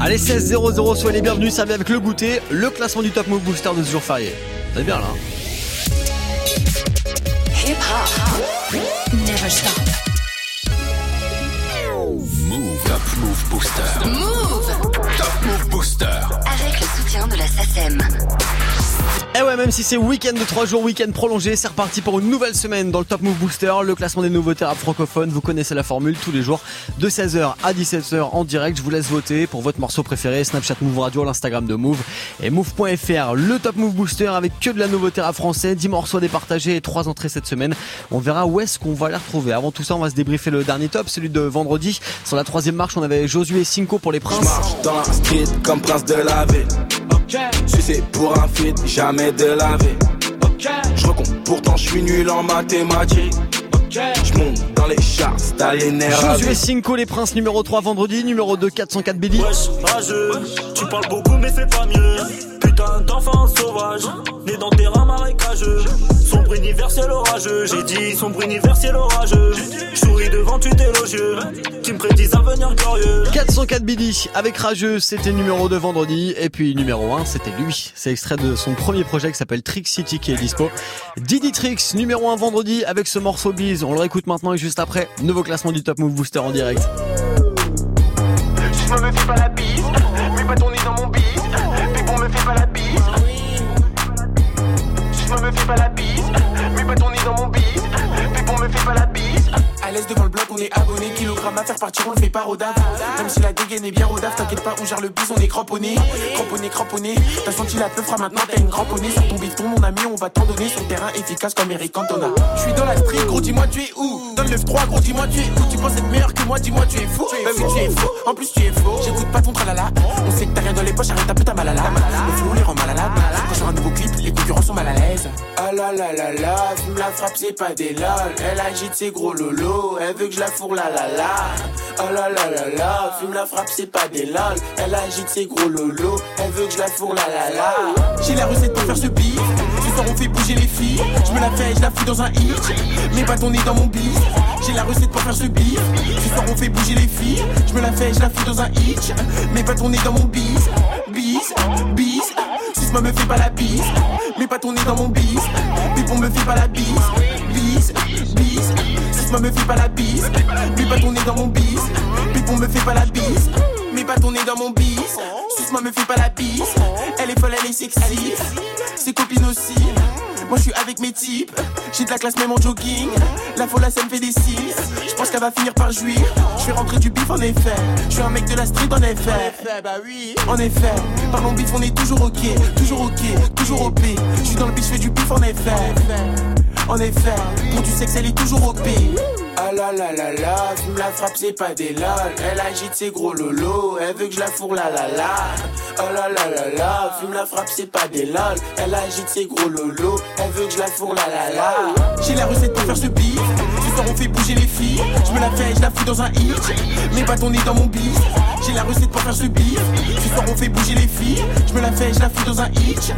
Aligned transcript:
Allez 0.00 0.18
16-0-0, 0.18 0.96
soyez 0.96 1.16
les 1.16 1.22
bienvenus, 1.22 1.52
ça 1.54 1.64
vient 1.64 1.74
avec 1.74 1.88
le 1.88 1.98
goûter, 2.00 2.40
le 2.50 2.70
classement 2.70 3.02
du 3.02 3.10
Top 3.10 3.26
Move 3.26 3.40
Booster 3.42 3.70
de 3.76 3.82
ce 3.82 3.90
jour 3.92 4.02
férié. 4.02 4.32
C'est 4.74 4.84
bien 4.84 4.98
là. 4.98 5.06
hein. 5.12 5.16
Hip 7.66 7.76
hop. 7.76 8.80
Never 9.12 9.50
stop. 9.50 9.72
Move. 12.46 12.78
Top 12.84 13.00
Move 13.18 13.44
Booster. 13.50 14.08
Move. 14.08 14.92
Top 15.16 15.32
Move 15.44 15.68
Booster. 15.70 16.04
Avec 16.06 16.80
le 16.80 16.86
soutien 16.96 17.26
de 17.26 17.36
la 17.36 17.46
SACEM. 17.46 17.98
Eh 19.34 19.42
ouais, 19.42 19.56
même 19.56 19.70
si 19.70 19.82
c'est 19.82 19.98
week-end 19.98 20.32
de 20.32 20.44
3 20.44 20.64
jours, 20.64 20.82
week-end 20.82 21.10
prolongé, 21.12 21.54
c'est 21.54 21.68
reparti 21.68 22.00
pour 22.00 22.18
une 22.18 22.30
nouvelle 22.30 22.54
semaine 22.54 22.90
dans 22.90 22.98
le 22.98 23.04
Top 23.04 23.20
Move 23.20 23.36
Booster, 23.36 23.72
le 23.84 23.94
classement 23.94 24.22
des 24.22 24.30
nouveautés 24.30 24.64
rap 24.64 24.76
francophones. 24.76 25.28
Vous 25.30 25.42
connaissez 25.42 25.74
la 25.74 25.82
formule 25.82 26.16
tous 26.16 26.32
les 26.32 26.42
jours 26.42 26.60
de 26.98 27.08
16h 27.08 27.54
à 27.62 27.72
17h 27.72 28.20
en 28.32 28.44
direct. 28.44 28.78
Je 28.78 28.82
vous 28.82 28.90
laisse 28.90 29.06
voter 29.06 29.46
pour 29.46 29.60
votre 29.60 29.80
morceau 29.80 30.02
préféré, 30.02 30.42
Snapchat 30.44 30.76
Move 30.80 30.98
Radio, 30.98 31.24
l'Instagram 31.24 31.66
de 31.66 31.74
Move 31.74 31.98
et 32.42 32.50
Move.fr. 32.50 33.34
Le 33.34 33.58
Top 33.58 33.76
Move 33.76 33.94
Booster 33.94 34.28
avec 34.28 34.58
que 34.60 34.70
de 34.70 34.78
la 34.78 34.88
nouveauté 34.88 35.20
rap 35.20 35.36
français, 35.36 35.74
10 35.74 35.88
morceaux 35.88 36.16
à 36.16 36.20
départager 36.20 36.74
et 36.74 36.80
3 36.80 37.06
entrées 37.06 37.28
cette 37.28 37.46
semaine. 37.46 37.74
On 38.10 38.18
verra 38.18 38.46
où 38.46 38.60
est-ce 38.60 38.78
qu'on 38.78 38.94
va 38.94 39.10
les 39.10 39.16
retrouver. 39.16 39.52
Avant 39.52 39.70
tout 39.70 39.84
ça, 39.84 39.94
on 39.94 40.00
va 40.00 40.10
se 40.10 40.14
débriefer 40.14 40.50
le 40.50 40.64
dernier 40.64 40.88
top, 40.88 41.08
celui 41.10 41.28
de 41.28 41.40
vendredi. 41.40 42.00
Sur 42.24 42.36
la 42.36 42.44
troisième 42.44 42.76
marche, 42.76 42.96
on 42.96 43.02
avait 43.02 43.28
Josué 43.28 43.60
et 43.60 43.64
Cinco 43.64 43.98
pour 43.98 44.10
les 44.10 44.20
Princes. 44.20 44.48
Dans 44.82 44.96
la 44.96 45.98
de 46.00 46.14
la. 46.14 47.17
Sucé 47.66 48.02
pour 48.12 48.32
un 48.38 48.48
feat, 48.48 48.74
jamais 48.86 49.32
de 49.32 49.44
la 49.44 49.76
vie. 49.76 49.96
Je 50.96 51.06
recompte, 51.06 51.30
pourtant 51.44 51.76
je 51.76 51.88
suis 51.90 52.02
nul 52.02 52.30
en 52.30 52.42
mathématiques. 52.42 53.34
Je 53.90 54.38
monte 54.38 54.74
dans 54.74 54.86
les 54.86 55.00
charts, 55.00 55.36
t'as 55.58 55.72
à 55.72 55.78
Josué. 55.78 56.54
Cinco, 56.54 56.96
les 56.96 57.04
Princes 57.04 57.34
numéro 57.34 57.62
3 57.62 57.82
vendredi, 57.82 58.24
numéro 58.24 58.56
2 58.56 58.70
404 58.70 59.18
Billy. 59.18 59.40
Wesh, 59.42 59.68
tu 60.74 60.86
parles 60.86 61.08
beaucoup 61.10 61.36
mais 61.36 61.52
c'est 61.54 61.68
pas 61.68 61.84
mieux. 61.84 62.57
Putain 62.78 63.00
d'enfant 63.00 63.48
sauvage, 63.48 64.02
né 64.46 64.56
dans 64.56 64.70
terrain 64.70 65.04
marécageux. 65.04 65.82
Sombre 66.24 66.54
universel 66.54 67.10
orageux, 67.10 67.66
j'ai 67.66 67.82
dit 67.82 68.14
sombre 68.14 68.40
universel 68.40 68.94
orageux. 68.94 69.52
Souris 69.94 70.30
devant 70.30 70.60
tu 70.60 70.68
élogieux, 70.68 71.38
qui 71.82 71.92
me 71.92 71.98
prédisent 71.98 72.36
un 72.36 72.38
avenir 72.38 72.72
glorieux. 72.76 73.24
404 73.32 73.82
Billy 73.82 74.28
avec 74.32 74.56
Rageux, 74.58 75.00
c'était 75.00 75.32
numéro 75.32 75.68
2 75.68 75.76
vendredi. 75.76 76.36
Et 76.38 76.50
puis 76.50 76.76
numéro 76.76 77.14
1, 77.14 77.24
c'était 77.24 77.50
lui. 77.58 77.90
C'est 77.96 78.12
extrait 78.12 78.36
de 78.36 78.54
son 78.54 78.74
premier 78.74 79.02
projet 79.02 79.32
qui 79.32 79.38
s'appelle 79.38 79.64
Trick 79.64 79.88
City 79.88 80.20
qui 80.20 80.30
est 80.30 80.36
dispo. 80.36 80.70
Didi 81.16 81.50
Tricks, 81.50 81.94
numéro 81.94 82.30
1 82.30 82.36
vendredi 82.36 82.84
avec 82.84 83.08
ce 83.08 83.18
morceau 83.18 83.52
Biz. 83.52 83.82
On 83.82 83.92
le 83.92 83.98
réécoute 83.98 84.28
maintenant 84.28 84.52
et 84.52 84.58
juste 84.58 84.78
après, 84.78 85.08
nouveau 85.20 85.42
classement 85.42 85.72
du 85.72 85.82
Top 85.82 85.98
Move 85.98 86.12
Booster 86.12 86.38
en 86.38 86.52
direct. 86.52 86.88
Je 88.88 88.94
me 88.94 89.12
fais 89.12 89.26
pas 89.26 89.36
la 89.36 89.48
bise, 89.48 89.77
l'aise 99.98 100.06
devant 100.06 100.24
le 100.24 100.28
bloc, 100.30 100.46
on 100.50 100.56
est 100.56 100.72
abonné. 100.72 101.10
Kilogramme 101.14 101.58
à 101.58 101.64
faire 101.64 101.76
partir, 101.76 102.06
on 102.08 102.12
le 102.12 102.20
fait 102.20 102.30
pas 102.30 102.42
rodave. 102.42 102.74
Même 103.18 103.28
si 103.28 103.40
la 103.40 103.52
dégaine 103.52 103.84
est 103.84 103.90
bien 103.90 104.06
rodave, 104.06 104.34
t'inquiète 104.36 104.62
pas, 104.62 104.74
on 104.80 104.84
gère 104.84 105.00
le 105.00 105.08
bis, 105.08 105.30
on 105.36 105.40
est 105.40 105.48
cramponné. 105.48 105.96
Cramponné, 106.34 106.68
cramponné. 106.68 107.14
T'as 107.44 107.52
senti 107.52 107.76
la 107.76 107.88
peufra, 107.88 108.16
maintenant 108.16 108.40
t'as 108.48 108.60
une 108.60 108.68
cramponnée. 108.68 109.10
Sur 109.10 109.28
ton 109.28 109.36
bifton, 109.36 109.64
mon 109.68 109.82
ami, 109.82 110.00
on 110.10 110.16
va 110.16 110.30
t'en 110.30 110.44
donner. 110.44 110.68
Sur 110.68 110.80
le 110.80 110.86
terrain 110.86 111.08
efficace 111.14 111.54
comme 111.54 111.70
Eric 111.70 111.92
Cantona. 111.92 112.28
Je 112.56 112.62
suis 112.62 112.72
dans 112.74 112.84
la 112.84 112.96
street, 112.96 113.24
gros, 113.26 113.40
dis-moi 113.40 113.66
tu 113.68 113.80
es 113.80 113.92
où? 113.96 114.34
Dans 114.36 114.42
le 114.42 114.50
9-3, 114.50 114.86
gros, 114.86 115.00
dis-moi 115.00 115.26
tu 115.28 115.40
es 115.40 115.44
où? 115.44 115.70
Tu 115.70 115.78
penses 115.78 115.92
être 115.92 116.08
meilleur 116.10 116.32
que 116.32 116.42
moi, 116.44 116.58
dis-moi 116.58 116.86
tu 116.86 116.98
es 116.98 117.06
fou. 117.06 117.26
Bah 117.44 117.50
oui, 117.56 117.64
tu 117.74 117.80
es 117.80 117.90
fou. 117.90 118.08
En 118.26 118.34
plus, 118.34 118.52
tu 118.52 118.62
es 118.62 118.72
faux. 118.72 118.98
J'écoute 119.04 119.30
pas 119.32 119.42
ton 119.42 119.52
tralala. 119.52 119.90
On 120.26 120.30
sait 120.30 120.46
que 120.46 120.54
t'as 120.54 120.60
rien 120.60 120.72
dans 120.72 120.82
les 120.82 120.92
poches, 120.92 121.10
arrête 121.10 121.30
un 121.30 121.34
peu 121.34 121.44
ta 121.44 121.54
malala. 121.54 121.82
Le 121.82 122.32
flow 122.36 122.54
les 122.54 122.62
rend 122.62 122.74
mal 122.74 122.90
à 122.90 122.94
la 122.94 123.10
Quand 123.58 123.68
un 123.68 123.72
nouveau 123.72 123.90
clip, 123.90 124.10
les 124.20 124.32
concurrents 124.32 124.62
sont 124.62 124.74
mal 124.74 124.86
à 124.88 124.94
l'aise. 124.94 125.28
Ah 125.56 125.72
là 125.72 125.92
là 125.92 126.12
là, 126.12 126.74
fume 126.76 126.96
la 126.96 127.10
frappe, 127.10 127.32
c'est 127.34 127.56
pas 127.56 127.74
des 127.74 127.94
lol. 127.94 128.34
Elle 128.38 128.60
agite 128.60 128.94
ses 128.94 129.10
gros 129.10 129.32
lolos, 129.32 129.87
elle 130.00 130.14
veut 130.16 130.26
que 130.28 130.34
je 130.34 130.40
la 130.40 130.46
fourre 130.46 130.74
la 130.74 130.90
la 130.90 131.08
la. 131.16 131.34
Ah 131.98 132.12
là 132.12 132.28
là 132.28 132.50
là 132.50 132.76
là, 132.76 133.16
fume 133.20 133.32
la 133.32 133.46
frappe, 133.46 133.68
c'est 133.68 133.90
pas 133.90 134.06
des 134.08 134.26
lol. 134.26 134.56
Elle 134.76 134.94
agite 134.94 135.28
ses 135.28 135.46
gros 135.46 135.68
lolos, 135.68 136.20
elle 136.38 136.50
veut 136.52 136.66
que 136.66 136.72
je 136.72 136.78
la 136.78 136.86
fourre 136.86 137.14
la 137.14 137.26
la 137.28 137.50
la. 137.56 138.22
J'ai 138.22 138.34
la 138.34 138.46
recette 138.46 138.72
pour 138.72 138.82
faire 138.84 138.96
ce 138.96 139.08
beat. 139.08 139.40
Ce 139.82 139.94
soir 139.94 140.06
on 140.08 140.16
fait 140.16 140.28
bouger 140.28 140.54
les 140.54 140.68
filles. 140.68 141.00
Je 141.26 141.32
me 141.32 141.40
la 141.40 141.50
fais, 141.52 141.74
je 141.74 141.80
la 141.80 141.90
fous 141.90 142.04
dans 142.04 142.22
un 142.22 142.30
hit. 142.32 143.26
Pas 143.26 143.36
ton 143.36 143.50
nez 143.50 143.58
dans 143.66 143.74
mon 143.74 143.86
bif. 143.86 144.18
J'ai 144.66 144.72
la 144.72 144.84
recette 144.84 145.10
pour 145.10 145.20
faire 145.20 145.34
ce 145.34 145.44
beat. 145.44 145.78
Ce 146.22 146.28
soir 146.28 146.44
on 146.48 146.56
fait 146.56 146.68
bouger 146.68 146.94
les 146.94 147.08
filles. 147.08 147.44
Je 147.66 147.74
me 147.74 147.80
la 147.80 147.92
fais, 147.92 148.12
je 148.14 148.20
la 148.20 148.30
fous 148.30 148.44
dans 148.44 148.60
un 148.62 148.68
hit. 148.68 149.14
Pas 149.66 149.74
ton 149.74 149.88
nez 149.88 149.98
dans 150.04 150.12
mon 150.12 150.24
bis. 150.24 150.68
Bis, 151.38 151.54
bis. 151.94 152.34
Suce-moi 152.74 153.00
me 153.00 153.12
fais 153.12 153.26
pas 153.26 153.36
la 153.36 153.48
bise. 153.50 153.82
Mais 154.38 154.46
pas 154.46 154.58
ton 154.58 154.72
nez 154.72 154.82
dans 154.84 154.96
mon 154.96 155.08
bis. 155.08 155.38
Pépon 155.94 156.18
me 156.18 156.28
fait 156.28 156.44
pas 156.44 156.56
la 156.56 156.66
bise. 156.66 156.84
Bis, 157.54 157.92
bis. 158.34 158.72
Suce-moi 159.12 159.40
me 159.40 159.52
fais 159.52 159.64
pas 159.64 159.76
la 159.76 159.88
bise. 159.88 160.30
Mais 160.76 160.84
pas 160.84 160.98
ton 160.98 161.12
nez 161.12 161.20
dans 161.24 161.36
mon 161.36 161.46
bis. 161.46 161.80
Pépon 162.34 162.56
me 162.56 162.66
fait 162.66 162.84
pas 162.84 162.94
la 162.94 163.06
bise. 163.06 163.50
Mais 163.94 164.04
pas 164.04 164.16
ton 164.16 164.32
nez 164.32 164.42
dans 164.46 164.56
mon 164.56 164.70
bis. 164.70 165.16
Suce-moi 165.56 165.80
me 165.80 165.92
fais 165.92 166.06
pas 166.06 166.16
la 166.16 166.28
bise. 166.30 166.74
Elle 167.20 167.30
est 167.30 167.38
folle, 167.38 167.54
elle 167.60 167.70
est 167.70 167.72
sexy. 167.72 168.34
Ses 168.96 169.12
copines 169.12 169.44
aussi. 169.44 169.74
Moi 170.48 170.56
je 170.56 170.62
suis 170.62 170.72
avec 170.72 170.98
mes 171.00 171.12
types, 171.12 171.52
j'ai 171.92 172.04
de 172.04 172.10
la 172.10 172.18
classe 172.18 172.36
même 172.38 172.52
en 172.52 172.56
jogging. 172.56 173.10
La 173.56 173.66
folle 173.66 173.82
ça 173.90 174.04
me 174.04 174.08
fait 174.08 174.18
des 174.20 174.32
six. 174.32 174.74
Je 175.06 175.14
pense 175.14 175.30
qu'elle 175.30 175.40
va 175.40 175.50
finir 175.50 175.74
par 175.74 175.92
jouir. 175.92 176.16
Je 176.58 176.66
vais 176.66 176.72
rentrer 176.72 176.98
du 176.98 177.10
bif 177.10 177.28
en 177.30 177.36
effet. 177.36 177.76
Je 178.08 178.14
suis 178.14 178.22
un 178.22 178.30
mec 178.30 178.46
de 178.46 178.56
la 178.56 178.64
street 178.64 178.88
en 178.90 179.02
effet. 179.02 179.52
bah 179.84 179.96
oui. 180.02 180.34
En 180.48 180.56
effet, 180.56 180.94
parlons 181.30 181.52
bif, 181.52 181.70
on 181.74 181.82
est 181.82 181.94
toujours 181.94 182.22
ok, 182.22 182.74
toujours 182.76 183.02
ok, 183.02 183.54
toujours 183.56 183.82
OP. 183.82 184.00
Je 184.38 184.44
suis 184.44 184.56
dans 184.56 184.68
le 184.68 184.72
bif, 184.72 184.84
je 184.86 184.92
fais 184.92 184.98
du 184.98 185.10
bif 185.10 185.30
en 185.30 185.42
effet. 185.42 185.70
En 186.88 186.96
effet, 186.98 187.34
pour 187.72 187.82
du 187.82 187.90
sexe, 187.90 188.16
elle 188.16 188.26
est 188.26 188.36
toujours 188.36 188.68
OP. 188.68 188.78
Ah 189.56 189.72
là 189.72 189.92
là 189.92 190.12
là 190.12 190.32
là, 190.32 190.74
fume 190.76 190.96
la 190.96 191.10
frappe, 191.10 191.32
c'est 191.34 191.52
pas 191.52 191.74
des 191.74 191.92
lol. 191.92 192.06
Elle 192.50 192.60
agite 192.60 192.94
ses 192.94 193.10
gros 193.10 193.32
lolos, 193.34 193.98
elle 194.00 194.14
veut 194.14 194.28
que 194.28 194.34
je 194.34 194.40
la 194.40 194.46
fourre 194.46 194.74
la 194.74 194.88
la 194.88 195.08
la. 195.08 195.34
Oh 195.98 196.14
là 196.14 196.28
là 196.28 196.48
là 196.54 196.74
là, 196.76 197.18
fume 197.20 197.32
la 197.32 197.44
frappe, 197.44 197.68
c'est 197.68 197.90
pas 197.90 198.06
des 198.08 198.26
lol. 198.26 198.56
Elle 198.76 198.94
agite 198.94 199.28
ses 199.28 199.46
gros 199.46 199.68
lolos, 199.68 200.20
elle 200.38 200.50
veut 200.52 200.66
que 200.66 200.72
je 200.72 200.78
la 200.78 200.86
fourre 200.86 201.14
la 201.14 201.26
la 201.28 201.54
la. 201.54 201.74
J'ai 202.22 202.34
la 202.36 202.46
recette 202.46 202.72
pour 202.72 202.84
faire 202.84 202.96
ce 202.96 203.08
beat. 203.08 203.40
Soir 203.98 204.10
on 204.12 204.14
fait 204.14 204.28
bouger 204.28 204.54
les 204.54 204.68
filles. 204.68 205.02
Je 205.26 205.32
me 205.32 205.40
la 205.40 205.50
fais, 205.50 205.74
je 205.74 205.82
la 205.82 205.90
fous 205.90 206.04
dans 206.04 206.22
un 206.22 206.30
hit. 206.30 207.26
Pas 207.26 207.36
ton 207.36 207.50
nez 207.50 207.58
dans 207.66 207.74
mon 207.74 207.86
beat. 207.86 208.14
J'ai 208.64 208.72
la 208.72 208.84
recette 208.84 209.10
pour 209.10 209.20
faire 209.20 209.34
ce 209.34 209.46
beat. 209.46 209.76
Ce 210.22 210.28
soir 210.28 210.44
on 210.48 210.54
fait 210.56 210.68
bouger 210.68 210.94
les 210.94 211.08
filles. 211.08 211.42
Je 211.66 211.74
me 211.74 211.80
la 211.80 211.90
fais, 211.90 212.14
je 212.14 212.20
la 212.20 212.30
fous 212.30 212.44
dans 212.44 212.60
un 212.60 212.68
hit. 212.68 213.12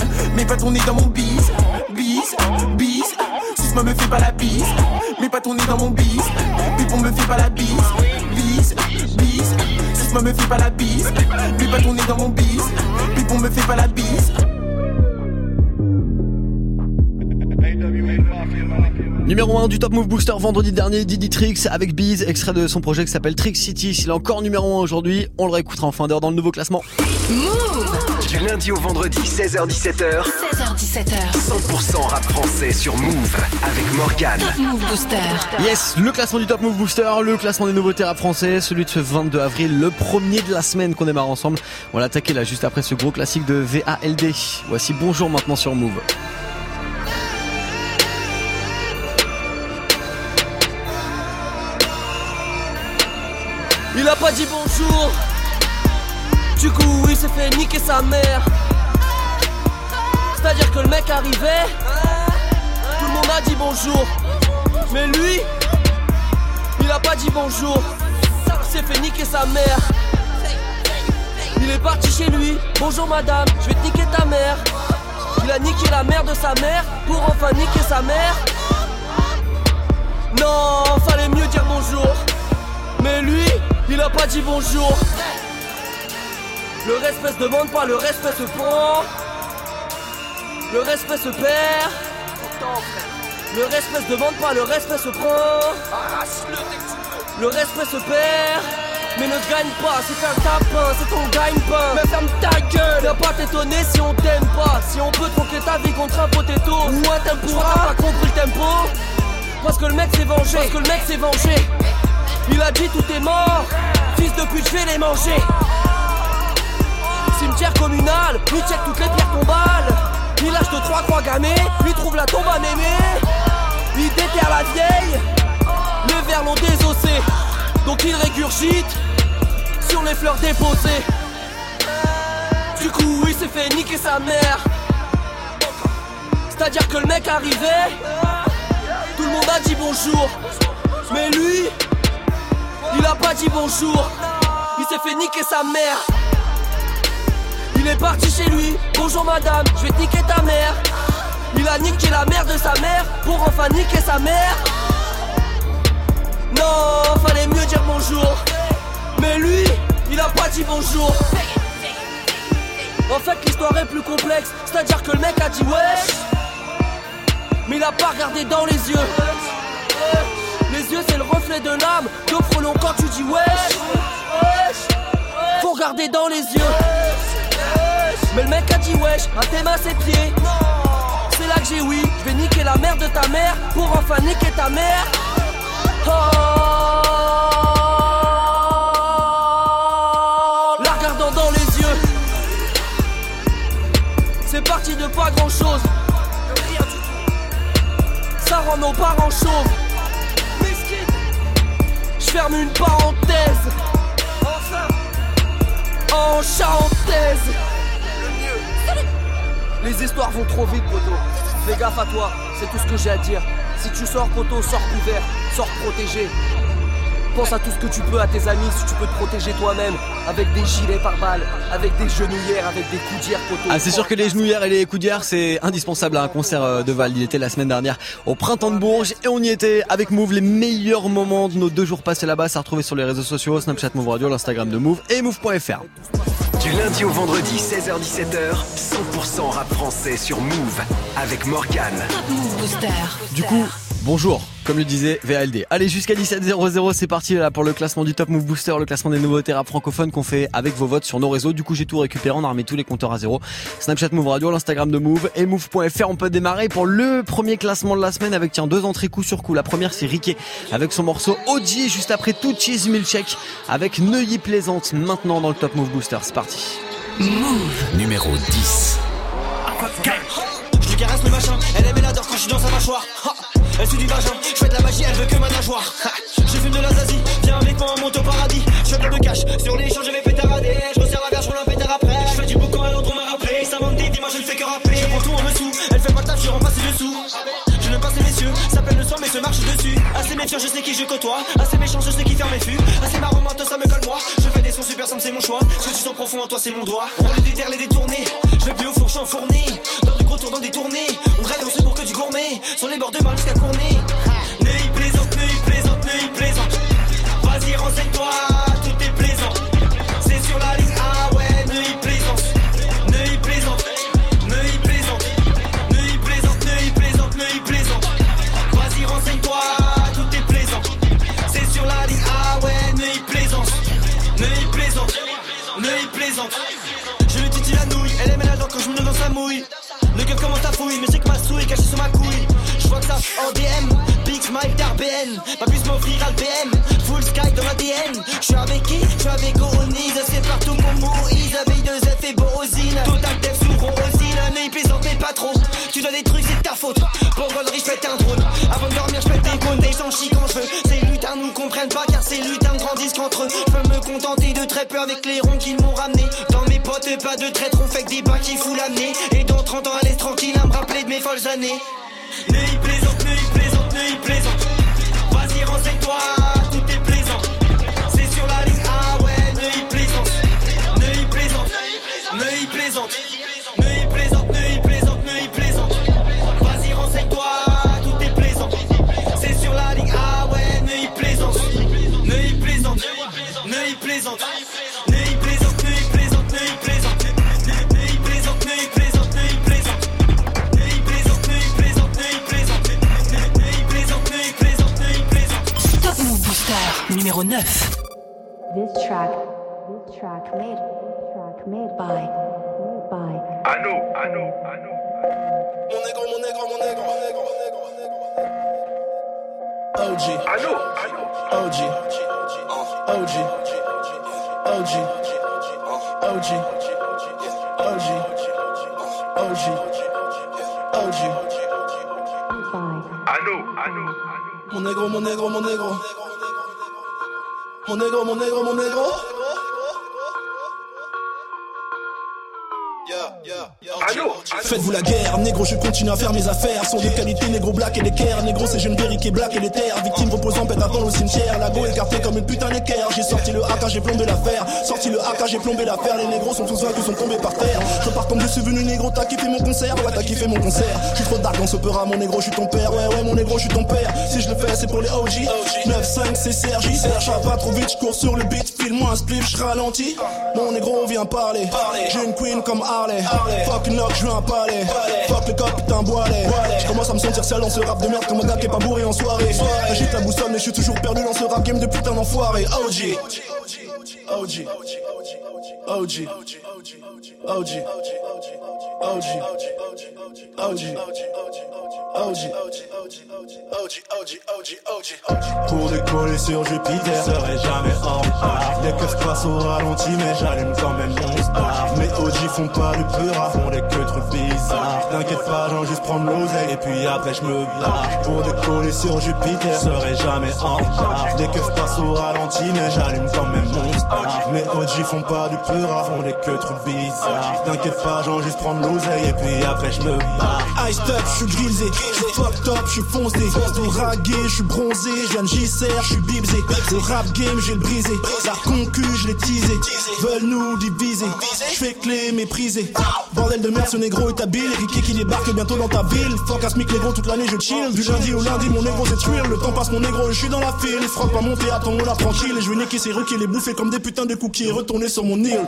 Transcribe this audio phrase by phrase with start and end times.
[0.48, 1.52] Pas ton nez dans mon bis.
[1.94, 2.34] Bis,
[2.78, 3.14] bis.
[3.58, 4.64] Suce-moi me fais pas la bise.
[5.30, 6.24] Pas ton nez dans mon bis.
[6.78, 7.68] Pépon me fait pas la bise.
[8.34, 8.74] Bis,
[9.18, 9.54] bis.
[9.92, 11.12] Suce-moi me fais pas la bise.
[11.70, 12.62] Pas ton nez dans mon bis.
[13.14, 14.32] Pépon me fait pas la bise.
[19.26, 22.80] Numéro 1 du Top Move Booster vendredi dernier, Didi Trix avec Biz, extrait de son
[22.80, 23.94] projet qui s'appelle Trick City.
[23.94, 26.50] S'il est encore numéro 1 aujourd'hui, on le réécoutera en fin d'heure dans le nouveau
[26.50, 26.82] classement.
[28.28, 31.32] Du lundi au vendredi, 16h-17h, 16h17h.
[31.32, 34.40] 100% rap français sur Move avec Morgane.
[34.40, 35.16] Top Move Booster.
[35.60, 38.90] Yes, le classement du Top Move Booster, le classement des nouveautés rap français, celui de
[38.90, 41.58] ce 22 avril, le premier de la semaine qu'on démarre ensemble.
[41.92, 44.32] On va l'attaquer là juste après ce gros classique de VALD.
[44.68, 46.00] Voici Bonjour maintenant sur Move.
[54.20, 55.10] Pas dit bonjour.
[56.58, 58.44] Du coup, il s'est fait niquer sa mère.
[60.36, 61.64] C'est-à-dire que le mec arrivait,
[62.98, 64.06] tout le monde a dit bonjour.
[64.92, 65.40] Mais lui,
[66.80, 67.82] il a pas dit bonjour.
[68.46, 69.78] Il s'est fait niquer sa mère.
[71.56, 72.58] Il est parti chez lui.
[72.78, 74.58] Bonjour madame, je vais te niquer ta mère.
[75.44, 78.36] Il a niqué la mère de sa mère pour enfin niquer sa mère.
[80.38, 82.14] Non, fallait mieux dire bonjour.
[83.02, 83.46] Mais lui,
[83.90, 84.96] il a pas dit bonjour.
[86.86, 89.02] Le respect se demande pas, le respect se prend.
[90.72, 91.90] Le respect se perd.
[93.56, 95.74] Le respect se demande pas, le respect se prend.
[97.40, 98.62] Le respect se perd.
[99.18, 101.94] Mais ne gagne pas, c'est un tapin, c'est ton gagne-pain.
[101.96, 104.80] Mais ferme ta gueule, viens pas t'étonner si on t'aime pas.
[104.88, 108.30] Si on peut tronquer ta vie contre un potato ou un tempura, t'as pas compris
[108.34, 108.88] le tempo.
[109.64, 111.56] Parce que le mec s'est vengé, parce que le mec s'est vengé.
[112.48, 113.64] Il a dit tout est mort,
[114.16, 115.40] fils de pute, je vais les manger.
[117.38, 119.96] Cimetière communal, il check toutes les pierres tombales.
[120.42, 121.54] Il lâche de trois croix gammées,
[121.86, 122.96] il trouve la tombe à mémé.
[123.96, 125.20] Il déterre la vieille,
[126.08, 127.20] le verre l'ont désossé.
[127.86, 128.86] Donc il régurgite
[129.88, 131.04] sur les fleurs déposées.
[132.80, 134.58] Du coup, il s'est fait niquer sa mère.
[136.48, 137.90] C'est-à-dire que le mec arrivait,
[139.16, 140.28] tout le monde a dit bonjour.
[141.12, 141.68] Mais lui,
[142.98, 144.10] il a pas dit bonjour.
[144.78, 145.98] Il s'est fait niquer sa mère.
[147.76, 148.76] Il est parti chez lui.
[148.94, 150.74] Bonjour madame, je vais niquer ta mère.
[151.56, 154.56] Il a niqué la mère de sa mère pour enfin niquer sa mère.
[156.56, 158.36] Non, fallait mieux dire bonjour.
[159.20, 159.64] Mais lui,
[160.10, 161.14] il a pas dit bonjour.
[163.14, 164.50] En fait, l'histoire est plus complexe.
[164.64, 166.16] C'est-à-dire que le mec a dit wesh.
[167.68, 169.06] Mais il a pas regardé dans les yeux.
[170.90, 172.08] Yeux, c'est le reflet de l'âme.
[172.30, 173.78] Donc frelon quand tu dis wesh.
[175.60, 176.72] Faut regarder dans les yeux.
[178.34, 180.32] Mais le mec a dit wesh, un thème à ses pieds.
[181.38, 182.02] C'est là que j'ai oui.
[182.20, 185.06] Je vais niquer la mère de ta mère pour enfin niquer ta mère.
[186.06, 186.10] Oh,
[190.82, 191.98] la regardant dans les yeux.
[194.46, 195.82] C'est parti de pas grand chose.
[198.46, 199.79] Ça rend nos parents chauves.
[202.32, 203.72] Ferme une parenthèse.
[206.12, 207.54] En charentaise.
[209.82, 211.10] Les histoires vont trop vite, poto.
[211.66, 212.30] Fais gaffe à toi,
[212.60, 213.42] c'est tout ce que j'ai à dire.
[213.78, 215.22] Si tu sors, poto, sors couvert,
[215.56, 216.28] sors protégé.
[217.36, 219.52] Pense à tout ce que tu peux à tes amis si tu peux te protéger
[219.52, 219.94] toi-même.
[220.28, 221.42] Avec des gilets par balles,
[221.72, 223.60] avec des genouillères, avec des coudières, poto.
[223.70, 226.82] Ah, c'est sûr que les genouillères et les coudières, c'est indispensable à un concert euh,
[226.82, 227.12] de Val.
[227.16, 230.32] Il était la semaine dernière au printemps de Bourges et on y était avec Move.
[230.32, 233.60] Les meilleurs moments de nos deux jours passés là-bas, ça retrouvé sur les réseaux sociaux,
[233.60, 235.82] Snapchat Move Radio, l'Instagram de Move et Move.fr.
[236.62, 240.80] Du lundi au vendredi, 16h-17h, 100% rap français sur Move
[241.16, 242.04] avec Morgane.
[242.28, 242.88] Move Booster.
[243.34, 243.66] Du coup,
[244.02, 245.66] bonjour, comme le disait VLD.
[245.70, 249.10] Allez, jusqu'à 17h00, c'est parti là pour le classement du Top Move Booster, le classement
[249.10, 251.52] des nouveautés rap francophones qu'on fait avec vos votes sur nos réseaux.
[251.52, 253.40] Du coup, j'ai tout récupéré, on a remis tous les compteurs à zéro.
[253.78, 256.08] Snapchat Move Radio, l'Instagram de Move et Move.fr.
[256.08, 259.22] On peut démarrer pour le premier classement de la semaine avec tiens deux entrées coup
[259.22, 259.54] sur coup.
[259.54, 260.36] La première, c'est Riquet
[260.72, 263.36] avec son morceau OG juste après tout cheese milkshake
[263.68, 266.18] avec Neuilly plaisante maintenant dans le Top Move Booster.
[266.22, 266.78] C'est parti.
[267.96, 268.98] Numéro 10.
[270.82, 273.04] Je lui caresse le machin, elle aime et l'adore quand je suis dans sa mâchoire.
[273.80, 275.94] Elle suit du vagin, je fais de la magie, elle veut que ma nageoire.
[276.36, 278.62] Je fume de la zazie, viens avec moi on monte au paradis.
[278.84, 280.76] Je fais plein de cash, sur les champs je vais pétarader.
[280.94, 282.26] Je resserre la verge, je un pétard après.
[282.28, 283.64] Je fais du beau quand elle entre m'a rappelé.
[283.64, 284.96] Ça dit, dis-moi je ne fais que rappeler.
[284.96, 287.16] Je prends tout en dessous, elle fait pas le taf, je remplace ses dessous.
[288.00, 289.94] Ne passe les messieurs, s'appelle le soir mais se marche dessus.
[290.14, 291.40] Assez méfiant, je sais qui je côtoie.
[291.58, 292.78] Assez méchant, je sais qui ferme mes fûts.
[293.04, 294.16] Assez marrant, toi, ça me colle moi.
[294.38, 295.60] Je fais des sons super simples, c'est mon choix.
[295.78, 297.08] Ce que tu sens profond en toi, c'est mon doigt.
[297.18, 298.24] On les déterre, les détourner.
[298.58, 299.64] Je vais plus au four, je suis enfourné.
[300.02, 301.08] Dans du gros tour, dans des tournées.
[301.40, 302.58] On rêve, on se pour que du gourmet.
[302.74, 303.98] Sur les bords de mar jusqu'à Cournay.
[304.62, 306.80] Neuilly plaisante, Neuilly plaisante, Neuilly plaisante.
[307.42, 308.30] Vas-y, renseigne-toi,
[308.82, 309.52] tout est plaisant.
[310.22, 310.89] C'est sur la ligne,
[326.30, 329.64] Je lui titille la nouille, elle la dent quand je me dans sa mouille.
[330.16, 332.46] Le gueule commence à fouiller, mais c'est que ma souille est cachée sur ma couille.
[332.78, 333.88] Je vois que ça en DM,
[334.24, 335.42] Big Smile d'RBN.
[335.58, 336.70] Pas plus m'offrir à l'BM,
[337.04, 338.22] full sky dans l'ADN.
[338.40, 339.00] Je suis avec qui?
[339.00, 341.56] Je suis avec Oronise, c'est partout mon Moïse.
[341.66, 343.02] Avec deux F et Borosine.
[343.04, 345.52] Total Def sous Rosine, un œil plaisante, mais pas trop.
[345.92, 347.00] Tu dois des trucs, c'est ta faute.
[347.34, 348.44] Pour Goldery, je un drone.
[348.72, 350.68] Avant de dormir, je pète des cônes, des gens chient quand je veux.
[350.86, 353.48] Ces lutins nous comprennent pas, car ces lutins grandissent qu'entre eux.
[353.48, 355.79] Je peux me contenter de très peu avec les ronds qu'ils
[357.18, 359.12] pas de traître, on fait que des bacs qui fout l'amener.
[359.32, 361.80] Et dans 30 ans, à l'aise tranquille à me rappeler de mes folles années.
[362.48, 364.66] Neuilly plaisante, Neuilly plaisante, Neuilly plaisante.
[365.32, 366.18] Vas-y, renseigne-toi,
[397.20, 397.62] numéro 9.
[398.74, 399.30] This track,
[399.88, 402.24] this track made, this track made by,
[402.80, 403.36] made by.
[403.68, 404.92] Allô, allô, allô.
[405.90, 408.24] Mon négro, mon négro, mon négro, mon négro, mon négro, mon négro.
[410.00, 410.24] OG.
[410.48, 410.72] Allô,
[411.02, 411.20] allô.
[411.60, 411.78] OG.
[412.40, 412.54] OG.
[413.12, 413.32] OG.
[414.64, 414.92] OG.
[416.24, 416.48] OG.
[419.42, 419.68] OG.
[420.94, 421.20] OG.
[423.26, 424.44] Allô, allô, allô.
[424.72, 426.29] Mon négro, mon négro, mon négro.
[427.88, 429.06] Mon négro, mon négro, mon négro.
[433.92, 433.99] Allô,
[434.62, 436.84] Faites-vous la guerre, négro, je continue à faire mes affaires.
[436.88, 438.42] Sont de qualité, négro black et l'équerre.
[438.42, 439.96] Négro, c'est jeune berry qui est black et les terres.
[440.04, 441.58] Victime reposant, pète avant au cimetière.
[441.58, 443.08] La go écartée comme une putain d'équerre.
[443.14, 444.66] J'ai sorti le AK, j'ai plombé l'affaire.
[444.84, 446.16] Sorti le AK, j'ai plombé l'affaire.
[446.16, 447.80] Les négros sont tous vaincus, sont tombés par terre.
[448.04, 449.94] Je pars comme je suis venu, négro, t'as kiffé mon concert?
[449.96, 451.00] Ouais, t'as kiffé mon concert.
[451.12, 452.92] Je suis trop dark dans ce peur mon négro, je suis ton père.
[452.92, 454.12] Ouais, ouais, mon négro, je suis ton père.
[454.30, 455.48] Si je le fais, c'est pour les OG.
[455.86, 456.96] 9-5, c'est Sergi.
[456.96, 458.74] Serge, pas trop vite, je cours sur le beat.
[458.80, 460.16] File-moi un spliff, je ralentis.
[460.56, 461.68] Mon négro vient parler.
[462.12, 463.22] J'ai une queen comme Harley.
[463.66, 464.84] Fuck une je veux un palais.
[465.28, 466.46] Fuck le cop, putain, boilet.
[466.80, 468.66] Je commence à me sentir seul dans ce rap de merde comme un gars qui
[468.66, 469.54] est pas bourré en soirée.
[469.88, 472.64] J'agite la boussole, mais je suis toujours perdu dans ce rap game de putain d'enfoiré.
[472.64, 473.18] OG.
[474.28, 474.66] OG.
[474.66, 474.66] OG.
[475.86, 476.28] OG.
[477.46, 477.46] OG.
[477.46, 477.68] OG.
[485.68, 488.80] Pour décoller sur Jupiter, serait jamais en retard.
[488.84, 491.86] Les keufs passent au ralenti, mais j'allume quand même mon star.
[491.96, 495.08] Mais OG font pas de peur, font des que trucs bizarres.
[495.10, 498.20] T'inquiète pas, j'en juste prendre l'oseille et puis après je me barre.
[498.22, 501.26] Pour décoller sur Jupiter, serait jamais en retard.
[501.38, 504.48] Les keufs passent au ralenti, mais j'allume quand même mon star.
[504.52, 507.62] Mais OG font pas de peur, font des que trucs bizarres.
[507.64, 510.66] T'inquiète pas, j'en juste prendre l'oseille et puis après je me barre.
[510.88, 513.38] Ice up, je suis grisé, je fucked up, je suis foncé.
[513.74, 516.56] Tout ragué, je suis bronzé, je viens de JCR, je suis bibsé.
[516.90, 518.12] Le rap game, j'ai le brisé.
[518.44, 519.74] La concu, je l'ai teasé.
[520.20, 521.26] Veulent nous diviser.
[521.70, 522.92] Je fais clé, méprisé.
[523.34, 524.70] Bordel de merde, ce négro est habile.
[524.78, 526.34] Ricky qui débarque bientôt dans ta ville.
[526.48, 527.92] Fuck à smic négro toute l'année, je chill.
[527.92, 529.42] Du lundi au lundi, mon négro c'est thrill.
[529.48, 531.06] Le temps passe, mon négro, je suis dans la file.
[531.08, 532.54] Frotte pas monter, attends, on la tranquille.
[532.58, 535.08] Et je vais niquer ces rues les bouffer comme des putains de cookies et retourner
[535.08, 535.60] sur mon île.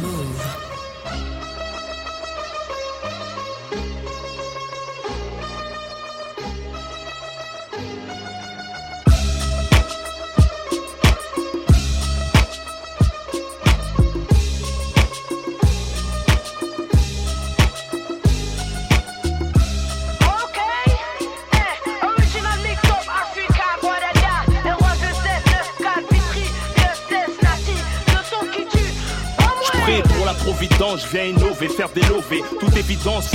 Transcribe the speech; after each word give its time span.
Move. 0.00 0.32
Innover, 31.62 31.68
faire 31.68 31.88
des 31.90 32.02
lovés. 32.02 32.42
Toute 32.60 32.76
évidence, 32.76 33.31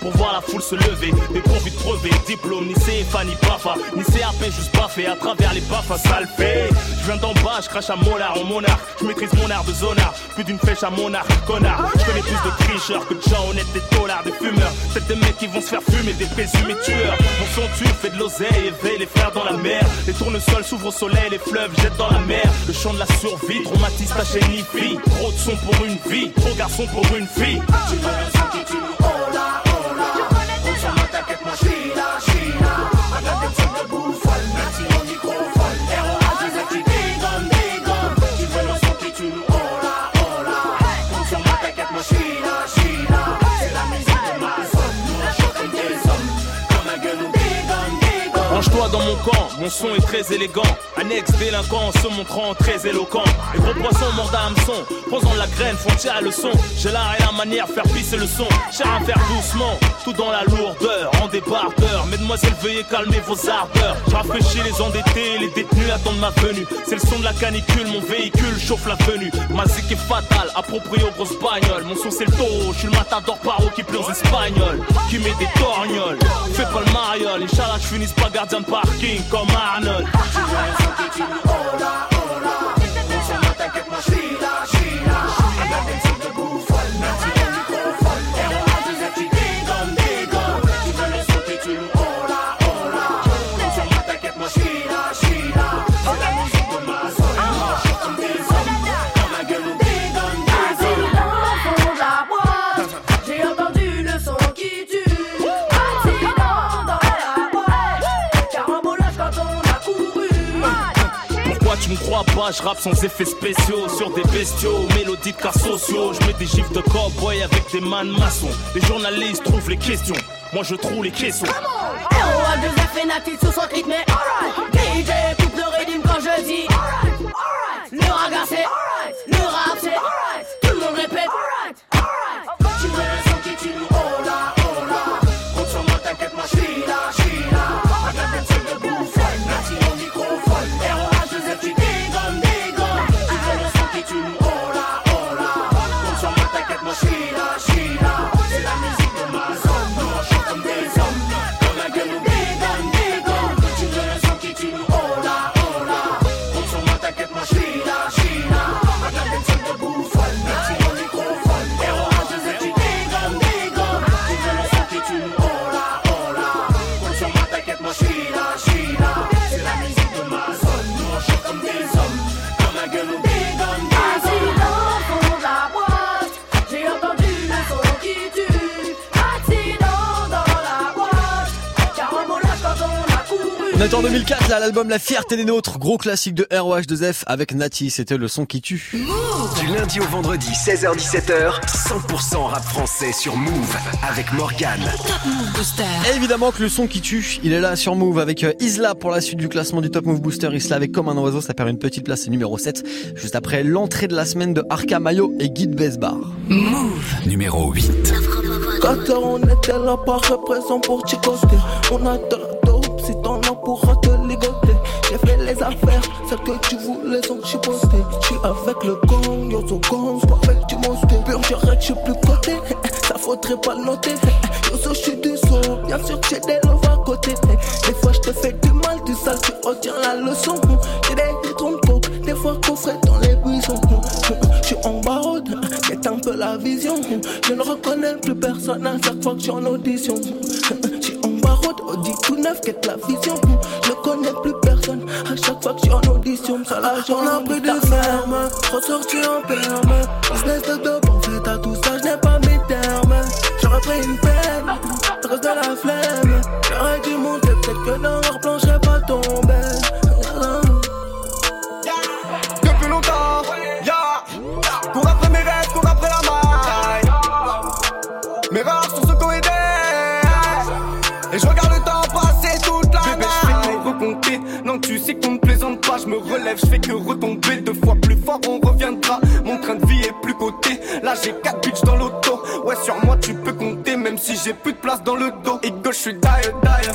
pour 0.00 0.10
voir 0.12 0.32
la 0.32 0.40
foule 0.40 0.62
se 0.62 0.74
lever. 0.74 1.12
Des 1.32 1.40
de 1.40 1.76
brevet, 1.76 2.10
diplôme, 2.26 2.66
ni 2.66 2.74
CFA, 2.74 3.24
ni 3.24 3.34
PAFA, 3.36 3.74
ni 3.96 4.02
CAP, 4.02 4.44
juste 4.44 4.74
baffé 4.74 5.06
à 5.06 5.16
travers 5.16 5.52
les 5.54 5.60
baffes, 5.62 5.92
ça 6.02 6.20
le 6.20 6.26
fait. 6.26 6.68
Je 7.00 7.06
viens 7.06 7.16
d'en 7.16 7.32
bas, 7.34 7.60
je 7.62 7.68
crache 7.68 7.90
à 7.90 7.96
Mollard, 7.96 8.38
en 8.40 8.44
monarque. 8.44 8.80
Je 9.00 9.06
maîtrise 9.06 9.32
mon 9.34 9.50
art 9.50 9.64
de 9.64 9.72
zonard, 9.72 10.14
plus 10.34 10.44
d'une 10.44 10.58
flèche 10.58 10.82
à 10.82 10.90
mon 10.90 11.12
arc, 11.14 11.28
connard. 11.46 11.90
Je 11.98 12.04
connais 12.04 12.22
plus 12.22 12.32
de 12.32 12.56
tricheurs 12.58 13.06
que 13.06 13.14
de 13.14 13.22
gens 13.22 13.48
honnêtes, 13.50 13.72
des 13.72 13.96
dollars, 13.96 14.22
des 14.24 14.32
fumeurs. 14.32 14.72
C'est 14.92 15.06
des 15.06 15.16
mecs 15.16 15.38
qui 15.38 15.46
vont 15.46 15.60
se 15.60 15.68
faire 15.68 15.82
fumer, 15.82 16.12
des 16.12 16.26
présumés 16.26 16.76
tueurs. 16.84 17.16
Mon 17.38 17.62
son 17.62 17.68
tue, 17.78 17.88
fait 18.00 18.10
de 18.10 18.18
l'oseille, 18.18 18.66
éveille 18.66 18.98
les 18.98 19.06
frères 19.06 19.32
dans 19.32 19.44
la 19.44 19.52
mer. 19.52 19.82
Les 20.06 20.12
tournesols 20.12 20.64
s'ouvrent 20.64 20.88
au 20.88 20.92
soleil, 20.92 21.30
les 21.30 21.38
fleuves 21.38 21.74
jettent 21.80 21.96
dans 21.96 22.10
la 22.10 22.20
mer. 22.20 22.44
Le 22.66 22.72
chant 22.72 22.92
de 22.92 22.98
la 22.98 23.06
survie, 23.06 23.62
traumatise 23.62 24.08
ta 24.08 24.24
chaîne. 24.24 24.48
Trop 25.16 25.32
de 25.32 25.36
son 25.36 25.56
pour 25.56 25.84
une 25.84 25.98
vie, 26.10 26.30
trop 26.32 26.54
garçon 26.54 26.86
pour 26.86 27.04
une 27.16 27.26
fille. 27.26 27.60
Dans 48.86 49.00
mon 49.00 49.16
camp, 49.16 49.48
mon 49.58 49.68
son 49.68 49.88
est 49.96 50.00
très 50.00 50.32
élégant. 50.32 50.62
Annexe 50.96 51.32
délinquant 51.32 51.88
en 51.88 51.92
se 51.92 52.08
montrant 52.08 52.54
très 52.54 52.86
éloquent. 52.86 53.24
Les 53.54 53.60
gros 53.60 53.74
poissons 53.74 54.12
mordent 54.14 54.34
à 54.34 54.46
hameçon, 54.46 54.84
posant 55.10 55.34
la 55.34 55.46
graine, 55.48 55.76
font 55.76 56.08
à 56.08 56.20
leçon. 56.20 56.50
J'ai 56.76 56.90
l'art 56.90 57.14
et 57.18 57.22
la 57.22 57.32
manière, 57.32 57.66
faire 57.66 57.82
pisser 57.94 58.16
le 58.16 58.26
son. 58.26 58.46
Cher 58.70 58.86
à 58.88 59.04
faire 59.04 59.20
doucement, 59.28 59.76
tout 60.04 60.12
dans 60.12 60.30
la 60.30 60.44
lourdeur, 60.44 61.10
en 61.22 61.28
débardeur. 61.28 62.06
Mesdemoiselles, 62.06 62.54
veuillez 62.62 62.84
calmer 62.88 63.20
vos 63.26 63.50
ardeurs. 63.50 63.96
Rafraîchis 64.12 64.62
les 64.64 64.80
endettés, 64.80 65.38
les 65.40 65.50
détenus 65.50 65.90
attendent 65.92 66.20
ma 66.20 66.30
venue. 66.30 66.66
C'est 66.86 66.94
le 66.94 67.00
son 67.00 67.18
de 67.18 67.24
la 67.24 67.32
canicule, 67.32 67.86
mon 67.88 68.00
véhicule 68.00 68.58
chauffe 68.60 68.86
la 68.86 68.94
venue. 69.10 69.32
Ma 69.50 69.66
zik 69.66 69.90
est 69.90 69.96
fatale, 69.96 70.50
approprié 70.54 71.04
aux 71.04 71.12
grosses 71.12 71.38
bagnoles. 71.38 71.84
Mon 71.84 71.96
son 71.96 72.10
c'est 72.10 72.26
le 72.26 72.32
taureau, 72.32 72.72
je 72.72 72.78
suis 72.78 72.88
le 72.88 72.92
matador 72.92 73.38
paro 73.38 73.68
qui 73.74 73.82
plaît 73.82 73.98
aux 73.98 74.10
espagnols. 74.10 74.80
Qui 75.10 75.18
met 75.18 75.34
des 75.38 75.48
torgnoles, 75.60 76.18
fais 76.52 76.64
pas 76.64 76.82
le 76.86 76.92
mariole. 76.92 77.42
Inch'Allah, 77.42 77.78
je 77.80 77.86
finisse 77.86 78.12
pas 78.12 78.30
gardien 78.30 78.60
de 78.60 78.67
parking 78.68 79.22
comme 79.30 79.48
Arnold. 79.50 80.06
je 112.50 112.62
rappe 112.62 112.78
sans 112.78 112.92
effets 113.04 113.24
spéciaux 113.24 113.88
sur 113.88 114.10
des 114.10 114.22
bestiaux, 114.22 114.86
mélodies 114.94 115.32
de 115.32 115.36
cas 115.36 115.52
sociaux. 115.52 116.12
Je 116.12 116.26
mets 116.26 116.32
des 116.34 116.46
gifs 116.46 116.70
de 116.72 116.80
cowboy 116.80 117.42
avec 117.42 117.70
des 117.72 117.80
man 117.80 118.08
maçons. 118.18 118.50
Les 118.74 118.80
journalistes 118.80 119.44
trouvent 119.44 119.68
les 119.68 119.76
questions, 119.76 120.14
moi 120.52 120.62
je 120.62 120.74
trouve 120.74 121.04
les 121.04 121.10
caissons. 121.10 121.46
ROA 121.46 122.56
2 122.62 122.68
F 122.68 123.02
et 123.02 123.06
Nati 123.06 123.30
sous 123.44 123.52
son 123.52 123.66
rythme, 123.72 123.92
alright. 123.92 125.06
DJ 125.06 125.42
coupe 125.42 125.56
le 125.56 125.78
rythme 125.78 126.02
quand 126.02 126.20
je 126.20 126.42
dis 126.42 126.66
alright. 126.70 127.20
alright. 127.20 127.92
Le 127.92 128.12
raga 128.12 128.44
c'est 128.48 128.56
alright. 128.56 128.87
Est 183.90 183.94
en 183.94 184.02
2004, 184.02 184.48
là, 184.48 184.60
l'album 184.60 184.88
La 184.88 184.98
Fierté 184.98 185.36
des 185.36 185.44
Nôtres, 185.44 185.78
gros 185.78 185.98
classique 185.98 186.34
de 186.34 186.44
ROH2F 186.50 187.22
avec 187.26 187.54
Nati, 187.54 187.90
c'était 187.90 188.16
le 188.16 188.28
son 188.28 188.44
qui 188.44 188.60
tue. 188.60 188.92
Du 189.60 189.66
lundi 189.66 190.00
au 190.00 190.04
vendredi, 190.04 190.48
16h17h, 190.50 191.60
100% 191.66 192.36
rap 192.36 192.64
français 192.64 193.12
sur 193.12 193.36
Move 193.36 193.76
avec 194.06 194.32
Morgane. 194.32 194.80
Top 195.06 195.16
Move 195.26 195.52
Booster. 195.54 195.82
Et 196.10 196.16
évidemment 196.16 196.50
que 196.50 196.62
le 196.62 196.68
son 196.68 196.86
qui 196.86 197.00
tue, 197.00 197.38
il 197.42 197.52
est 197.52 197.60
là 197.60 197.76
sur 197.76 197.94
Move 197.94 198.18
avec 198.18 198.44
euh, 198.44 198.52
Isla 198.60 198.94
pour 198.94 199.10
la 199.10 199.20
suite 199.20 199.38
du 199.38 199.48
classement 199.48 199.80
du 199.80 199.90
Top 199.90 200.04
Move 200.04 200.20
Booster. 200.20 200.50
Isla 200.52 200.76
avec 200.76 200.92
Comme 200.92 201.08
un 201.08 201.16
oiseau, 201.16 201.40
ça 201.40 201.54
perd 201.54 201.68
une 201.68 201.78
petite 201.78 202.04
place, 202.04 202.22
c'est 202.24 202.30
numéro 202.30 202.58
7. 202.58 202.84
Juste 203.14 203.36
après 203.36 203.62
l'entrée 203.62 204.08
de 204.08 204.14
la 204.14 204.26
semaine 204.26 204.52
de 204.52 204.62
Arca 204.68 204.98
Mayo 204.98 205.32
et 205.38 205.48
Guide 205.48 205.74
Besbar. 205.74 206.18
Move. 206.48 207.26
Numéro 207.26 207.72
8. 207.72 208.12
Quand 208.82 209.10
on 209.10 209.38
était 209.38 209.72
là 209.72 209.96
par 210.04 210.20
présent 210.44 210.78
pour 210.78 211.04
On 211.90 212.06
a 212.06 212.18
les 215.48 215.62
affaires, 215.62 216.02
celles 216.28 216.38
que 216.40 216.68
tu 216.68 216.76
voulais 216.76 217.22
sont 217.26 217.42
chiposté 217.42 217.96
J'suis 218.22 218.36
avec 218.44 218.84
le 218.84 219.00
gang, 219.06 219.50
yo 219.50 219.66
so 219.66 219.80
gang, 219.90 220.20
pas 220.20 220.38
avec 220.44 220.66
du 220.66 220.76
monstre 220.76 221.06
Pur 221.24 221.40
direct, 221.40 221.82
j'suis 221.82 221.94
plus 222.04 222.14
coté, 222.26 222.52
ça 223.02 223.14
faudrait 223.16 223.56
pas 223.56 223.74
le 223.74 223.84
noter. 223.84 224.10
Yo 224.70 224.76
so 224.76 224.92
j'suis 224.92 225.16
du 225.16 225.36
son, 225.36 225.82
bien 225.86 225.98
sûr 226.04 226.20
que 226.20 226.28
j'ai 226.28 226.40
des 226.40 226.58
love 226.66 226.84
à 226.84 226.96
côté. 227.04 227.32
Des 227.86 227.94
fois 227.94 228.12
j'te 228.12 228.32
fais 228.32 228.52
du 228.52 228.72
mal, 228.72 229.02
du 229.06 229.14
sale, 229.14 229.38
tu 229.42 229.52
retiens 229.66 229.94
la 230.02 230.16
leçon. 230.16 230.56
J'ai 231.08 231.14
des 231.14 231.54
trompes, 231.54 232.06
des 232.24 232.34
fois 232.34 232.56
coffré 232.66 232.92
dans 233.06 233.18
les 233.18 233.36
buissons. 233.36 233.80
J'suis 234.62 234.76
en 234.84 235.00
barode, 235.00 235.48
c'est 235.86 236.06
un 236.06 236.18
peu 236.18 236.36
la 236.36 236.58
vision. 236.58 236.96
Je 237.46 237.54
ne 237.54 237.62
reconnais 237.62 238.16
plus 238.16 238.34
personne 238.34 238.86
à 238.86 238.96
chaque 239.02 239.22
fois 239.22 239.34
que 239.34 239.40
j'suis 239.40 239.50
en 239.50 239.64
audition. 239.64 240.14
J'suis 241.00 241.18
en 241.24 241.28
barode, 241.40 241.80
Audi 241.86 242.12
tout 242.22 242.36
neuf, 242.36 242.60
quête 242.60 242.84
la 242.84 242.96
vision. 242.96 243.34
Je 243.84 243.92
connais 244.02 244.32
plus 244.42 244.52
personne 244.52 244.67
à 245.24 245.36
chaque 245.36 245.62
fois 245.62 245.74
que 245.74 245.80
j'suis 245.80 245.92
en 245.92 246.00
audition 246.12 246.64
Ça 246.64 246.80
là 246.80 246.94
j'en 247.06 247.22
ai 247.22 247.44
pris 247.44 247.60
de 247.60 247.86
ferme, 247.86 248.36
ressorti 248.72 249.16
en 249.18 249.46
perme. 249.46 249.94
Business 250.32 250.62
de 250.62 250.82
dope, 250.82 251.08
en 251.08 251.20
fait 251.20 251.48
à 251.48 251.58
tout 251.58 251.74
ça 251.74 251.98
je 251.98 252.04
n'ai 252.04 252.16
pas 252.16 252.38
mes 252.40 252.60
termes 252.68 253.14
J'aurais 253.62 253.80
pris 253.80 254.02
une 254.04 254.18
peine, 254.18 254.70
reste 255.28 255.42
de 255.42 255.48
la 255.48 255.76
flemme. 255.76 256.40
J'aurais 256.68 257.00
dû 257.00 257.16
monter, 257.16 257.48
peut-être 257.62 257.84
que 257.84 258.02
dans 258.02 258.20
leur 258.20 258.40
plan 258.40 258.58
j'serais 258.58 258.80
pas 258.80 259.00
tombé 259.06 260.07
tu 274.76 274.98
sais 274.98 275.14
qu'on 275.14 275.32
ne 275.32 275.38
plaisante 275.38 275.80
pas. 275.86 275.96
Je 275.96 276.06
me 276.06 276.18
relève, 276.18 276.58
je 276.62 276.66
fais 276.66 276.78
que 276.78 276.92
retomber. 276.92 277.56
Deux 277.62 277.72
fois 277.72 277.94
plus 277.94 278.16
fort, 278.16 278.40
on 278.46 278.60
reviendra. 278.60 279.20
Mon 279.44 279.56
train 279.58 279.76
de 279.76 279.86
vie 279.86 280.00
est 280.02 280.14
plus 280.20 280.34
coté. 280.34 280.78
Là, 281.02 281.14
j'ai 281.22 281.32
quatre 281.42 281.60
bitches 281.62 281.82
dans 281.84 281.96
l'auto. 281.96 282.42
Ouais, 282.64 282.76
sur 282.84 282.96
moi, 283.04 283.16
tu 283.16 283.32
peux 283.32 283.52
compter. 283.52 283.96
Même 283.96 284.18
si 284.18 284.36
j'ai 284.36 284.52
plus 284.52 284.72
de 284.74 284.78
place 284.78 285.02
dans 285.02 285.16
le 285.16 285.30
dos. 285.44 285.58
Et 285.62 285.70
gauche, 285.70 285.94
je 285.96 286.00
suis 286.00 286.14
die, 286.14 286.50
die. 286.62 286.90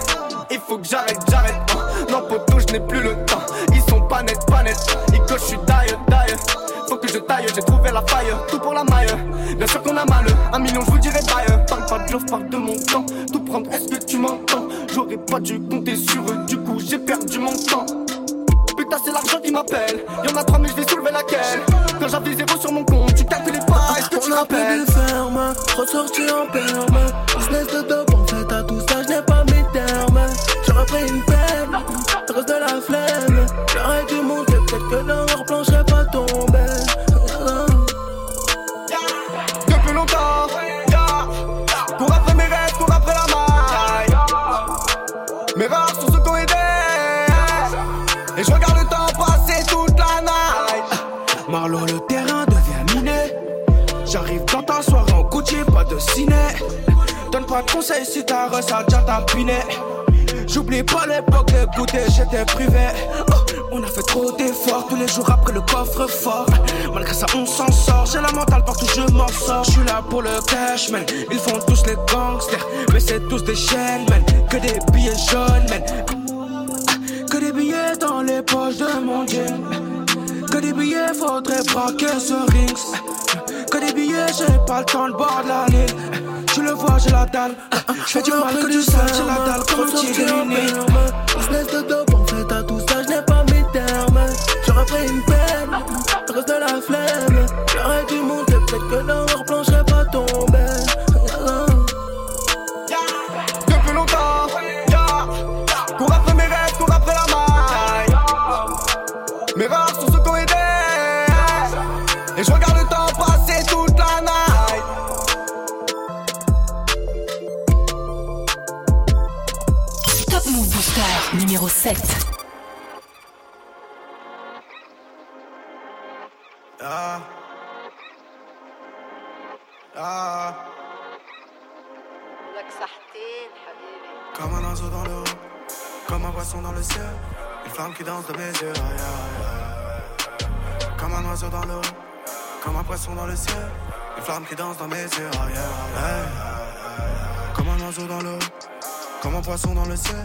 Il 0.52 0.60
faut 0.60 0.78
que 0.78 0.88
j'arrête, 0.88 1.20
j'arrête. 1.32 1.56
hein. 1.72 2.06
Non, 2.12 2.22
poteau, 2.28 2.60
je 2.60 2.74
n'ai 2.74 2.80
plus 2.80 3.02
le 3.02 3.14
temps. 3.26 3.42
Ils 3.74 3.82
sont 3.90 4.02
pas 4.02 4.22
nets, 4.22 4.46
pas 4.46 4.62
nets. 4.62 4.76
Et 5.14 5.18
gauche, 5.18 5.40
je 5.42 5.46
suis 5.46 5.58
die, 5.58 5.96
die. 6.08 6.34
Faut 6.90 6.98
que 6.98 7.08
je 7.08 7.18
taille, 7.18 7.46
j'ai 7.56 7.62
trouvé 7.62 7.90
la 7.92 8.04
faille. 8.06 8.28
Tout 8.50 8.60
pour 8.60 8.74
la 8.74 8.84
maille. 8.84 9.08
Bien 9.58 9.68
sûr 9.68 9.82
qu'on 9.82 9.96
a 9.98 10.06
mal. 10.06 10.26
Un 10.52 10.60
million, 10.60 10.82
je 10.86 10.92
vous 10.92 11.00
dirai 11.00 11.20
bye. 11.22 11.66
Parle 11.68 11.86
pas 11.88 12.00
de 12.00 12.30
parle 12.30 12.50
de 12.50 12.58
mon 12.58 12.76
temps. 12.76 13.06
Tout 13.32 13.40
prendre, 13.40 13.72
est-ce 13.72 13.88
que 13.88 14.06
tu 14.06 14.18
m'entends? 14.18 14.68
J'aurais 14.94 15.18
pas 15.18 15.40
dû 15.40 15.60
compter 15.60 15.96
sur 15.96 16.22
eux. 16.30 16.46
Du 16.48 16.58
coup, 16.58 16.78
j'ai 16.80 16.98
perdu 17.00 17.40
mon 17.40 17.52
temps. 17.54 17.86
Putain, 18.78 18.98
c'est 19.04 19.12
l'argent 19.12 19.40
qui 19.44 19.52
m'appelle. 19.52 20.04
Y'en 20.24 20.36
a 20.40 20.44
trois, 20.44 20.60
mais 20.60 20.68
je 20.70 20.76
vais 20.76 20.88
soulever 20.88 21.12
laquelle. 21.12 21.62
Quand 22.00 22.08
j'avais 22.08 22.34
zéro 22.36 22.60
sur 22.60 22.72
mon 22.72 22.84
compte, 22.84 23.14
tu 23.16 23.24
calculais 23.26 23.60
pas. 23.68 23.96
Est-ce 23.98 24.10
que 24.10 24.16
tu 24.18 24.32
On 24.32 24.36
a 24.36 24.46
plus 24.46 24.58
rappelles? 24.58 24.86
de 24.86 24.92
ferme, 24.92 25.54
ressorti 25.78 26.22
en 26.32 26.52
perme 26.52 26.98
Business 27.38 27.68
de 27.68 27.88
dope, 27.88 28.14
en 28.14 28.26
fait 28.28 28.54
à 28.54 28.64
tout 28.64 28.80
ça 28.88 29.02
je 29.04 29.08
n'ai 29.10 29.22
pas 29.22 29.44
mes 29.46 29.64
termes 29.74 30.20
J'aurais 30.68 30.86
pris 30.86 31.02
une 31.08 31.22
peine, 31.24 31.78
reste 32.36 32.48
de 32.48 32.54
la 32.54 32.82
flemme 32.82 33.46
J'aurais 33.74 34.06
dû 34.06 34.22
monter, 34.22 34.54
peut-être 34.68 34.90
que 34.90 35.08
dans 35.08 35.26
leur 35.26 35.46
plan 35.46 35.64
j'serais 35.64 35.84
pas 35.86 36.06
tombé 36.06 36.60
Donne 57.34 57.48
pas 57.48 57.64
de 57.64 57.72
conseils 57.72 58.06
si 58.06 58.24
ta 58.24 58.48
re, 58.48 58.62
ça 58.62 58.78
a 58.78 58.84
déjà 58.84 59.02
tapiné 59.02 59.58
J'oublie 60.48 60.84
pas 60.84 61.08
l'époque 61.08 61.48
de 61.48 61.66
goûter, 61.76 62.04
j'étais 62.16 62.46
privé. 62.46 62.90
Oh, 63.28 63.34
On 63.72 63.82
a 63.82 63.88
fait 63.88 64.04
trop 64.04 64.32
d'efforts 64.34 64.86
tous 64.88 64.96
les 64.96 65.08
jours 65.08 65.28
après 65.32 65.52
le 65.52 65.62
coffre 65.62 66.06
fort 66.06 66.46
Malgré 66.94 67.12
ça 67.12 67.26
on 67.36 67.48
s'en 67.48 67.72
sort, 67.72 68.06
j'ai 68.06 68.22
la 68.22 68.32
mentale 68.34 68.64
partout 68.64 68.86
je 68.96 69.12
m'en 69.12 69.28
sors. 69.30 69.64
Je 69.64 69.72
suis 69.72 69.84
là 69.84 70.04
pour 70.08 70.22
le 70.22 70.30
cash 70.48 70.92
man, 70.92 71.04
ils 71.32 71.40
font 71.40 71.58
tous 71.66 71.84
les 71.88 71.96
gangsters 72.14 72.68
Mais 72.94 73.00
c'est 73.00 73.28
tous 73.28 73.44
des 73.44 73.56
chaînes 73.56 74.06
man, 74.12 74.24
que 74.48 74.58
des 74.58 74.80
billets 74.92 75.18
jaunes 75.32 75.66
man. 75.72 75.84
Que 77.32 77.38
des 77.40 77.52
billets 77.52 77.98
dans 78.00 78.22
les 78.22 78.44
poches 78.44 78.78
de 78.78 79.04
mon 79.04 79.26
jean 79.26 79.60
que 80.52 80.60
des 80.60 80.72
billets, 80.72 81.16
faudrait 81.16 81.64
braquer 81.64 82.20
ce 82.20 82.36
rings. 82.52 83.66
Que 83.72 83.84
des 83.84 83.92
billets, 83.92 84.28
j'ai 84.38 84.54
pas 84.68 84.82
le 84.82 84.86
temps 84.86 85.08
de 85.08 85.14
boire 85.14 85.42
de 85.44 85.50
la 85.50 85.66
ligne. 85.66 86.33
Tu 86.54 86.62
le 86.62 86.72
vois, 86.74 87.00
j'ai 87.00 87.10
la 87.10 87.26
dalle. 87.26 87.56
Je 88.06 88.12
fais 88.12 88.22
du 88.22 88.30
mal 88.30 88.54
que 88.54 88.68
du 88.70 88.84
sale, 88.84 89.08
j'ai 89.12 89.26
la 89.26 89.44
dalle 89.44 89.66
comme 89.68 89.90
un 89.90 90.00
tigre 90.00 90.46
Business 91.36 91.68
de 91.68 91.82
dope, 91.90 92.14
en 92.14 92.26
fait, 92.28 92.54
à 92.54 92.62
tout 92.62 92.80
ça, 92.80 93.02
je 93.02 93.10
n'ai 93.10 93.22
pas 93.24 93.44
mes 93.46 93.66
termes. 93.74 94.20
J'aurais 94.64 94.86
pris 94.86 95.08
une 95.08 95.24
peine, 95.24 95.72
reste 96.32 96.48
de 96.48 96.54
la 96.54 96.68
flemme. 96.80 97.46
J'aurais 97.74 98.06
dû 98.06 98.20
monter, 98.22 98.54
peut-être 98.68 98.88
que 98.88 99.08
dans 99.08 99.26
leur 99.26 99.46
plan, 99.46 99.64
j'serais 99.64 99.84
pas 99.84 100.06
tombé. 100.06 100.63
Ah. 126.86 127.22
Ah. 129.96 130.54
Comme 134.36 134.54
un 134.56 134.70
oiseau 134.70 134.90
dans 134.90 135.04
l'eau, 135.06 135.24
comme 136.08 136.26
un 136.26 136.32
poisson 136.32 136.62
dans 136.62 136.74
le 136.74 136.84
ciel, 136.84 137.06
une 137.66 137.72
flamme 137.72 137.94
qui 137.94 138.04
danse 138.04 138.26
de 138.28 138.34
mes 138.34 138.48
yeux. 138.48 138.74
Ah, 138.76 138.80
yeah, 138.98 139.06
yeah. 140.40 140.98
Comme 140.98 141.14
un 141.14 141.26
oiseau 141.30 141.48
dans 141.48 141.64
l'eau, 141.66 141.82
comme 142.64 142.76
un 142.76 142.84
poisson 142.84 143.14
dans 143.16 143.28
le 143.28 143.36
ciel, 143.36 143.72
une 144.18 144.24
flamme 144.24 144.46
qui 144.46 144.56
danse 144.56 144.78
dans 144.78 144.88
mes 144.88 145.04
yeux. 145.04 145.30
Ah, 145.40 145.50
yeah. 145.50 145.64
Comme 147.54 147.70
un 147.70 147.86
oiseau 147.86 148.08
dans 148.08 148.22
l'eau, 148.22 148.40
comme 149.22 149.36
un 149.36 149.42
poisson 149.42 149.74
dans 149.74 149.86
le 149.86 149.96
ciel. 149.96 150.24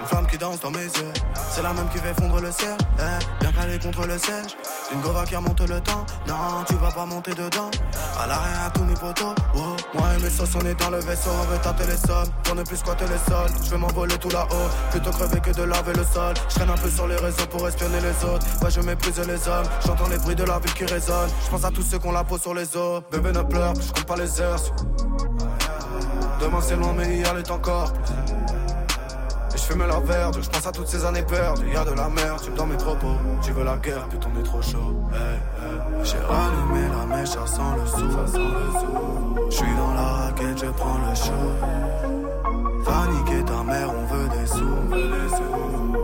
Une 0.00 0.06
femme 0.06 0.26
qui 0.28 0.38
danse 0.38 0.60
dans 0.60 0.70
mes 0.70 0.84
yeux, 0.84 1.12
c'est 1.50 1.60
la 1.60 1.72
même 1.72 1.88
qui 1.88 1.98
fait 1.98 2.14
fondre 2.14 2.40
le 2.40 2.52
ciel. 2.52 2.76
Bien 3.40 3.52
calé 3.52 3.80
contre 3.80 4.06
le 4.06 4.16
siège, 4.16 4.56
une 4.92 5.00
gova 5.00 5.24
qui 5.24 5.36
remonte 5.36 5.60
le 5.60 5.80
temps. 5.80 6.04
Non, 6.26 6.64
tu 6.66 6.74
vas 6.76 6.90
pas 6.90 7.04
monter 7.04 7.32
dedans. 7.32 7.70
À 8.18 8.26
l'arrière, 8.26 8.64
à 8.66 8.70
tous 8.70 8.84
mes 8.84 8.94
potos. 8.94 9.34
Oh, 9.54 9.76
moi 9.94 10.14
et 10.16 10.22
mes 10.22 10.30
sauces, 10.30 10.54
on 10.54 10.66
est 10.66 10.74
dans 10.74 10.90
le 10.90 10.98
vaisseau. 11.00 11.30
On 11.30 11.52
veut 11.52 11.58
tâter 11.58 11.84
les 11.86 11.96
sols, 11.96 12.28
pour 12.44 12.54
ne 12.54 12.62
plus 12.62 12.76
squatter 12.76 13.04
les 13.06 13.30
sols. 13.30 13.50
Je 13.64 13.70
vais 13.70 13.78
m'envoler 13.78 14.16
tout 14.18 14.30
là-haut, 14.30 14.68
plutôt 14.90 15.10
crever 15.10 15.40
que 15.40 15.50
de 15.50 15.62
laver 15.62 15.92
le 15.92 16.04
sol. 16.04 16.34
Je 16.48 16.54
traîne 16.54 16.70
un 16.70 16.76
peu 16.76 16.90
sur 16.90 17.06
les 17.06 17.16
réseaux 17.16 17.46
pour 17.50 17.66
espionner 17.68 18.00
les 18.00 18.28
autres. 18.28 18.46
Ouais, 18.62 18.70
je 18.70 18.80
méprise 18.80 19.18
les 19.18 19.48
hommes, 19.48 19.66
j'entends 19.86 20.08
les 20.08 20.18
bruits 20.18 20.36
de 20.36 20.44
la 20.44 20.58
ville 20.58 20.74
qui 20.74 20.84
résonnent. 20.84 21.30
Je 21.44 21.50
pense 21.50 21.64
à 21.64 21.70
tous 21.70 21.82
ceux 21.82 21.98
qu'on 21.98 22.12
la 22.12 22.24
peau 22.24 22.38
sur 22.38 22.54
les 22.54 22.76
os. 22.76 23.02
Bébé 23.10 23.32
ne 23.32 23.42
pleure, 23.42 23.74
je 23.74 23.92
compte 23.92 24.06
pas 24.06 24.16
les 24.16 24.40
heures. 24.40 24.60
Demain 26.40 26.60
c'est 26.60 26.76
loin, 26.76 26.94
mais 26.96 27.16
hier 27.16 27.36
est 27.36 27.50
encore 27.50 27.92
fume 29.68 29.86
la 29.86 30.00
verte, 30.00 30.40
je 30.42 30.48
pense 30.48 30.66
à 30.66 30.72
toutes 30.72 30.88
ces 30.88 31.04
années 31.04 31.22
perdues. 31.22 31.70
Y'a 31.72 31.84
de 31.84 31.92
la 31.92 32.08
merde, 32.08 32.40
tu 32.42 32.50
me 32.50 32.56
dans 32.56 32.66
mes 32.66 32.76
propos. 32.76 33.16
Tu 33.42 33.52
veux 33.52 33.64
la 33.64 33.76
guerre, 33.76 34.08
putain, 34.08 34.28
on 34.34 34.40
est 34.40 34.42
trop 34.42 34.62
chaud. 34.62 34.94
Hey, 35.12 35.18
hey. 35.20 36.04
J'ai 36.04 36.18
rallumé 36.18 36.88
la 36.96 37.16
mèche, 37.16 37.28
ça 37.28 37.46
sent 37.46 37.72
le 37.78 37.86
sou. 37.86 38.08
Je 39.50 39.56
suis 39.56 39.74
dans 39.76 39.94
la 39.94 40.08
raquette, 40.20 40.58
je 40.58 40.70
prends 40.70 40.98
le 41.06 41.14
show. 41.14 41.48
Va 42.86 43.06
niquer 43.12 43.44
ta 43.44 43.62
mère, 43.62 43.90
on 43.90 44.04
veut 44.14 44.28
des 44.28 44.46
sous. 44.46 44.78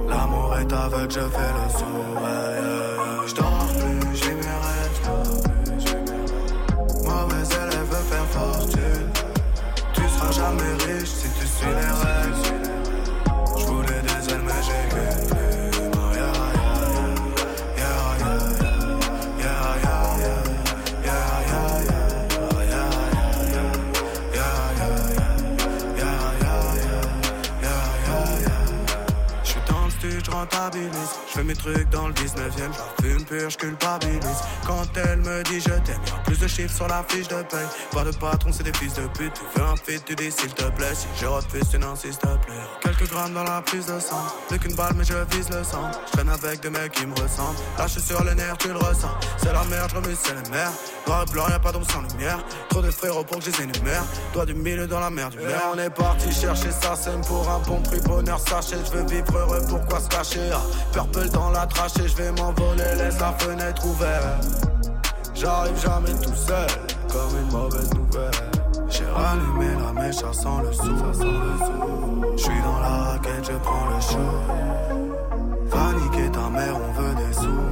L'amour 0.09 0.57
est 0.61 0.72
aveugle, 0.72 1.12
je 1.12 1.20
fais 1.20 1.53
le 1.59 1.66
sou. 1.79 1.94
Hey, 2.18 2.59
hey, 2.59 3.29
Je 3.29 3.35
dors 3.35 3.68
plus, 3.79 4.16
j'ai 4.16 4.35
mes 4.35 4.57
rêves. 4.66 5.00
Mauvais 7.05 7.46
élève 7.62 7.96
faire 8.11 8.27
fortune. 8.27 9.11
Tu 9.94 10.03
seras 10.09 10.33
jamais 10.33 10.72
riche 10.87 11.09
si 11.09 11.29
tu 11.38 11.46
suis 11.46 11.66
les 11.66 11.93
do 30.75 30.89
this. 30.89 31.24
J'rentabilise. 31.35 31.35
J'fais 31.35 31.44
mes 31.44 31.55
trucs 31.55 31.90
dans 31.90 32.09
le 32.09 32.14
19ème, 32.14 32.73
j'fume 32.99 33.25
pur, 33.25 33.51
j'culpabilise. 33.51 34.42
Quand 34.66 34.87
elle 34.97 35.18
me 35.20 35.42
dit 35.44 35.61
je 35.61 35.70
t'aime, 35.70 36.01
y'a 36.07 36.23
plus 36.25 36.38
de 36.38 36.47
chiffres 36.47 36.75
sur 36.75 36.88
la 36.88 37.05
fiche 37.09 37.29
de 37.29 37.42
paye. 37.42 37.66
Pas 37.92 38.05
de 38.05 38.11
patron, 38.12 38.51
c'est 38.53 38.62
des 38.62 38.73
fils 38.73 38.94
de 38.94 39.07
pute. 39.09 39.33
Tu 39.35 39.59
veux 39.59 39.66
un 39.66 39.77
fit, 39.77 40.01
tu 40.05 40.14
dis 40.14 40.31
s'il 40.31 40.53
te 40.55 40.64
plaît. 40.64 40.94
Si 40.94 41.07
je 41.20 41.27
refuse, 41.27 41.68
tu 41.70 41.79
n'insistes 41.79 42.20
plus. 42.20 42.55
Quelques 42.83 43.11
grammes 43.11 43.35
dans 43.35 43.44
la 43.44 43.62
prise 43.62 43.87
de 43.87 43.99
sang. 43.99 44.23
Plus 44.49 44.59
qu'une 44.59 44.75
balle, 44.75 44.94
mais 44.97 45.05
je 45.05 45.14
vise 45.35 45.51
le 45.51 45.64
sang. 45.64 45.90
J'traîne 46.09 46.29
avec 46.29 46.61
des 46.61 46.70
mecs 46.70 46.92
qui 46.92 47.07
me 47.07 47.14
ressemblent. 47.14 47.59
Là, 47.79 47.87
j'suis 47.87 48.01
sur 48.01 48.23
les 48.25 48.35
nerfs, 48.35 48.59
tu 48.59 48.68
le 48.68 48.79
ressens. 48.79 49.14
C'est 49.38 49.53
la 49.53 49.64
merde, 49.64 49.90
j'remue, 49.90 50.16
c'est 50.23 50.35
les 50.35 50.51
mers. 50.51 50.73
Noir 51.07 51.25
et 51.27 51.33
blanc, 51.33 51.49
y'a 51.49 51.59
pas 51.59 51.73
d'ombre 51.73 51.90
sans 51.90 52.03
lumière. 52.03 52.38
Trop 52.68 52.81
de 52.81 52.90
frérots 52.90 53.25
pour 53.25 53.38
que 53.38 53.44
je 53.44 53.51
les 53.51 53.62
énumère. 53.62 54.05
Toi 54.33 54.47
du 54.47 54.55
milieu 54.55 54.87
dans 54.87 55.01
la 55.01 55.11
mer 55.11 55.31
du 55.31 55.38
mer. 55.38 55.61
on 55.75 55.79
est 55.79 55.90
parti 55.90 56.33
chercher 56.33 56.70
ça, 56.70 56.94
c'est 56.97 57.20
pour 57.27 57.49
un 57.49 57.59
bon 57.61 57.81
prix. 57.83 58.01
Bonheur, 58.01 58.40
sachez, 58.40 58.77
je 58.85 58.97
veux 58.97 59.07
vivre 59.07 59.37
heureux, 59.37 59.61
pourquoi 59.68 60.01
se 60.01 60.09
cacher? 60.09 60.51
Ah, 60.53 60.62
dans 61.31 61.51
la 61.51 61.67
trachée, 61.67 62.09
je 62.09 62.17
vais 62.17 62.33
m'envoler, 62.33 62.85
laisse 62.97 63.19
la 63.21 63.33
fenêtre 63.33 63.85
ouverte. 63.87 64.45
J'arrive 65.35 65.81
jamais 65.81 66.15
tout 66.23 66.35
seul, 66.35 66.67
comme 67.11 67.39
une 67.41 67.51
mauvaise 67.53 67.93
nouvelle. 67.95 68.31
J'ai 68.89 69.05
rallumé 69.07 69.69
la 69.81 69.93
mèche, 70.01 70.17
ça 70.17 70.33
sent 70.33 70.49
le 70.63 70.73
sou. 70.73 70.95
Je 72.37 72.43
suis 72.43 72.63
dans 72.63 72.81
la 72.81 72.89
raquette, 72.89 73.45
je 73.45 73.53
prends 73.59 73.87
le 73.95 74.01
show. 74.01 74.33
Va 75.67 75.93
niquer 75.99 76.31
ta 76.31 76.49
mère, 76.51 76.77
on 76.77 76.93
veut 77.01 77.15
des 77.15 77.33
sous. 77.33 77.65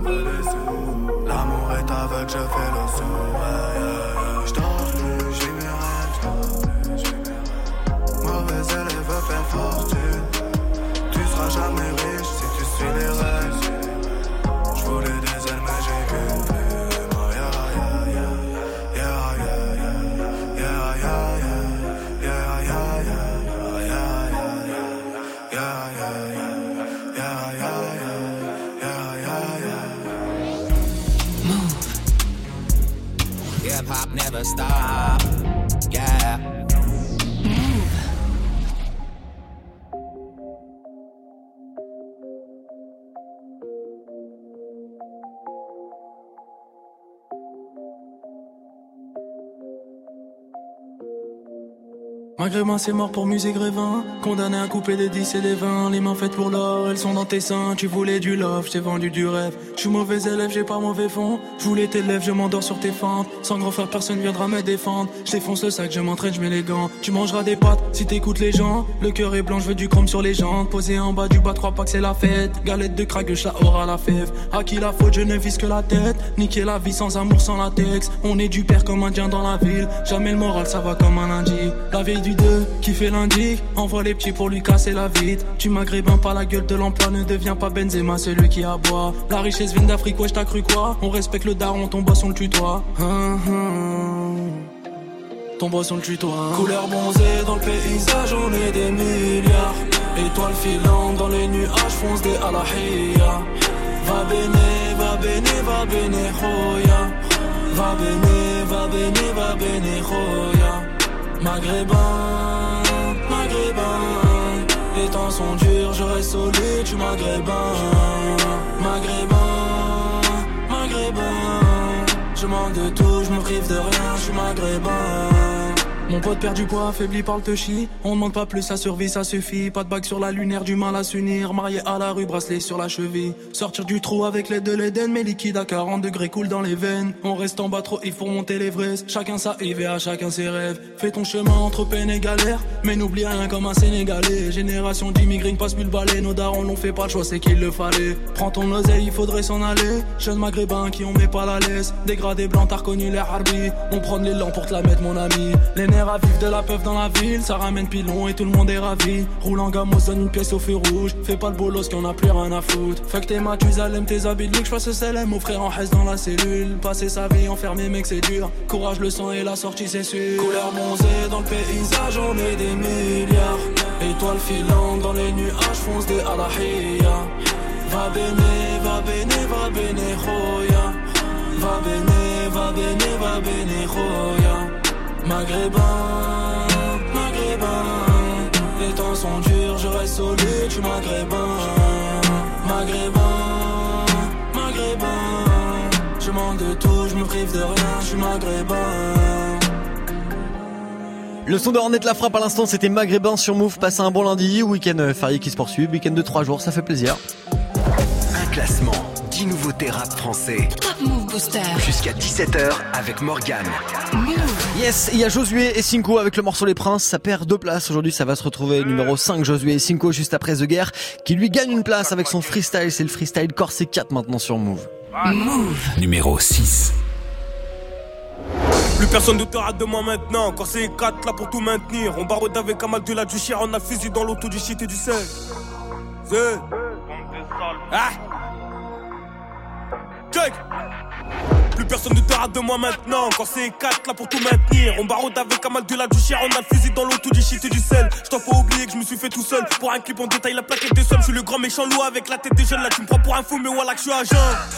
L'amour 1.26 1.72
est 1.78 1.90
aveugle, 1.90 2.28
je 2.28 2.38
fais 2.38 2.70
le 2.76 2.86
sou. 2.96 3.10
Ouais, 3.32 3.48
yeah, 3.74 3.82
yeah. 3.82 4.46
J'dors 4.46 4.86
plus, 4.92 5.32
j'ai 5.38 5.52
mes 5.52 5.72
rêves. 5.82 6.20
Mauvais 8.24 8.64
élève 8.74 9.12
faire 9.28 9.46
fortune. 9.46 10.26
Tu 11.12 11.20
seras 11.26 11.50
jamais 11.50 11.90
riche 11.90 12.21
généreuse. 12.82 13.60
Je 14.76 14.82
voulais 14.84 15.20
des 15.26 15.42
ailes, 15.50 15.64
mais 15.66 15.80
j'ai. 15.84 16.00
Yeah, 17.34 17.50
yeah, 17.76 18.08
yeah, 18.96 19.24
yeah, 20.58 20.90
yeah, 21.02 21.30
yeah, 22.22 22.32
yeah, 22.32 22.42
yeah. 22.42 22.62
Never 34.14 34.44
stop 34.44 34.81
Maghrébin 52.42 52.76
c'est 52.76 52.92
mort 52.92 53.12
pour 53.12 53.24
musée 53.24 53.52
Grévin. 53.52 54.02
Condamné 54.20 54.58
à 54.58 54.66
couper 54.66 54.96
des 54.96 55.08
10 55.08 55.36
et 55.36 55.40
des 55.40 55.54
20 55.54 55.90
Les 55.90 56.00
mains 56.00 56.16
faites 56.16 56.32
pour 56.32 56.50
l'or, 56.50 56.90
elles 56.90 56.98
sont 56.98 57.14
dans 57.14 57.24
tes 57.24 57.38
seins. 57.38 57.74
Tu 57.76 57.86
voulais 57.86 58.18
du 58.18 58.34
love, 58.34 58.68
j'ai 58.72 58.80
vendu 58.80 59.12
du 59.12 59.28
rêve. 59.28 59.56
Je 59.76 59.82
suis 59.82 59.88
mauvais 59.88 60.20
élève, 60.22 60.50
j'ai 60.50 60.64
pas 60.64 60.80
mauvais 60.80 61.08
fond. 61.08 61.38
Je 61.60 61.64
voulais 61.66 61.86
tes 61.86 62.02
lèvres, 62.02 62.24
je 62.24 62.32
m'endors 62.32 62.64
sur 62.64 62.80
tes 62.80 62.90
fentes. 62.90 63.28
Sans 63.42 63.58
grand 63.58 63.70
frère, 63.70 63.86
personne 63.86 64.18
viendra 64.18 64.48
me 64.48 64.60
défendre. 64.60 65.08
Je 65.24 65.30
défonce 65.30 65.62
le 65.62 65.70
sac, 65.70 65.92
je 65.92 66.00
m'entraîne, 66.00 66.34
je 66.34 66.40
mets 66.40 66.50
les 66.50 66.64
gants. 66.64 66.90
Tu 67.00 67.12
mangeras 67.12 67.44
des 67.44 67.54
pâtes 67.54 67.78
si 67.92 68.06
t'écoutes 68.06 68.40
les 68.40 68.50
gens. 68.50 68.88
Le 69.00 69.12
cœur 69.12 69.36
est 69.36 69.42
blanc, 69.42 69.60
je 69.60 69.68
veux 69.68 69.76
du 69.76 69.88
chrome 69.88 70.08
sur 70.08 70.20
les 70.20 70.34
jambes. 70.34 70.68
Posé 70.68 70.98
en 70.98 71.12
bas 71.12 71.28
du 71.28 71.38
bas, 71.38 71.54
crois 71.54 71.70
pas 71.70 71.84
que 71.84 71.90
c'est 71.90 72.00
la 72.00 72.12
fête. 72.12 72.50
Galette 72.64 72.96
de 72.96 73.04
craquage, 73.04 73.44
la 73.44 73.54
aura 73.62 73.86
la 73.86 73.98
fève. 73.98 74.32
À 74.52 74.64
qui 74.64 74.80
la 74.80 74.92
faute, 74.92 75.14
je 75.14 75.20
ne 75.20 75.38
vise 75.38 75.58
que 75.58 75.66
la 75.66 75.84
tête. 75.84 76.16
Niquer 76.38 76.64
la 76.64 76.80
vie 76.80 76.92
sans 76.92 77.16
amour, 77.16 77.40
sans 77.40 77.56
latex. 77.56 78.10
On 78.24 78.40
est 78.40 78.48
du 78.48 78.64
père 78.64 78.82
comme 78.82 79.04
indien 79.04 79.28
dans 79.28 79.48
la 79.48 79.58
ville. 79.58 79.88
Jamais 80.10 80.32
le 80.32 80.38
moral, 80.38 80.66
ça 80.66 80.80
va 80.80 80.96
comme 80.96 81.18
un 81.18 81.28
lundi 81.28 81.52
La 81.92 82.02
veille 82.02 82.20
du 82.20 82.31
2, 82.34 82.66
qui 82.80 82.92
fait 82.92 83.10
lundi. 83.10 83.60
Envoie 83.76 84.02
les 84.02 84.14
petits 84.14 84.32
pour 84.32 84.48
lui 84.48 84.62
casser 84.62 84.92
la 84.92 85.08
vite 85.08 85.44
Tu 85.58 85.68
maghrébin 85.68 86.18
pas 86.18 86.34
la 86.34 86.44
gueule 86.44 86.66
de 86.66 86.74
l'emploi 86.74 87.10
Ne 87.10 87.24
deviens 87.24 87.56
pas 87.56 87.70
Benzema, 87.70 88.18
celui 88.18 88.48
qui 88.48 88.64
aboie. 88.64 89.12
La 89.30 89.40
richesse 89.40 89.72
vient 89.72 89.82
d'Afrique, 89.82 90.18
ouais 90.20 90.28
t'as 90.28 90.44
cru 90.44 90.62
quoi? 90.62 90.96
On 91.02 91.10
respecte 91.10 91.44
le 91.44 91.54
daron, 91.54 91.88
ton 91.88 92.02
boisson 92.02 92.28
le 92.28 92.34
tutoie. 92.34 92.82
Hum, 93.00 93.40
hum. 93.46 94.50
Ton 95.58 95.68
boisson 95.68 95.96
le 95.96 96.02
tutoie. 96.02 96.52
Couleur 96.56 96.88
bronzée 96.88 97.44
dans 97.46 97.54
le 97.54 97.60
paysage, 97.60 98.34
on 98.34 98.52
est 98.52 98.72
des 98.72 98.90
milliards. 98.90 99.74
Étoiles 100.16 100.54
filantes 100.54 101.16
dans 101.16 101.28
les 101.28 101.46
nuages, 101.46 101.92
fonce 102.00 102.20
des 102.22 102.36
alahia 102.36 103.40
Va 104.04 104.24
bene, 104.24 104.96
va 104.98 105.16
bene, 105.16 105.62
va 105.64 105.86
bene, 105.86 106.32
roya 106.40 107.10
Va 107.74 107.94
bene, 107.94 108.64
va 108.66 108.86
bene, 108.88 109.32
va 109.34 109.54
bene, 109.54 110.02
roya 110.02 110.91
Maghrébin, 111.42 112.82
maghrébin 113.28 113.98
Les 114.96 115.08
temps 115.08 115.30
sont 115.30 115.56
durs, 115.56 115.92
je 115.92 116.04
reste 116.04 116.30
solide, 116.30 116.84
tu 116.84 116.94
maghrébin. 116.94 117.72
Maghrébin, 118.80 120.20
maghrébin 120.70 122.04
Je 122.36 122.46
manque 122.46 122.74
de 122.74 122.90
tout, 122.90 123.24
je 123.24 123.30
me 123.32 123.40
prive 123.40 123.68
de 123.68 123.74
rien, 123.74 124.16
je 124.16 124.20
suis 124.22 124.32
maghrébin 124.32 125.51
Mon 126.12 126.20
pote 126.20 126.40
perd 126.40 126.54
du 126.54 126.66
poids, 126.66 126.88
affaibli 126.88 127.22
par 127.22 127.38
le 127.38 127.42
touchy. 127.42 127.88
On 128.04 128.14
demande 128.14 128.34
pas 128.34 128.44
plus, 128.44 128.60
ça 128.60 128.76
survie, 128.76 129.08
ça 129.08 129.24
suffit. 129.24 129.70
Pas 129.70 129.82
de 129.82 129.88
bague 129.88 130.04
sur 130.04 130.20
la 130.20 130.30
lunaire, 130.30 130.62
du 130.62 130.76
mal 130.76 130.94
à 130.94 131.04
s'unir. 131.04 131.54
Marié 131.54 131.80
à 131.86 131.96
la 131.98 132.12
rue, 132.12 132.26
bracelet 132.26 132.60
sur 132.60 132.76
la 132.76 132.86
cheville. 132.86 133.32
Sortir 133.54 133.86
du 133.86 134.02
trou 134.02 134.26
avec 134.26 134.50
l'aide 134.50 134.62
de 134.62 134.76
l'Eden, 134.76 135.10
mais 135.10 135.22
liquide 135.22 135.56
à 135.56 135.64
40 135.64 136.02
degrés 136.02 136.28
coule 136.28 136.48
dans 136.48 136.60
les 136.60 136.74
veines. 136.74 137.14
On 137.24 137.34
reste 137.34 137.60
en 137.60 137.70
bas 137.70 137.80
trop, 137.80 137.98
il 138.04 138.12
faut 138.12 138.26
monter 138.26 138.58
l'Everest. 138.58 139.08
Chacun 139.08 139.38
sa 139.38 139.56
et 139.60 139.86
à 139.86 139.98
chacun 139.98 140.30
ses 140.30 140.50
rêves. 140.50 140.78
Fais 140.98 141.12
ton 141.12 141.24
chemin 141.24 141.54
entre 141.54 141.86
peine 141.86 142.10
et 142.10 142.20
galère, 142.20 142.60
mais 142.84 142.94
n'oublie 142.94 143.24
rien 143.24 143.48
comme 143.48 143.64
un 143.64 143.72
Sénégalais. 143.72 144.52
Génération 144.52 145.12
d'immigrés 145.12 145.54
passe 145.54 145.72
plus 145.72 145.84
le 145.84 145.88
balai. 145.88 146.20
Nos 146.20 146.34
darons 146.34 146.64
n'ont 146.64 146.76
fait 146.76 146.92
pas 146.92 147.04
le 147.04 147.08
choix, 147.08 147.24
c'est 147.24 147.40
qu'il 147.40 147.58
le 147.58 147.70
fallait. 147.70 148.18
Prends 148.34 148.50
ton 148.50 148.70
oseille, 148.70 149.04
il 149.06 149.12
faudrait 149.12 149.42
s'en 149.42 149.62
aller. 149.62 150.02
Jeunes 150.18 150.38
maghrébins 150.38 150.90
qui 150.90 151.06
on 151.06 151.12
met 151.14 151.26
pas 151.26 151.46
la 151.46 151.58
laisse. 151.58 151.94
Dégradé 152.06 152.48
blanc, 152.48 152.66
t'as 152.66 152.76
reconnu 152.76 153.10
les 153.10 153.16
harbi. 153.16 153.70
On 153.92 154.00
prend 154.00 154.18
l'élan 154.18 154.50
pour 154.50 154.66
te 154.66 154.74
la 154.74 154.82
mettre, 154.82 155.00
mon 155.00 155.16
ami. 155.16 155.52
Les 155.74 155.86
à 156.08 156.18
vivre 156.18 156.38
de 156.38 156.46
la 156.46 156.62
peuf 156.62 156.82
dans 156.82 156.98
la 156.98 157.08
ville, 157.08 157.42
ça 157.42 157.56
ramène 157.56 157.88
pilon 157.88 158.28
et 158.28 158.34
tout 158.34 158.44
le 158.44 158.50
monde 158.50 158.70
est 158.70 158.78
ravi. 158.78 159.26
Roule 159.40 159.60
en 159.60 159.70
gamme, 159.70 159.90
une 160.12 160.30
pièce 160.30 160.52
au 160.52 160.58
feu 160.58 160.76
rouge. 160.76 161.14
Fais 161.24 161.36
pas 161.36 161.50
le 161.50 161.56
bolos 161.56 161.88
qu'on 161.88 162.04
a 162.04 162.14
plus 162.14 162.30
rien 162.30 162.52
à 162.52 162.60
foutre. 162.60 163.02
Fuck 163.06 163.26
tes 163.26 163.40
Mathusalem, 163.40 164.04
tes 164.04 164.26
habits 164.26 164.48
de 164.48 164.56
luxe, 164.56 164.68
j'passe 164.68 164.90
ce 164.90 165.24
mon 165.24 165.40
frère 165.40 165.60
en 165.60 165.68
reste 165.68 165.92
dans 165.92 166.04
la 166.04 166.16
cellule. 166.16 166.76
Passer 166.80 167.08
sa 167.08 167.28
vie 167.28 167.48
enfermé, 167.48 167.88
mec, 167.88 168.06
c'est 168.06 168.20
dur. 168.20 168.50
Courage, 168.68 169.00
le 169.00 169.10
sang 169.10 169.32
et 169.32 169.42
la 169.42 169.56
sortie, 169.56 169.88
c'est 169.88 170.02
sûr. 170.02 170.42
Couleur 170.42 170.72
bronzée 170.72 171.28
dans 171.30 171.40
le 171.40 171.46
paysage, 171.46 172.18
on 172.18 172.36
est 172.36 172.56
des 172.56 172.74
milliards. 172.74 173.58
Étoiles 174.00 174.38
filantes 174.38 175.00
dans 175.02 175.12
les 175.12 175.32
nuages, 175.32 175.80
fonce 175.84 176.06
des 176.06 176.20
alahia. 176.20 177.26
Va 177.90 178.08
bene, 178.08 178.80
va 178.82 179.00
bene, 179.02 179.46
va 179.48 179.70
bene, 179.70 180.16
roya. 180.24 180.92
Va 181.58 181.80
bene, 181.84 182.48
va 182.50 182.72
bene, 182.72 183.08
va 183.20 183.92
roya. 183.92 184.41
Maghrébin, 185.26 185.80
maghrébin. 187.14 187.84
Les 188.80 188.94
temps 188.94 189.14
sont 189.14 189.38
durs, 189.40 189.78
je 189.78 189.88
reste 189.88 190.14
solide, 190.14 190.68
tu 190.68 190.80
maghrébin. 190.80 191.48
Maghrébin, 192.68 193.20
maghrébin. 194.54 195.06
Je 196.18 196.30
manque 196.30 196.58
de 196.58 196.74
tout, 196.74 197.08
je 197.08 197.14
me 197.14 197.24
prive 197.24 197.52
de 197.52 197.62
rien, 197.62 198.00
je 198.00 198.06
suis 198.06 198.16
maghrébin. 198.16 198.76
Le 201.44 201.58
son 201.58 201.72
de 201.72 201.78
Hornet 201.78 201.98
la 202.04 202.14
frappe 202.14 202.36
à 202.36 202.40
l'instant, 202.40 202.66
c'était 202.66 202.88
Maghrébin 202.88 203.36
sur 203.36 203.56
Move. 203.56 203.78
Passez 203.78 204.00
un 204.00 204.12
bon 204.12 204.22
lundi, 204.22 204.62
week-end 204.62 204.98
euh, 205.00 205.12
férié 205.12 205.40
qui 205.40 205.50
se 205.50 205.56
poursuit, 205.56 205.86
week-end 205.86 206.12
de 206.12 206.22
3 206.22 206.44
jours, 206.44 206.60
ça 206.60 206.70
fait 206.70 206.82
plaisir. 206.82 207.16
Un 208.40 208.46
classement, 208.52 208.92
10 209.32 209.46
nouveautés 209.46 209.90
rap 209.90 210.10
français. 210.12 210.68
Top 210.80 210.94
Move 211.04 211.11
Booster. 211.32 211.62
Jusqu'à 211.78 212.12
17h 212.12 212.70
avec 212.92 213.22
Morgane. 213.22 213.66
Yes, 214.76 215.08
il 215.14 215.18
y 215.18 215.24
a 215.24 215.30
Josué 215.30 215.78
et 215.78 215.80
Cinco 215.80 216.18
avec 216.18 216.36
le 216.36 216.42
morceau 216.42 216.66
Les 216.66 216.74
Princes. 216.74 217.04
Ça 217.04 217.18
perd 217.18 217.46
deux 217.46 217.56
places. 217.56 217.90
Aujourd'hui, 217.90 218.12
ça 218.12 218.26
va 218.26 218.36
se 218.36 218.42
retrouver 218.42 218.84
numéro 218.84 219.16
5, 219.16 219.42
Josué 219.42 219.72
et 219.72 219.78
Cinco, 219.78 220.12
juste 220.12 220.34
après 220.34 220.56
The 220.56 220.64
Guerre, 220.64 220.92
qui 221.24 221.34
lui 221.34 221.48
gagne 221.48 221.70
une 221.70 221.84
place 221.84 222.12
avec 222.12 222.28
son 222.28 222.42
freestyle. 222.42 222.92
C'est 222.92 223.02
le 223.02 223.08
freestyle 223.08 223.50
Corset 223.54 223.86
4 223.86 224.12
maintenant 224.12 224.38
sur 224.38 224.58
Move. 224.58 224.86
Move. 225.32 225.98
Numéro 225.98 226.38
6. 226.38 226.92
Plus 228.98 229.06
personne 229.06 229.38
ne 229.38 229.44
te 229.44 229.56
rate 229.56 229.78
de 229.78 229.86
moi 229.86 230.02
maintenant. 230.02 230.48
Encore 230.48 230.66
c'est 230.66 230.90
4 230.98 231.24
là 231.24 231.32
pour 231.32 231.48
tout 231.48 231.60
maintenir. 231.60 232.14
On 232.18 232.26
barode 232.26 232.54
avec 232.58 232.82
un 232.82 232.88
mal 232.88 233.04
de 233.04 233.14
la 233.14 233.24
du 233.24 233.38
chien. 233.38 233.56
On 233.58 233.72
a 233.72 233.80
fusil 233.80 234.10
dans 234.10 234.24
l'auto 234.24 234.50
du 234.50 234.58
shit 234.58 234.82
et 234.82 234.86
du 234.86 234.96
sel. 234.96 235.14
Ah! 237.90 238.10
Plus 241.76 241.84
personne 241.84 242.14
ne 242.14 242.20
te 242.20 242.32
rate 242.32 242.52
de 242.52 242.60
moi 242.60 242.78
maintenant. 242.78 243.28
Quand 243.36 243.44
c'est 243.44 243.70
4 243.70 244.06
là 244.06 244.14
pour 244.14 244.28
tout 244.28 244.38
maintenir. 244.38 244.94
On 244.98 245.04
barode 245.04 245.36
avec 245.36 245.64
un 245.64 245.68
mal 245.68 245.84
de 245.86 245.94
la 245.94 246.06
du 246.06 246.18
chien. 246.18 246.38
On 246.42 246.56
a 246.56 246.60
le 246.60 246.76
fusil 246.76 246.90
dans 246.90 247.04
l'eau, 247.04 247.16
tout 247.22 247.30
du 247.30 247.42
shit 247.42 247.64
et 247.64 247.68
du 247.68 247.78
sel. 247.78 248.08
J't'en 248.24 248.38
faut 248.38 248.56
oublier 248.56 248.86
que 248.86 248.92
je 248.92 248.96
me 248.96 249.04
suis 249.04 249.16
fait 249.16 249.28
tout 249.28 249.42
seul. 249.42 249.64
Pour 249.80 249.92
un 249.92 250.00
clip, 250.00 250.18
on 250.20 250.26
détaille 250.26 250.54
la 250.54 250.62
plaquette 250.62 250.94
des 250.94 251.04
sommes. 251.04 251.18
Je 251.18 251.24
suis 251.24 251.32
le 251.32 251.42
grand 251.42 251.58
méchant 251.58 251.84
loup 251.86 252.02
avec 252.02 252.28
la 252.28 252.38
tête 252.38 252.54
des 252.54 252.64
jeunes. 252.64 252.82
Là, 252.82 252.88
tu 252.88 253.02
me 253.02 253.06
prends 253.06 253.18
pour 253.18 253.36
un 253.36 253.42
fou, 253.42 253.58
mais 253.58 253.70
voilà 253.72 253.92
que 253.92 253.98
je 253.98 254.04
suis 254.04 254.12
agent. 254.12 254.36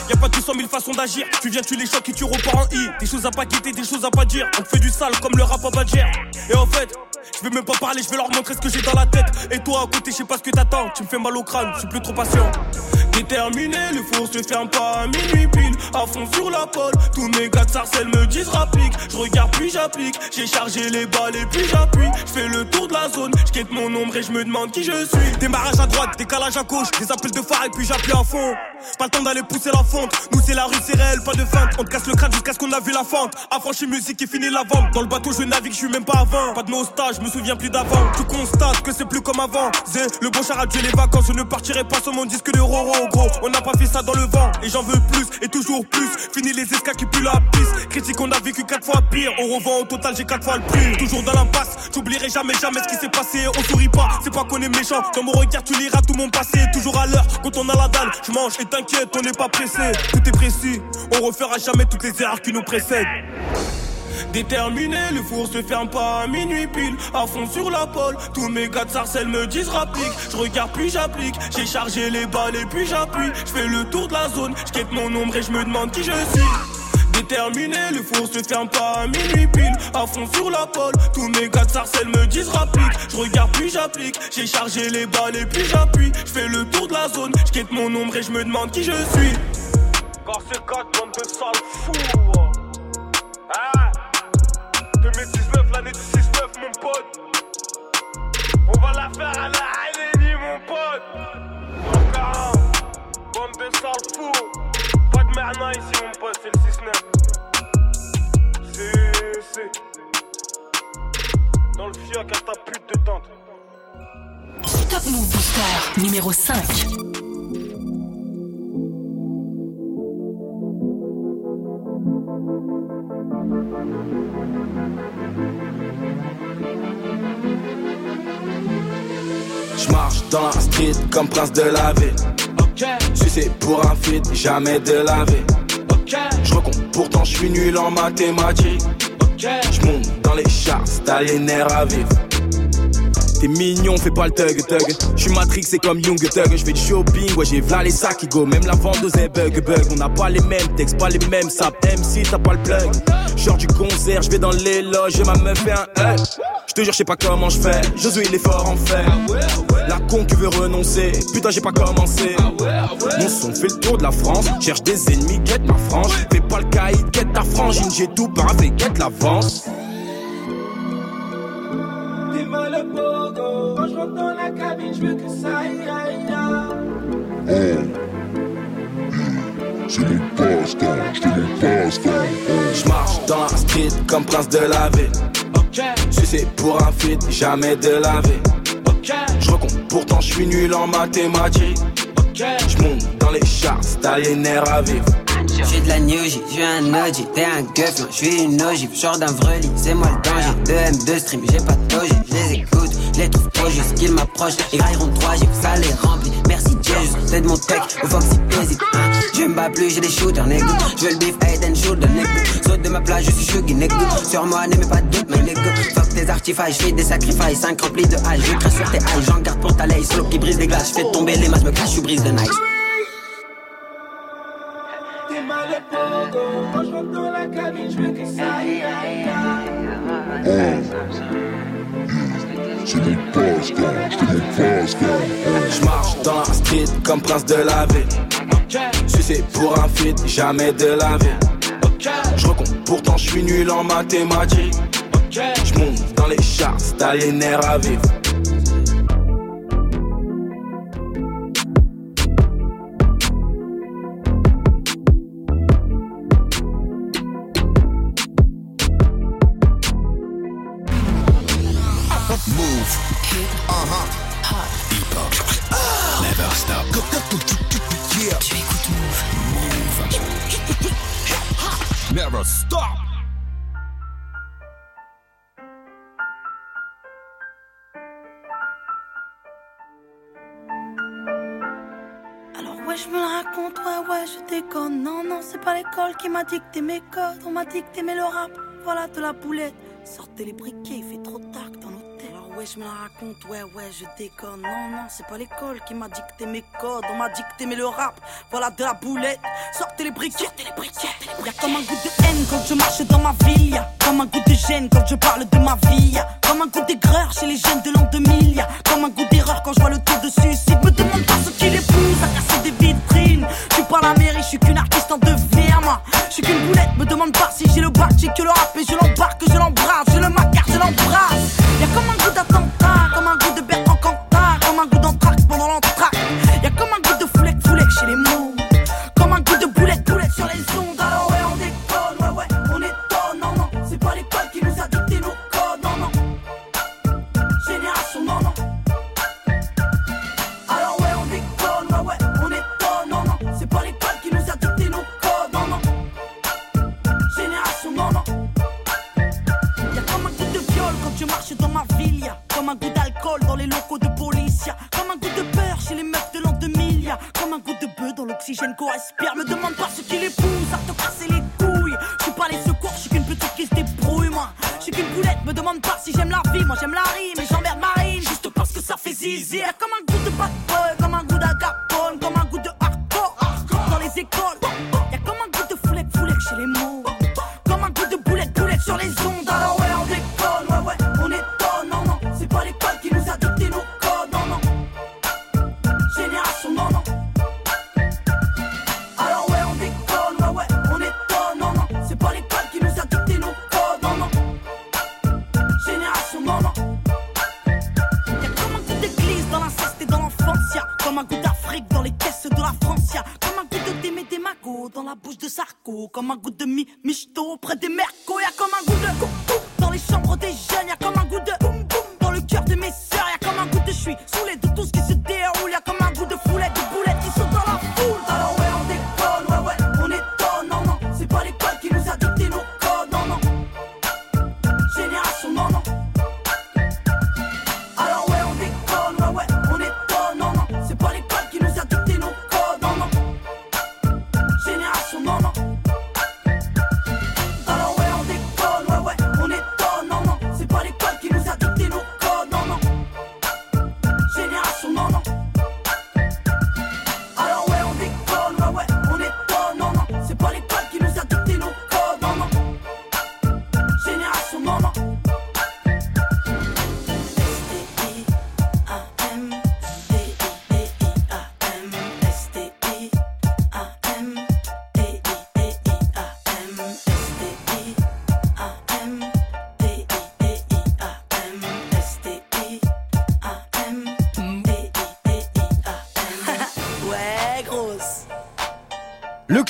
Y'a 0.08 0.16
pas 0.16 0.28
200 0.28 0.52
000 0.56 0.68
façons 0.68 0.92
d'agir. 0.92 1.26
Tu 1.40 1.50
viens, 1.50 1.62
tu 1.62 1.76
les 1.76 1.86
chocs 1.86 2.08
et 2.08 2.12
tu 2.12 2.24
repars 2.24 2.56
en 2.56 2.66
I. 2.72 2.90
Des 3.00 3.06
choses 3.06 3.26
à 3.26 3.30
pas 3.30 3.46
quitter, 3.46 3.72
des 3.72 3.84
choses 3.84 4.04
à 4.04 4.10
pas 4.10 4.24
dire. 4.24 4.48
On 4.60 4.64
fait 4.64 4.80
du 4.80 4.90
sale 4.90 5.18
comme 5.20 5.36
le 5.36 5.44
rap 5.44 5.64
à 5.64 5.70
Badger. 5.70 6.04
Et 6.50 6.54
en 6.54 6.66
fait, 6.66 6.94
je 7.36 7.48
vais 7.48 7.54
même 7.54 7.64
pas 7.64 7.74
parler, 7.80 8.02
je 8.02 8.10
vais 8.10 8.16
leur 8.16 8.30
montrer 8.30 8.54
ce 8.54 8.60
que 8.60 8.68
j'ai 8.68 8.82
dans 8.82 8.92
la 8.92 9.06
tête. 9.06 9.26
Et 9.50 9.58
toi 9.60 9.82
à 9.82 9.86
côté, 9.86 10.10
je 10.10 10.16
sais 10.16 10.24
pas 10.24 10.36
ce 10.36 10.42
que 10.42 10.50
t'attends. 10.50 10.88
Tu 10.96 11.02
me 11.02 11.08
fais 11.08 11.18
mal 11.18 11.36
au 11.36 11.42
crâne, 11.42 11.70
je 11.74 11.80
suis 11.80 11.88
plus 11.88 12.00
trop 12.00 12.12
patient. 12.12 12.50
Déterminé, 13.12 13.78
le 13.92 14.02
four 14.12 14.26
se 14.26 14.42
ferme 14.42 14.68
pas 14.68 15.02
à 15.02 15.06
minuit 15.06 15.46
pile. 15.48 15.74
À 15.94 16.06
fond 16.06 16.26
sur 16.32 16.50
la 16.50 16.66
pole, 16.66 16.92
tous 17.14 17.28
mes 17.28 17.48
gars 17.48 17.64
de 17.64 17.70
sarcelles 17.70 18.08
me 18.08 18.26
disent 18.26 18.48
rapplique. 18.48 18.92
Je 19.10 19.16
regarde 19.16 19.50
puis 19.52 19.70
j'applique, 19.70 20.16
j'ai 20.34 20.46
chargé 20.46 20.90
les 20.90 21.06
balles 21.06 21.36
et 21.36 21.46
puis 21.46 21.64
j'appuie. 21.64 22.08
Je 22.26 22.32
fais 22.32 22.48
le 22.48 22.64
tour 22.64 22.88
de 22.88 22.92
la 22.92 23.08
zone, 23.08 23.30
je 23.46 23.52
quitte 23.52 23.70
mon 23.70 23.86
ombre 23.94 24.16
et 24.16 24.22
je 24.22 24.32
me 24.32 24.44
demande 24.44 24.72
qui 24.72 24.82
je 24.82 25.06
suis. 25.06 25.36
Démarrage 25.38 25.78
à 25.78 25.86
droite, 25.86 26.18
décalage 26.18 26.56
à 26.56 26.64
gauche, 26.64 26.90
des 26.98 27.10
appels 27.12 27.30
de 27.30 27.42
phare 27.42 27.64
et 27.66 27.70
puis 27.70 27.86
j'appuie 27.86 28.12
à 28.12 28.24
fond. 28.24 28.54
Pas 28.98 29.04
le 29.04 29.10
temps 29.10 29.22
d'aller 29.22 29.42
pousser 29.42 29.70
la 29.72 29.84
fonte, 29.84 30.12
nous 30.32 30.40
c'est 30.44 30.54
la 30.54 30.64
rue, 30.64 30.74
c'est 30.84 30.96
réel, 30.96 31.20
pas 31.24 31.32
de 31.32 31.44
feinte. 31.44 31.70
On 31.78 31.84
te 31.84 31.90
casse 31.90 32.06
le 32.06 32.14
crâne 32.14 32.32
jusqu'à 32.32 32.52
ce 32.52 32.58
qu'on 32.58 32.72
a 32.72 32.80
vu 32.80 32.92
la 32.92 33.04
fente. 33.04 33.32
Affranchi 33.50 33.86
musique 33.86 34.20
et 34.22 34.26
fini 34.26 34.50
la 34.50 34.62
vente. 34.62 34.92
Dans 34.92 35.02
le 35.02 35.08
bateau, 35.08 35.30
je 35.32 35.44
navigue, 35.44 35.72
je 35.72 35.78
suis 35.78 35.88
même 35.88 36.04
pas 36.04 36.18
avant. 36.18 36.52
Pas 36.54 36.62
de 36.62 36.70
nostalgie, 36.70 37.13
je 37.16 37.20
me 37.20 37.28
souviens 37.28 37.56
plus 37.56 37.70
d'avant. 37.70 38.00
Tu 38.16 38.24
constates 38.24 38.82
que 38.82 38.92
c'est 38.92 39.04
plus 39.04 39.20
comme 39.20 39.40
avant. 39.40 39.70
Zé, 39.86 40.00
le 40.20 40.30
bon 40.30 40.42
char 40.42 40.58
a 40.60 40.66
tué 40.66 40.82
les 40.82 40.90
vacances, 40.90 41.26
je 41.28 41.32
ne 41.32 41.42
partirai 41.42 41.84
pas 41.84 42.00
sur 42.00 42.12
mon 42.12 42.24
disque 42.24 42.52
de 42.52 42.60
Roro, 42.60 42.92
gros. 43.12 43.28
On 43.42 43.48
n'a 43.48 43.60
pas 43.60 43.72
fait 43.78 43.86
ça 43.86 44.02
dans 44.02 44.14
le 44.14 44.26
vent, 44.26 44.50
et 44.62 44.68
j'en 44.68 44.82
veux 44.82 45.00
plus, 45.12 45.26
et 45.42 45.48
toujours 45.48 45.84
plus. 45.86 46.08
Fini 46.32 46.52
les 46.52 46.62
escas 46.62 46.94
qui 46.94 47.06
la 47.22 47.40
piste. 47.52 47.88
Critique, 47.88 48.20
on 48.20 48.30
a 48.30 48.40
vécu 48.40 48.64
quatre 48.64 48.84
fois 48.84 49.00
pire. 49.10 49.30
On 49.38 49.56
revend 49.56 49.80
au 49.80 49.84
total, 49.84 50.14
j'ai 50.16 50.24
quatre 50.24 50.44
fois 50.44 50.56
le 50.56 50.62
prix. 50.62 50.96
Toujours 50.98 51.22
dans 51.22 51.32
l'impasse, 51.32 51.90
j'oublierai 51.94 52.28
jamais, 52.28 52.54
jamais 52.60 52.80
ce 52.82 52.88
qui 52.88 52.96
s'est 52.96 53.08
passé. 53.08 53.46
On 53.56 53.62
sourit 53.62 53.88
pas, 53.88 54.08
c'est 54.22 54.32
pas 54.32 54.44
qu'on 54.44 54.60
est 54.60 54.68
méchant. 54.68 55.02
Dans 55.14 55.22
mon 55.22 55.32
regard, 55.32 55.62
tu 55.64 55.74
liras 55.74 56.00
tout 56.06 56.14
mon 56.14 56.28
passé. 56.28 56.58
Toujours 56.72 56.98
à 56.98 57.06
l'heure, 57.06 57.26
quand 57.42 57.56
on 57.56 57.68
a 57.68 57.76
la 57.76 57.88
dalle, 57.88 58.10
je 58.26 58.32
mange 58.32 58.54
et 58.60 58.64
t'inquiète, 58.64 59.14
on 59.16 59.22
n'est 59.22 59.32
pas 59.32 59.48
pressé. 59.48 59.92
Tout 60.12 60.28
est 60.28 60.32
précis, 60.32 60.80
on 61.16 61.24
refera 61.24 61.58
jamais 61.58 61.84
toutes 61.84 62.02
les 62.02 62.22
erreurs 62.22 62.40
qui 62.40 62.52
nous 62.52 62.62
précèdent. 62.62 63.06
Déterminé, 64.32 64.98
le 65.12 65.22
four 65.22 65.46
se 65.46 65.62
ferme 65.62 65.88
pas 65.88 66.22
à 66.22 66.26
minuit 66.26 66.66
pile. 66.66 66.96
À 67.12 67.26
fond 67.26 67.46
sur 67.46 67.70
la 67.70 67.86
pole, 67.86 68.16
tous 68.32 68.48
mes 68.48 68.68
gars 68.68 68.84
de 68.84 68.90
sarcelles 68.90 69.28
me 69.28 69.46
disent 69.46 69.68
rapplique. 69.68 70.12
Je 70.30 70.36
regarde 70.36 70.70
puis 70.72 70.90
j'applique, 70.90 71.34
j'ai 71.56 71.66
chargé 71.66 72.10
les 72.10 72.26
balles 72.26 72.56
et 72.56 72.66
puis 72.66 72.86
j'appuie. 72.86 73.30
Je 73.46 73.52
fais 73.52 73.66
le 73.66 73.84
tour 73.84 74.08
de 74.08 74.12
la 74.12 74.28
zone, 74.28 74.54
je 74.74 74.94
mon 74.94 75.14
ombre 75.14 75.36
et 75.36 75.42
je 75.42 75.50
me 75.50 75.64
demande 75.64 75.90
qui 75.90 76.02
je 76.02 76.12
suis. 76.12 76.74
Déterminé, 77.12 77.90
le 77.92 78.02
four 78.02 78.26
se 78.26 78.42
ferme 78.42 78.68
pas 78.68 79.02
à 79.02 79.06
minuit 79.06 79.46
pile. 79.46 79.72
À 79.94 80.06
fond 80.06 80.26
sur 80.32 80.50
la 80.50 80.66
pole, 80.66 80.92
tous 81.12 81.28
mes 81.28 81.48
gars 81.48 81.64
de 81.64 81.70
sarcelles 81.70 82.08
me 82.08 82.26
disent 82.26 82.48
rapplique. 82.48 82.92
Je 83.08 83.16
regarde 83.16 83.50
puis 83.52 83.70
j'applique, 83.70 84.18
j'ai 84.34 84.46
chargé 84.46 84.90
les 84.90 85.06
balles 85.06 85.36
et 85.36 85.46
puis 85.46 85.64
j'appuie. 85.64 86.12
Je 86.26 86.30
fais 86.30 86.48
le 86.48 86.64
tour 86.66 86.88
de 86.88 86.92
la 86.92 87.08
zone, 87.08 87.32
je 87.52 87.74
mon 87.74 87.94
ombre 87.94 88.16
et 88.16 88.22
je 88.22 88.30
me 88.30 88.44
demande 88.44 88.70
qui 88.72 88.82
je 88.82 88.92
suis. 88.92 89.32
Car 90.26 90.38
c'est 90.50 90.64
4 90.66 90.84
bande 90.98 91.12
de 91.12 91.28
sales 91.28 91.52
fous. 91.84 91.92
Ah 93.54 93.83
pote. 96.94 97.20
On 98.68 98.80
va 98.80 98.92
la 98.92 99.10
faire 99.10 99.42
à 99.42 99.48
la 99.48 99.64
Halénie, 99.84 100.34
mon 100.34 100.58
pote. 100.66 101.02
Encore 101.88 102.36
un, 102.36 102.52
bande 103.32 103.56
de 103.58 103.68
sales 103.76 104.08
fous. 104.14 104.40
Pas 105.12 105.24
de 105.24 105.32
merna 105.34 105.72
ici, 105.72 105.94
mon 106.02 106.12
pote, 106.20 106.38
c'est 106.42 106.52
le 106.54 106.58
6-9. 106.60 106.92
C'est. 109.52 109.70
Dans 111.76 111.88
le 111.88 111.94
fioc 111.94 112.30
à 112.32 112.40
ta 112.40 112.52
pute 112.64 112.88
de 112.88 112.96
tente. 113.04 113.28
Top 114.90 115.04
Move 115.06 115.30
Booster 115.30 116.00
numéro 116.00 116.32
5. 116.32 116.54
Je 129.86 129.92
marche 129.92 130.22
dans 130.30 130.46
la 130.46 130.52
street 130.52 130.92
comme 131.10 131.28
prince 131.28 131.52
de 131.52 131.62
la 131.62 131.92
ville. 131.94 132.14
Si 133.14 133.28
c'est 133.28 133.50
pour 133.58 133.84
un 133.84 133.94
feat, 133.96 134.24
jamais 134.32 134.78
de 134.80 135.04
laver. 135.04 135.44
Je 136.42 136.54
recompte, 136.54 136.80
pourtant 136.92 137.24
je 137.24 137.36
suis 137.36 137.50
nul 137.50 137.76
en 137.76 137.90
mathématiques. 137.90 138.82
Je 139.36 139.86
monte 139.86 140.22
dans 140.22 140.34
les 140.34 140.48
charts, 140.48 140.84
t'as 141.04 141.20
les 141.20 141.38
nerfs 141.38 141.72
à 141.76 141.84
vivre. 141.84 142.08
T'es 143.44 143.48
mignon, 143.48 143.98
fais 143.98 144.10
pas 144.10 144.24
le 144.24 144.30
thug 144.30 144.56
thug. 144.66 144.96
J'suis 145.16 145.30
Matrix, 145.34 145.64
c'est 145.64 145.78
comme 145.78 146.00
Young 146.00 146.18
Thug. 146.18 146.56
J'fais 146.56 146.72
du 146.72 146.80
shopping, 146.80 147.34
ouais, 147.34 147.44
j'ai 147.44 147.60
v'là 147.60 147.82
les 147.82 147.90
sacs 147.90 148.16
qui 148.16 148.26
go. 148.26 148.46
Même 148.46 148.64
la 148.64 148.74
vendeuse 148.74 149.14
est 149.16 149.28
bug 149.28 149.62
bug. 149.62 149.84
On 149.90 149.96
n'a 149.96 150.08
pas 150.08 150.30
les 150.30 150.40
mêmes 150.40 150.66
textes, 150.78 150.96
pas 150.96 151.10
les 151.10 151.18
mêmes 151.28 151.50
saps. 151.50 151.76
MC, 151.86 152.22
t'as 152.22 152.38
pas 152.38 152.54
le 152.54 152.62
plug. 152.62 152.90
Genre 153.36 153.58
du 153.58 153.66
concert, 153.66 154.22
j'vais 154.22 154.38
dans 154.38 154.50
les 154.50 154.80
loges, 154.80 155.20
ma 155.26 155.34
meuf 155.34 155.58
fait 155.58 155.72
un 155.72 156.14
hug. 156.14 156.20
J'te 156.68 156.84
jure, 156.84 156.94
j'sais 156.94 157.04
pas 157.04 157.16
comment 157.16 157.50
j'fais. 157.50 157.82
Josué, 157.98 158.24
il 158.26 158.34
est 158.34 158.38
fort 158.38 158.66
en 158.66 158.76
fait. 158.76 159.04
La 159.88 159.98
con 160.08 160.24
qui 160.24 160.36
veut 160.36 160.48
renoncer. 160.48 161.12
Putain, 161.34 161.50
j'ai 161.50 161.60
pas 161.60 161.72
commencé. 161.72 162.36
Mon 162.40 163.28
son 163.28 163.52
fait 163.52 163.68
le 163.68 163.78
tour 163.78 163.98
de 163.98 164.04
la 164.04 164.10
France. 164.10 164.46
Cherche 164.58 164.82
des 164.84 165.12
ennemis, 165.12 165.44
quête 165.44 165.66
ma 165.66 165.76
frange. 165.90 166.12
Fais 166.32 166.40
pas 166.40 166.60
le 166.60 166.70
caïd, 166.70 167.10
quête 167.10 167.30
ta 167.34 167.42
frangine. 167.42 167.90
J'ai 167.94 168.06
tout 168.06 168.28
paravé, 168.28 168.70
quête 168.70 168.98
l'avance. 168.98 169.66
C'est 179.94 180.00
mon 180.00 180.18
passe-temps, 180.36 180.86
mon 181.26 181.60
passe-temps. 181.60 182.10
Je 182.74 182.88
marche 182.88 183.26
dans 183.26 183.42
la 183.42 183.48
street 183.48 183.88
comme 184.08 184.24
prince 184.24 184.48
de 184.48 184.58
la 184.58 184.88
ville. 184.90 185.12
Sucé 186.10 186.46
pour 186.56 186.82
un 186.82 186.90
feat, 186.92 187.20
jamais 187.30 187.76
de 187.76 187.90
la 188.02 188.20
vie. 188.22 188.40
Je 189.38 189.50
recompte, 189.50 189.78
pourtant 189.88 190.20
je 190.20 190.32
suis 190.32 190.46
nul 190.46 190.74
en 190.74 190.86
mathématiques. 190.86 191.78
Je 192.34 192.82
monte 192.82 193.18
dans 193.20 193.30
les 193.30 193.44
charts, 193.44 193.80
t'as 194.00 194.18
les 194.18 194.34
nerfs 194.34 194.68
à 194.72 194.82
vivre. 194.82 195.04
J'suis 195.62 195.80
de 195.82 195.88
la 195.88 196.00
New 196.00 196.24
J, 196.24 196.40
j'suis 196.50 196.62
un 196.64 196.92
OG, 196.92 197.32
t'es 197.32 197.44
un 197.44 197.62
gueuf, 197.76 198.06
j'suis 198.10 198.42
une 198.42 198.60
ogive, 198.62 198.90
genre 198.98 199.18
d'un 199.18 199.26
vreli, 199.26 199.70
c'est 199.76 199.94
moi 199.94 200.08
le 200.08 200.28
danger. 200.28 200.48
2 200.64 200.72
M, 200.72 200.96
2 201.06 201.18
stream, 201.18 201.42
j'ai 201.48 201.58
pas 201.58 201.74
de 201.74 201.86
doge, 201.88 202.08
j'les 202.28 202.60
écoute, 202.60 202.90
j'les 203.14 203.30
trouve 203.30 203.50
trop 203.50 203.70
juste 203.70 203.94
qu'ils 203.94 204.10
m'approchent. 204.12 204.56
Les 204.72 204.78
grailleront 204.78 205.10
3 205.20 205.36
G, 205.36 205.48
ça 205.62 205.76
les 205.76 205.92
remplit. 206.02 206.32
Merci 206.48 206.76
Jesus, 206.82 207.30
t'aides 207.30 207.46
mon 207.46 207.56
tech, 207.56 207.82
au 208.02 208.06
Foxy 208.06 208.38
hésite. 208.62 208.80
Hein. 208.94 209.10
Je 209.34 209.42
me 209.44 209.54
bats 209.54 209.70
plus, 209.70 209.90
j'ai 209.90 210.00
des 210.00 210.08
shooters, 210.08 210.46
nigga. 210.46 210.66
J'veux 210.96 211.10
le 211.10 211.16
beef, 211.16 211.34
head 211.42 211.64
and 211.64 211.74
shoulder, 211.74 212.08
nigga. 212.08 212.28
Saute 212.66 212.82
de 212.82 212.88
ma 212.88 213.00
place, 213.00 213.24
je 213.24 213.30
suis 213.30 213.46
chuggy, 213.46 213.74
nigga. 213.74 213.94
Sur 214.28 214.46
moi, 214.46 214.66
n'aimez 214.66 214.86
pas 214.86 215.00
de 215.00 215.16
doute, 215.16 215.26
mais 215.30 215.42
nigga. 215.42 215.74
Fuck 215.94 216.08
tes 216.10 216.28
artifices, 216.28 216.78
j'fais 216.78 216.92
des 216.92 217.02
sacrifices, 217.02 217.60
5 217.60 217.80
remplis 217.80 218.06
de 218.06 218.16
hache. 218.16 218.40
Je 218.40 218.56
crache 218.56 218.74
sur 218.74 218.90
tes 218.90 218.98
haches, 218.98 219.24
j'en 219.26 219.40
garde 219.40 219.60
pour 219.60 219.76
ta 219.76 219.86
laisse. 219.86 220.08
Solo 220.08 220.24
qui 220.24 220.38
brise 220.38 220.58
des 220.58 220.66
glaces, 220.66 220.92
j'fais 220.94 221.10
tomber 221.12 221.36
les 221.36 221.48
masses, 221.48 221.64
me 221.64 221.70
cache, 221.70 221.94
je 221.96 222.00
brise 222.00 222.22
de 222.22 222.30
nice. 222.30 222.50
T'es 230.44 231.53
C'est 232.86 232.96
mon 232.96 233.16
passe-temps, 233.32 233.82
j'te 234.10 234.22
mon 234.22 234.40
passe-temps. 234.56 235.06
Je 235.70 235.84
marche 235.84 236.22
dans 236.22 236.38
la 236.38 236.44
street 236.44 236.84
comme 237.02 237.20
prince 237.22 237.44
de 237.46 237.54
la 237.54 237.86
ville. 237.86 238.06
Sucé 239.06 239.42
pour 239.52 239.78
un 239.78 239.88
feat, 239.88 240.26
jamais 240.26 240.72
de 240.72 240.98
la 241.00 241.16
vie. 241.16 241.38
Je 242.36 242.46
pourtant 242.84 243.16
je 243.16 243.30
suis 243.30 243.42
nul 243.42 243.70
en 243.70 243.84
mathématiques. 243.84 244.74
Je 245.30 245.78
monte 245.78 246.14
dans 246.14 246.26
les 246.26 246.42
charts, 246.42 246.76
t'as 246.98 247.14
les 247.14 247.44
à 247.44 247.78
vivre. 247.78 248.02
Move. 262.34 262.98
Uh-huh. 263.68 264.06
Hip 264.90 265.14
hop. 265.14 265.30
Never 266.20 266.50
stop. 266.50 266.84
Yeah. 268.18 268.38
Tu 268.40 268.56
écoutes 268.56 268.88
Move. 268.90 269.22
Move. 269.54 270.02
Never 272.12 272.42
stop. 272.44 272.80
Alors 282.58 282.78
ouais 282.84 282.96
je 282.96 283.08
me 283.10 283.16
la 283.16 283.28
raconte, 283.28 283.78
ouais 283.78 284.00
ouais 284.10 284.24
je 284.26 284.40
déconne 284.50 285.04
Non 285.04 285.22
non 285.22 285.38
c'est 285.40 285.60
pas 285.60 285.74
l'école 285.74 286.16
qui 286.16 286.28
m'a 286.28 286.42
dicté 286.42 286.80
mes 286.82 287.00
codes 287.12 287.44
On 287.46 287.52
m'a 287.52 287.64
dicté 287.64 288.02
mais 288.02 288.16
le 288.16 288.24
rap, 288.24 288.50
voilà 288.82 289.06
de 289.06 289.20
la 289.20 289.32
boulette 289.32 289.74
Sortez 290.04 290.44
les 290.44 290.52
briquets, 290.52 290.98
il 290.98 291.04
fait 291.04 291.22
trop 291.22 291.38
tard 291.38 291.63
ouais 292.56 292.64
je 292.66 292.78
me 292.78 292.84
la 292.84 292.90
raconte, 292.90 293.44
ouais 293.48 293.62
ouais 293.74 293.90
je 293.98 294.04
déconne. 294.18 294.62
Non 294.62 294.90
non 294.90 295.06
c'est 295.08 295.26
pas 295.26 295.38
l'école 295.38 295.80
qui 295.86 295.94
m'a 295.94 296.08
dicté 296.08 296.46
mes 296.46 296.64
codes. 296.80 297.04
On 297.12 297.16
m'a 297.16 297.28
dicté 297.30 297.66
mais 297.66 297.76
le 297.76 297.86
rap, 297.86 298.20
voilà 298.50 298.70
de 298.70 298.82
la 298.82 298.94
boulette. 298.94 299.40
Sortez 299.76 300.04
les 300.04 300.10
briquets, 300.10 300.44
sortez 300.44 300.64
les 300.64 300.72
briquets 300.76 301.08
Y'a 301.44 301.52
comme 301.60 301.76
un 301.76 301.80
goût 301.80 301.96
de 302.04 302.24
haine 302.24 302.44
quand 302.50 302.62
je 302.66 302.74
marche 302.74 303.02
dans 303.02 303.18
ma 303.18 303.34
ville 303.44 303.74
Y'a 303.74 303.88
comme 304.04 304.20
un 304.20 304.26
goût 304.26 304.42
de 304.46 304.54
gêne 304.54 304.88
quand 304.90 305.04
je 305.06 305.14
parle 305.16 305.44
de 305.48 305.58
ma 305.58 305.76
vie 305.88 306.12
Y'a 306.12 306.28
comme 306.46 306.62
un 306.62 306.66
goût 306.66 306.84
d'aigreur 306.86 307.32
chez 307.32 307.46
les 307.46 307.56
jeunes 307.56 307.82
de 307.82 307.90
l'an 307.90 308.08
2000 308.12 308.54
Y'a 308.56 308.68
comme 308.88 309.04
un 309.04 309.08
goût 309.08 309.26
d'erreur 309.30 309.62
quand 309.64 309.72
je 309.72 309.80
vois 309.80 309.90
le 309.90 309.98
taux 309.98 310.18
de 310.22 310.30
suicide. 310.30 310.78
Me 310.84 310.90
demande 310.90 311.24
pas 311.26 311.34
ce 311.44 311.50
qu'il 311.50 311.74
épouse 311.74 312.22
à 312.22 312.28
casser 312.28 312.62
des 312.70 312.86
vitrines. 312.86 313.46
Je 313.70 313.74
suis 313.74 313.84
pas 313.84 314.00
la 314.02 314.14
mairie, 314.14 314.38
je 314.38 314.48
suis 314.48 314.58
qu'une 314.58 314.78
artiste 314.78 315.10
en 315.10 315.18
devenir 315.18 315.80
moi. 315.82 316.00
Je 316.28 316.34
suis 316.34 316.42
qu'une 316.42 316.66
boulette, 316.66 316.90
me 316.98 317.04
demande 317.04 317.32
pas 317.32 317.50
si 317.54 317.64
j'ai 317.74 317.80
le 317.80 317.90
bac 317.90 318.10
J'ai 318.16 318.28
que 318.28 318.42
le 318.42 318.50
rap 318.50 318.76
et 318.76 318.84
je 318.84 318.94
l'embarque, 318.94 319.42
je 319.46 319.58
l'embrasse. 319.58 320.06
Je 320.12 320.18
le 320.18 320.28
macarre, 320.28 320.66
je 320.68 320.78
l'embrasse. 320.78 321.58
Y'a 321.80 321.86
comme 321.88 322.04
un 322.08 322.24
goût 322.24 322.30
d'attentat, 322.48 323.14
comme 323.14 323.26
un 323.26 323.36
goût 323.36 323.60
de 323.60 323.83
respire 358.90 359.34
Me 359.36 359.44
demande 359.44 359.74
pas 359.74 359.88
ce 359.94 360.02
qui 360.02 360.18
les 360.18 360.30
pousse 360.30 360.72
à 360.72 360.78
te 360.78 360.96
casser 360.96 361.28
les 361.28 361.42
couilles. 361.58 361.96
Je 362.18 362.24
suis 362.24 362.32
pas 362.32 362.48
les 362.50 362.58
secours, 362.58 362.92
je 362.94 363.00
suis 363.00 363.10
qu'une 363.10 363.24
petite 363.24 363.54
qui 363.56 363.66
se 363.66 363.74
débrouille 363.74 364.28
moi. 364.28 364.50
Je 364.78 364.84
suis 364.84 364.92
qu'une 364.92 365.08
boulette, 365.14 365.38
me 365.44 365.52
demande 365.52 365.80
pas 365.80 365.98
si 366.02 366.12
j'aime 366.12 366.30
la 366.30 366.42
vie 366.52 366.64
Moi 366.64 366.76
j'aime 366.80 366.94
la 366.94 367.02
rime 367.02 367.33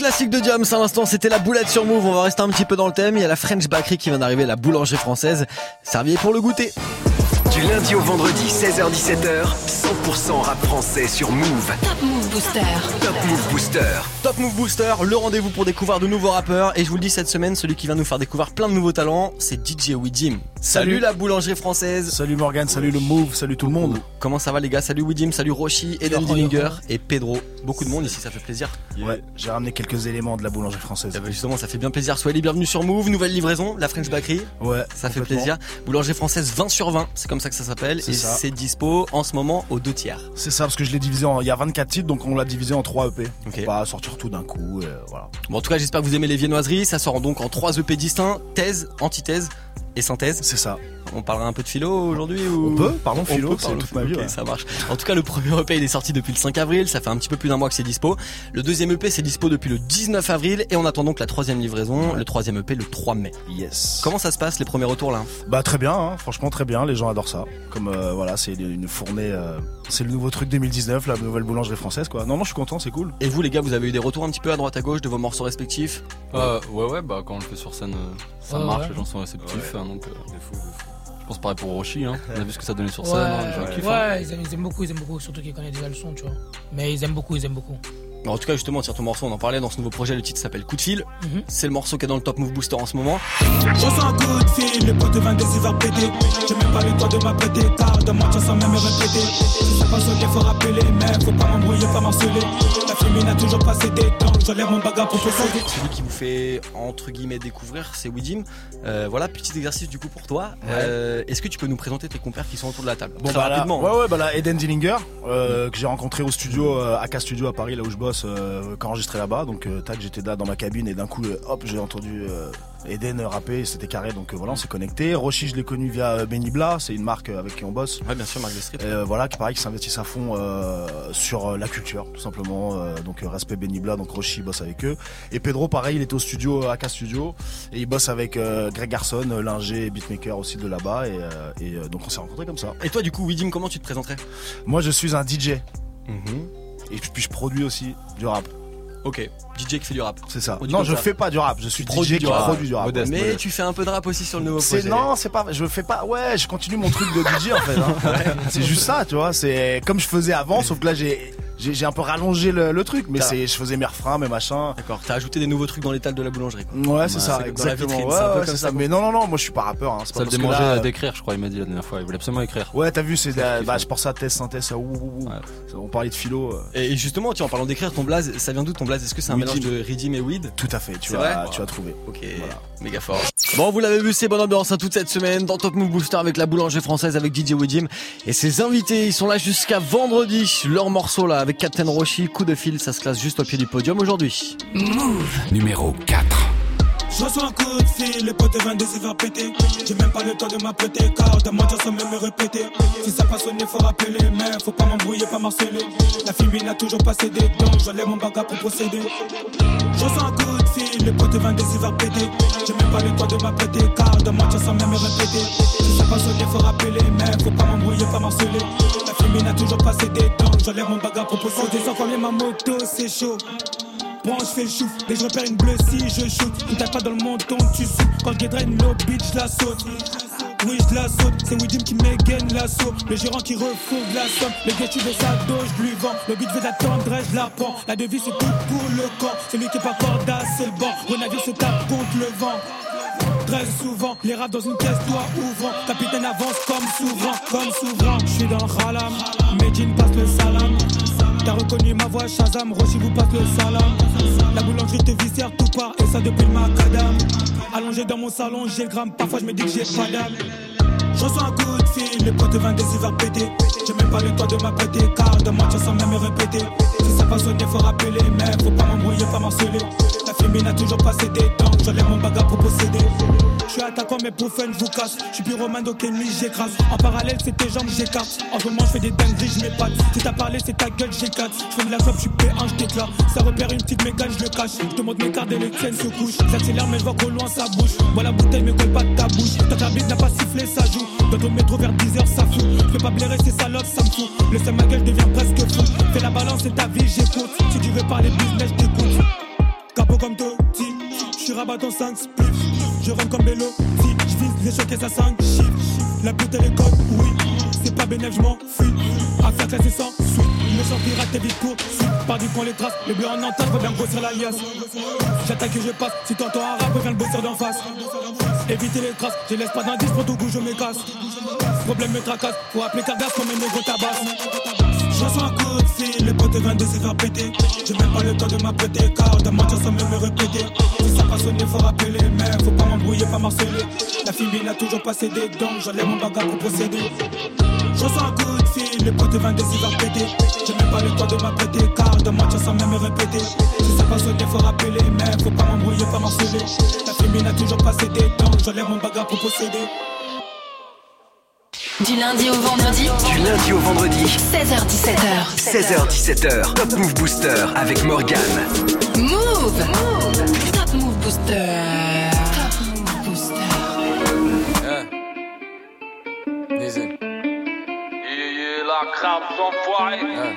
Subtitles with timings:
[0.04, 2.04] classique de Diams à l'instant, c'était la boulette sur Move.
[2.04, 3.16] On va rester un petit peu dans le thème.
[3.16, 5.46] Il y a la French Bakery qui vient d'arriver, la boulangerie française.
[5.82, 6.74] Serviez pour le goûter.
[7.54, 11.72] Du lundi au vendredi, 16h-17h, 100% rap français sur Move.
[11.82, 12.60] Top Move Booster.
[13.00, 13.80] Top Move Booster.
[14.24, 16.76] Top Move Booster, le rendez-vous pour découvrir de nouveaux rappeurs.
[16.76, 18.74] Et je vous le dis cette semaine, celui qui va nous faire découvrir plein de
[18.74, 20.38] nouveaux talents, c'est DJ Widim.
[20.60, 20.98] Salut, Salut.
[20.98, 22.10] la boulangerie française.
[22.10, 23.98] Salut Morgan, salut le Move, salut tout le monde.
[24.18, 24.80] Comment ça va les gars?
[24.80, 26.24] Salut Widim, salut Roshi, Eden.
[26.24, 27.38] Dillinger et Pedro.
[27.62, 28.68] Beaucoup de monde ici, ça fait plaisir.
[28.98, 31.12] Ouais, j'ai ramené quelques éléments de la boulangerie française.
[31.16, 32.18] Eh ben, justement, ça fait bien plaisir.
[32.18, 34.40] Soyez les bienvenus sur Move, nouvelle livraison, la French Bakery.
[34.60, 35.56] Ouais, Ça fait plaisir.
[35.86, 37.98] Boulangerie française 20 sur 20, c'est comme ça que ça s'appelle.
[37.98, 40.20] Et c'est dispo en ce moment aux deux tiers.
[40.34, 41.40] C'est ça, parce que je l'ai divisé en.
[41.40, 43.28] Il y a 24 titres, donc on l'a divisé en 3 EP.
[43.64, 45.28] Pas sortir tout d'un coup, euh, voilà.
[45.48, 46.86] Bon, en tout cas, j'espère que vous aimez les viennoiseries.
[46.86, 49.48] Ça sort donc en 3 EP distincts thèse, antithèse
[49.96, 50.40] et synthèse.
[50.42, 50.78] C'est ça.
[51.14, 52.72] On parlera un peu de philo aujourd'hui ou...
[52.72, 54.28] On peut, parlons On philo, peut c'est parler toute philo, ma vie, ouais.
[54.28, 54.64] ça marche.
[54.90, 57.10] En tout cas, le premier EP il est sorti depuis le 5 avril, ça fait
[57.10, 58.16] un petit peu plus d'un mois que c'est dispo.
[58.52, 61.60] Le deuxième EP c'est dispo depuis le 19 avril et on attend donc la troisième
[61.60, 63.30] livraison, le troisième EP le 3 mai.
[63.48, 64.00] Yes.
[64.02, 65.22] Comment ça se passe les premiers retours là?
[65.46, 67.44] Bah très bien, hein, franchement très bien, les gens adorent ça.
[67.70, 71.76] Comme euh, voilà, c'est une fournée, euh, c'est le nouveau truc 2019, la nouvelle boulangerie
[71.76, 72.24] française quoi.
[72.24, 73.12] Non non, je suis content, c'est cool.
[73.20, 74.80] Et vous les gars, vous avez eu des retours un petit peu à droite à
[74.82, 76.02] gauche de vos morceaux respectifs?
[76.34, 78.12] Euh, ouais, ouais, bah quand on le fait sur scène, euh,
[78.44, 78.88] ça Ouais, marche, ouais.
[78.90, 79.74] les gens sont réceptifs.
[79.74, 80.10] hein, donc, euh,
[81.20, 82.18] je pense pareil pour Roshi, hein.
[82.36, 83.86] on a vu ce que ça donnait sur scène, hein, les gens Ouais, kiffent.
[83.86, 84.10] hein.
[84.10, 86.12] ouais ils, aiment, ils aiment beaucoup, ils aiment beaucoup, surtout qu'ils connaissent déjà le son,
[86.12, 86.32] tu vois.
[86.72, 87.78] Mais ils aiment beaucoup, ils aiment beaucoup.
[88.26, 90.22] En tout cas, justement, sur ton morceau, on en parlait dans ce nouveau projet, le
[90.22, 91.04] titre s'appelle Coup de fil.
[91.22, 91.42] Mhm.
[91.46, 93.18] C'est le morceau qui est dans le Top Move Booster en ce moment.
[93.40, 96.10] Je sens un coup de fil, le de 22 il va péter.
[96.48, 99.26] J'ai même pas le temps de m'apprêter, car de mentir sans même me répéter.
[99.90, 102.00] Pas faut rappeler, mais faut pas m'embrouiller, pas.
[102.88, 105.20] La fémine toujours pas cédé, donc j'enlève mon bagarre pour.
[105.20, 108.42] Celui qui vous fait entre guillemets découvrir, c'est Widim.
[108.84, 110.50] Euh, voilà, petit exercice du coup pour toi.
[110.62, 110.68] Ouais.
[110.72, 113.14] Euh, Est-ce que tu peux nous présenter tes compères qui sont autour de la table?
[113.18, 113.80] Bon Très bah là, rapidement.
[113.82, 114.96] ouais ouais bah là Eden Dillinger
[115.26, 118.13] euh, que j'ai rencontré au studio euh, AK Studio à Paris là où je bosse
[118.24, 118.76] euh,
[119.14, 119.44] là-bas.
[119.44, 122.24] Donc euh, tac j'étais là dans ma cabine et d'un coup euh, hop j'ai entendu
[122.86, 124.12] Eden rapper et c'était carré.
[124.12, 125.14] Donc voilà on s'est connecté.
[125.14, 126.76] Roshi je l'ai connu via Benny Bla.
[126.78, 128.00] C'est une marque avec qui on bosse.
[128.08, 128.78] Ouais, bien sûr, Marc Street.
[129.04, 130.36] Voilà qui pareil qui s'investissent à fond
[131.12, 132.94] sur la culture tout simplement.
[133.04, 133.96] Donc respect Benny Bla.
[133.96, 134.96] Donc Roshi bosse avec eux.
[135.32, 137.34] Et Pedro pareil il était au studio AK Studio.
[137.72, 141.08] Et il bosse avec Greg Garson l'ingé beatmaker aussi de là-bas.
[141.08, 141.18] Et,
[141.60, 142.74] et, donc on s'est rencontrés comme ça.
[142.82, 144.16] Et toi, du coup, Widim, comment tu te présenterais?
[144.66, 145.60] Moi, je suis un DJ.
[146.08, 146.63] Mhm.
[146.90, 148.44] Et puis, je produis aussi du rap.
[149.04, 149.28] Ok,
[149.58, 150.18] DJ qui fait du rap.
[150.28, 150.58] C'est ça.
[150.68, 151.00] Non, je ça.
[151.00, 151.58] fais pas du rap.
[151.60, 152.44] Je suis DJ du qui rap.
[152.44, 152.86] produit du rap.
[152.86, 154.90] Modeste, Mais tu fais un peu de rap aussi sur le nouveau C'est projet.
[154.90, 155.46] non, c'est pas.
[155.50, 156.04] Je fais pas.
[156.04, 157.78] Ouais, je continue mon truc de DJ en fait.
[157.78, 158.34] hein.
[158.50, 159.32] c'est juste ça, tu vois.
[159.32, 162.84] C'est comme je faisais avant, sauf que là j'ai j'ai un peu rallongé le, le
[162.84, 164.74] truc, mais c'est je faisais mes refrains, mes machins.
[164.76, 166.64] D'accord, t'as ajouté des nouveaux trucs dans l'étal de la boulangerie.
[166.66, 166.96] Quoi.
[167.02, 167.86] Ouais, c'est ça, exactement.
[167.88, 168.68] vitrine, Ouais, c'est un peu ouais, comme c'est ça.
[168.70, 168.78] quoi.
[168.78, 169.92] Mais non, non, non, moi je suis pas rappeur.
[169.92, 169.98] Hein.
[170.04, 172.00] C'est Ça pas le démangeait là, d'écrire, je crois, il m'a dit la dernière fois,
[172.00, 172.70] il voulait absolument écrire.
[172.74, 173.66] Ouais, t'as vu, c'est la- kiffé.
[173.66, 175.28] bah, je pensais à thèse, synthèse, à ouh, ouh, ouh.
[175.76, 176.52] On parlait de philo.
[176.54, 176.62] euh.
[176.74, 179.04] Et justement, tiens, en parlant d'écrire, ton blaze, ça vient d'où ton blaze?
[179.04, 179.36] Est-ce que c'est un.
[179.44, 181.94] Mélange de Redim et Weed Tout à fait, tu as, vrai tu as trouvé.
[182.06, 182.20] Ok,
[182.80, 183.20] méga fort.
[183.56, 186.16] Bon, vous l'avez vu, c'est bonne ambiance hein, toute cette semaine dans Top Move Booster
[186.16, 187.86] avec la boulangerie française avec DJ Widim
[188.26, 189.06] et ses invités.
[189.06, 190.62] Ils sont là jusqu'à vendredi.
[190.68, 193.58] Leur morceau là avec Captain Roshi, coup de fil, ça se classe juste au pied
[193.58, 194.56] du podium aujourd'hui.
[194.74, 195.38] Move.
[195.52, 196.53] Numéro 4.
[197.16, 199.52] Je reçois un coup de fil, le pote de 22 il va péter.
[199.86, 202.66] J'ai même pas le temps de m'apprêter, car de mentir sans même me répéter.
[203.04, 205.86] Si ça pas sonné, faut rappeler, mais faut pas m'embrouiller, pas m'harceler.
[206.26, 209.02] La fémine n'a toujours pas cédé, donc j'enlève mon bagarre pour procéder.
[209.96, 212.28] Je reçois un coup de fil, le pote de 22 il va péter.
[212.66, 215.44] J'ai même pas le temps de m'apprêter, car de mentir sans même me répéter.
[215.80, 218.58] Si ça pas sonné, faut rappeler, mais faut pas m'embrouiller, pas m'harceler.
[219.06, 221.78] La fémine n'a toujours pas cédé, donc j'enlève mon bagarre pour procéder.
[221.78, 223.38] Descend combien ma moto, c'est chaud.
[224.24, 226.52] Je fais chouf, dès que je une bleue si je shoot.
[226.68, 228.06] Tu tape pas dans le menton, tu sautes.
[228.24, 229.84] Quand je draine no bitch, la saute.
[230.66, 232.94] Oui, je la saute, c'est Widim qui m'égaine l'assaut.
[233.08, 234.52] Le gérant qui refourgue la somme.
[234.64, 236.14] Le tu veux sa dos, je lui vends.
[236.26, 237.76] Le but veut attendre, je la prends.
[237.86, 239.36] La devise, c'est tout pour le camp.
[239.52, 240.92] Celui qui est pas cordasse, c'est le banc.
[241.06, 242.58] Renavire se tape contre le vent.
[243.46, 245.72] Très souvent, les rats dans une caisse, toi ouvrant.
[245.86, 248.18] Capitaine avance comme souverain, comme souverain.
[248.24, 249.12] Je suis dans le halam,
[249.60, 251.03] Medine passe le salam.
[251.44, 253.82] T'as reconnu ma voix, Shazam, Roshi vous passe le salam.
[254.54, 257.16] La boulangerie te viscère tout part, et ça depuis le macadam.
[257.74, 260.32] Allongé dans mon salon, j'ai le gramme, parfois je me dis que j'ai pas d'âme.
[261.16, 263.48] Je reçois un coup de fil, le pote de 22 il va péter.
[263.86, 266.64] J'ai même pas le temps de m'apprêter, car de mentir sans même me répéter.
[267.00, 269.78] Si ça pas sonné, faut rappeler, mais faut pas m'embrouiller, pas m'harceler.
[270.44, 271.40] Fémine n'a toujours pas cédé,
[271.82, 272.98] j'enlève mon bagarre pour posséder.
[273.66, 275.16] Je suis attaquant, mais pour fun, vous casse.
[275.30, 276.72] Je suis pyromane, donc ennemi, j'écrase.
[276.92, 278.44] En parallèle, c'est tes jambes, j'écarte.
[278.52, 279.92] En ce moment, je fais des dingueries, je m'épate.
[280.12, 281.50] Si t'as parlé, c'est ta gueule, j'éclate.
[281.70, 283.08] Je fais de la clope, je suis P1, je t'éclate.
[283.34, 284.72] Ça repère une petite mégane, je le cache.
[284.82, 286.36] Je te montre mes cartes et les tiennes se couchent.
[286.52, 287.96] J'accélère, mais je vois qu'au loin ça bouge.
[288.12, 289.56] Moi, la bouteille me colle pas de ta bouche.
[289.56, 291.06] Tant la bite n'a pas sifflé, ça joue.
[291.32, 292.64] Dans ton métro vers 10h, ça fout.
[292.78, 294.30] Je peux pas blairer ces salopes, ça me fout.
[294.52, 295.84] Le seul ma gueule devient presque fou.
[296.12, 297.50] Fais la balance, c'est ta vie, j'écoute.
[297.72, 299.24] Si tu veux parler business, t'écoute.
[299.94, 300.92] Capot comme Totti.
[301.32, 302.48] Je suis rabat en 5 spliff.
[303.02, 303.66] Je rentre comme Bello.
[304.00, 305.70] Si je vise les chocs et ça 5 chiffres.
[306.22, 307.26] La pute elle est code, oui.
[307.84, 308.92] C'est pas bénéf, je m'en fuis.
[309.46, 310.38] Affaire classée sans suite.
[310.76, 312.08] Méchant pirate, t'es vite pour suite.
[312.26, 312.94] Par du coin les traces.
[313.06, 314.56] Les bleus en entente, faut bien grossir l'alias.
[315.46, 316.12] J'attaque et je passe.
[316.24, 317.78] Si t'entends un rap, viens le bosser d'en face.
[318.68, 319.34] Éviter les traces.
[319.50, 320.98] Je laisse pas d'indice pour tout goût, je me casse.
[321.84, 322.54] Problème me tracasse.
[322.72, 324.22] Faut appeler Cargas comme un négro tabasse.
[325.10, 325.63] Je reçois un coup
[325.96, 327.52] fil, les potes 22 se faire péter.
[327.86, 330.66] J'ai même pas le temps de m'apprêter, car de mentir sans même me répéter.
[331.00, 333.84] Si ça pas sonné, faut rappeler, mais faut pas m'embrouiller, pas marceler.
[334.26, 337.10] La fille n'a toujours pas cédé, donc j'enlève mon bagage pour procéder.
[337.96, 340.26] Je reçois un coup de fil, les potes 22 se faire péter.
[340.66, 343.44] J'ai même pas le temps de m'apprêter, car de mentir sans même me répéter.
[343.80, 346.64] Si ça pas sonné, faut rappeler, mais faut pas m'embrouiller, pas marceler.
[347.06, 349.86] La fille n'a toujours pas cédé, donc j'enlève mon bagage pour procéder.
[352.06, 353.08] Du lundi au vendredi.
[353.32, 354.24] Du lundi au vendredi.
[354.24, 355.56] 16h17h.
[355.56, 356.74] 16h17h.
[356.74, 358.38] Top Move Booster avec Morgan.
[359.16, 359.82] Move.
[360.72, 361.66] Top Move Booster.
[362.56, 363.54] Top Move Booster.
[366.78, 367.08] Easy.
[368.86, 370.53] la crabe enfoiré.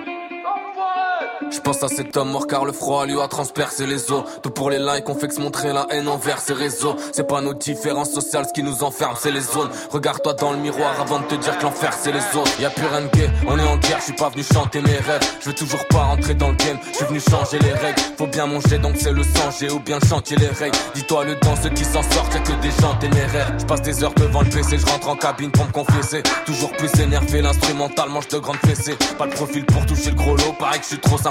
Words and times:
Je 1.49 1.59
pense 1.59 1.81
à 1.83 1.87
cet 1.87 2.15
homme 2.17 2.31
mort 2.31 2.47
car 2.47 2.65
le 2.65 2.71
froid 2.71 3.05
lui 3.05 3.19
a 3.19 3.27
transpercé 3.27 3.85
les 3.85 4.11
os. 4.11 4.23
Tout 4.43 4.49
pour 4.49 4.69
les 4.69 4.79
likes, 4.79 5.07
on 5.07 5.15
fait 5.15 5.27
que 5.27 5.33
se 5.33 5.41
montrer 5.41 5.71
la 5.73 5.87
haine 5.89 6.07
envers 6.07 6.39
ces 6.39 6.53
réseaux. 6.53 6.95
C'est 7.13 7.27
pas 7.27 7.41
nos 7.41 7.53
différences 7.53 8.11
sociales 8.11 8.45
ce 8.47 8.53
qui 8.53 8.63
nous 8.63 8.83
enferme, 8.83 9.15
c'est 9.19 9.31
les 9.31 9.41
zones. 9.41 9.69
Regarde-toi 9.91 10.33
dans 10.33 10.51
le 10.51 10.57
miroir 10.57 10.99
avant 10.99 11.19
de 11.19 11.25
te 11.25 11.35
dire 11.35 11.57
que 11.57 11.63
l'enfer 11.63 11.93
c'est 11.93 12.11
les 12.11 12.39
autres. 12.39 12.51
Y 12.59 12.65
a 12.65 12.69
plus 12.69 12.85
rien 12.85 13.01
de 13.01 13.07
gay, 13.07 13.29
on 13.47 13.57
est 13.57 13.67
en 13.67 13.77
guerre, 13.77 13.99
je 13.99 14.05
suis 14.05 14.13
pas 14.13 14.29
venu 14.29 14.43
chanter 14.43 14.81
mes 14.81 14.97
rêves. 14.97 15.21
Je 15.39 15.49
veux 15.49 15.55
toujours 15.55 15.85
pas 15.87 16.03
rentrer 16.03 16.33
dans 16.33 16.49
le 16.49 16.55
game, 16.55 16.77
je 16.91 16.97
suis 16.97 17.05
venu 17.05 17.19
changer 17.19 17.59
les 17.59 17.73
règles. 17.73 18.01
Faut 18.17 18.27
bien 18.27 18.45
manger 18.45 18.77
donc 18.77 18.95
c'est 18.99 19.13
le 19.13 19.23
sang, 19.23 19.49
j'ai 19.57 19.71
ou 19.71 19.79
bien 19.79 19.99
chantier 20.07 20.37
les 20.37 20.47
règles. 20.47 20.77
Dis-toi 20.95 21.25
le 21.25 21.39
temps, 21.39 21.55
ceux 21.61 21.69
qui 21.69 21.85
s'en 21.85 22.03
sortent, 22.03 22.33
y'a 22.33 22.39
que 22.41 22.53
des 22.61 22.71
gens 22.81 22.95
téméraires. 22.99 23.53
Je 23.59 23.65
passe 23.65 23.81
des 23.81 24.03
heures 24.03 24.13
devant 24.15 24.41
le 24.41 24.49
PC, 24.49 24.77
je 24.77 24.85
rentre 24.85 25.09
en 25.09 25.15
cabine 25.15 25.51
pour 25.51 25.65
me 25.65 25.71
confesser. 25.71 26.23
Toujours 26.45 26.71
plus 26.73 26.93
énervé, 26.99 27.41
l'instrumental 27.41 28.09
mange 28.09 28.27
de 28.27 28.37
grandes 28.37 28.57
fessées. 28.65 28.97
Pas 29.17 29.25
le 29.25 29.31
profil 29.31 29.65
pour 29.65 29.85
toucher 29.85 30.09
le 30.09 30.15
gros 30.15 30.35
lot, 30.35 30.53
pareil 30.59 30.79
que 30.79 30.83
je 30.83 30.89
suis 30.89 30.99
trop 30.99 31.17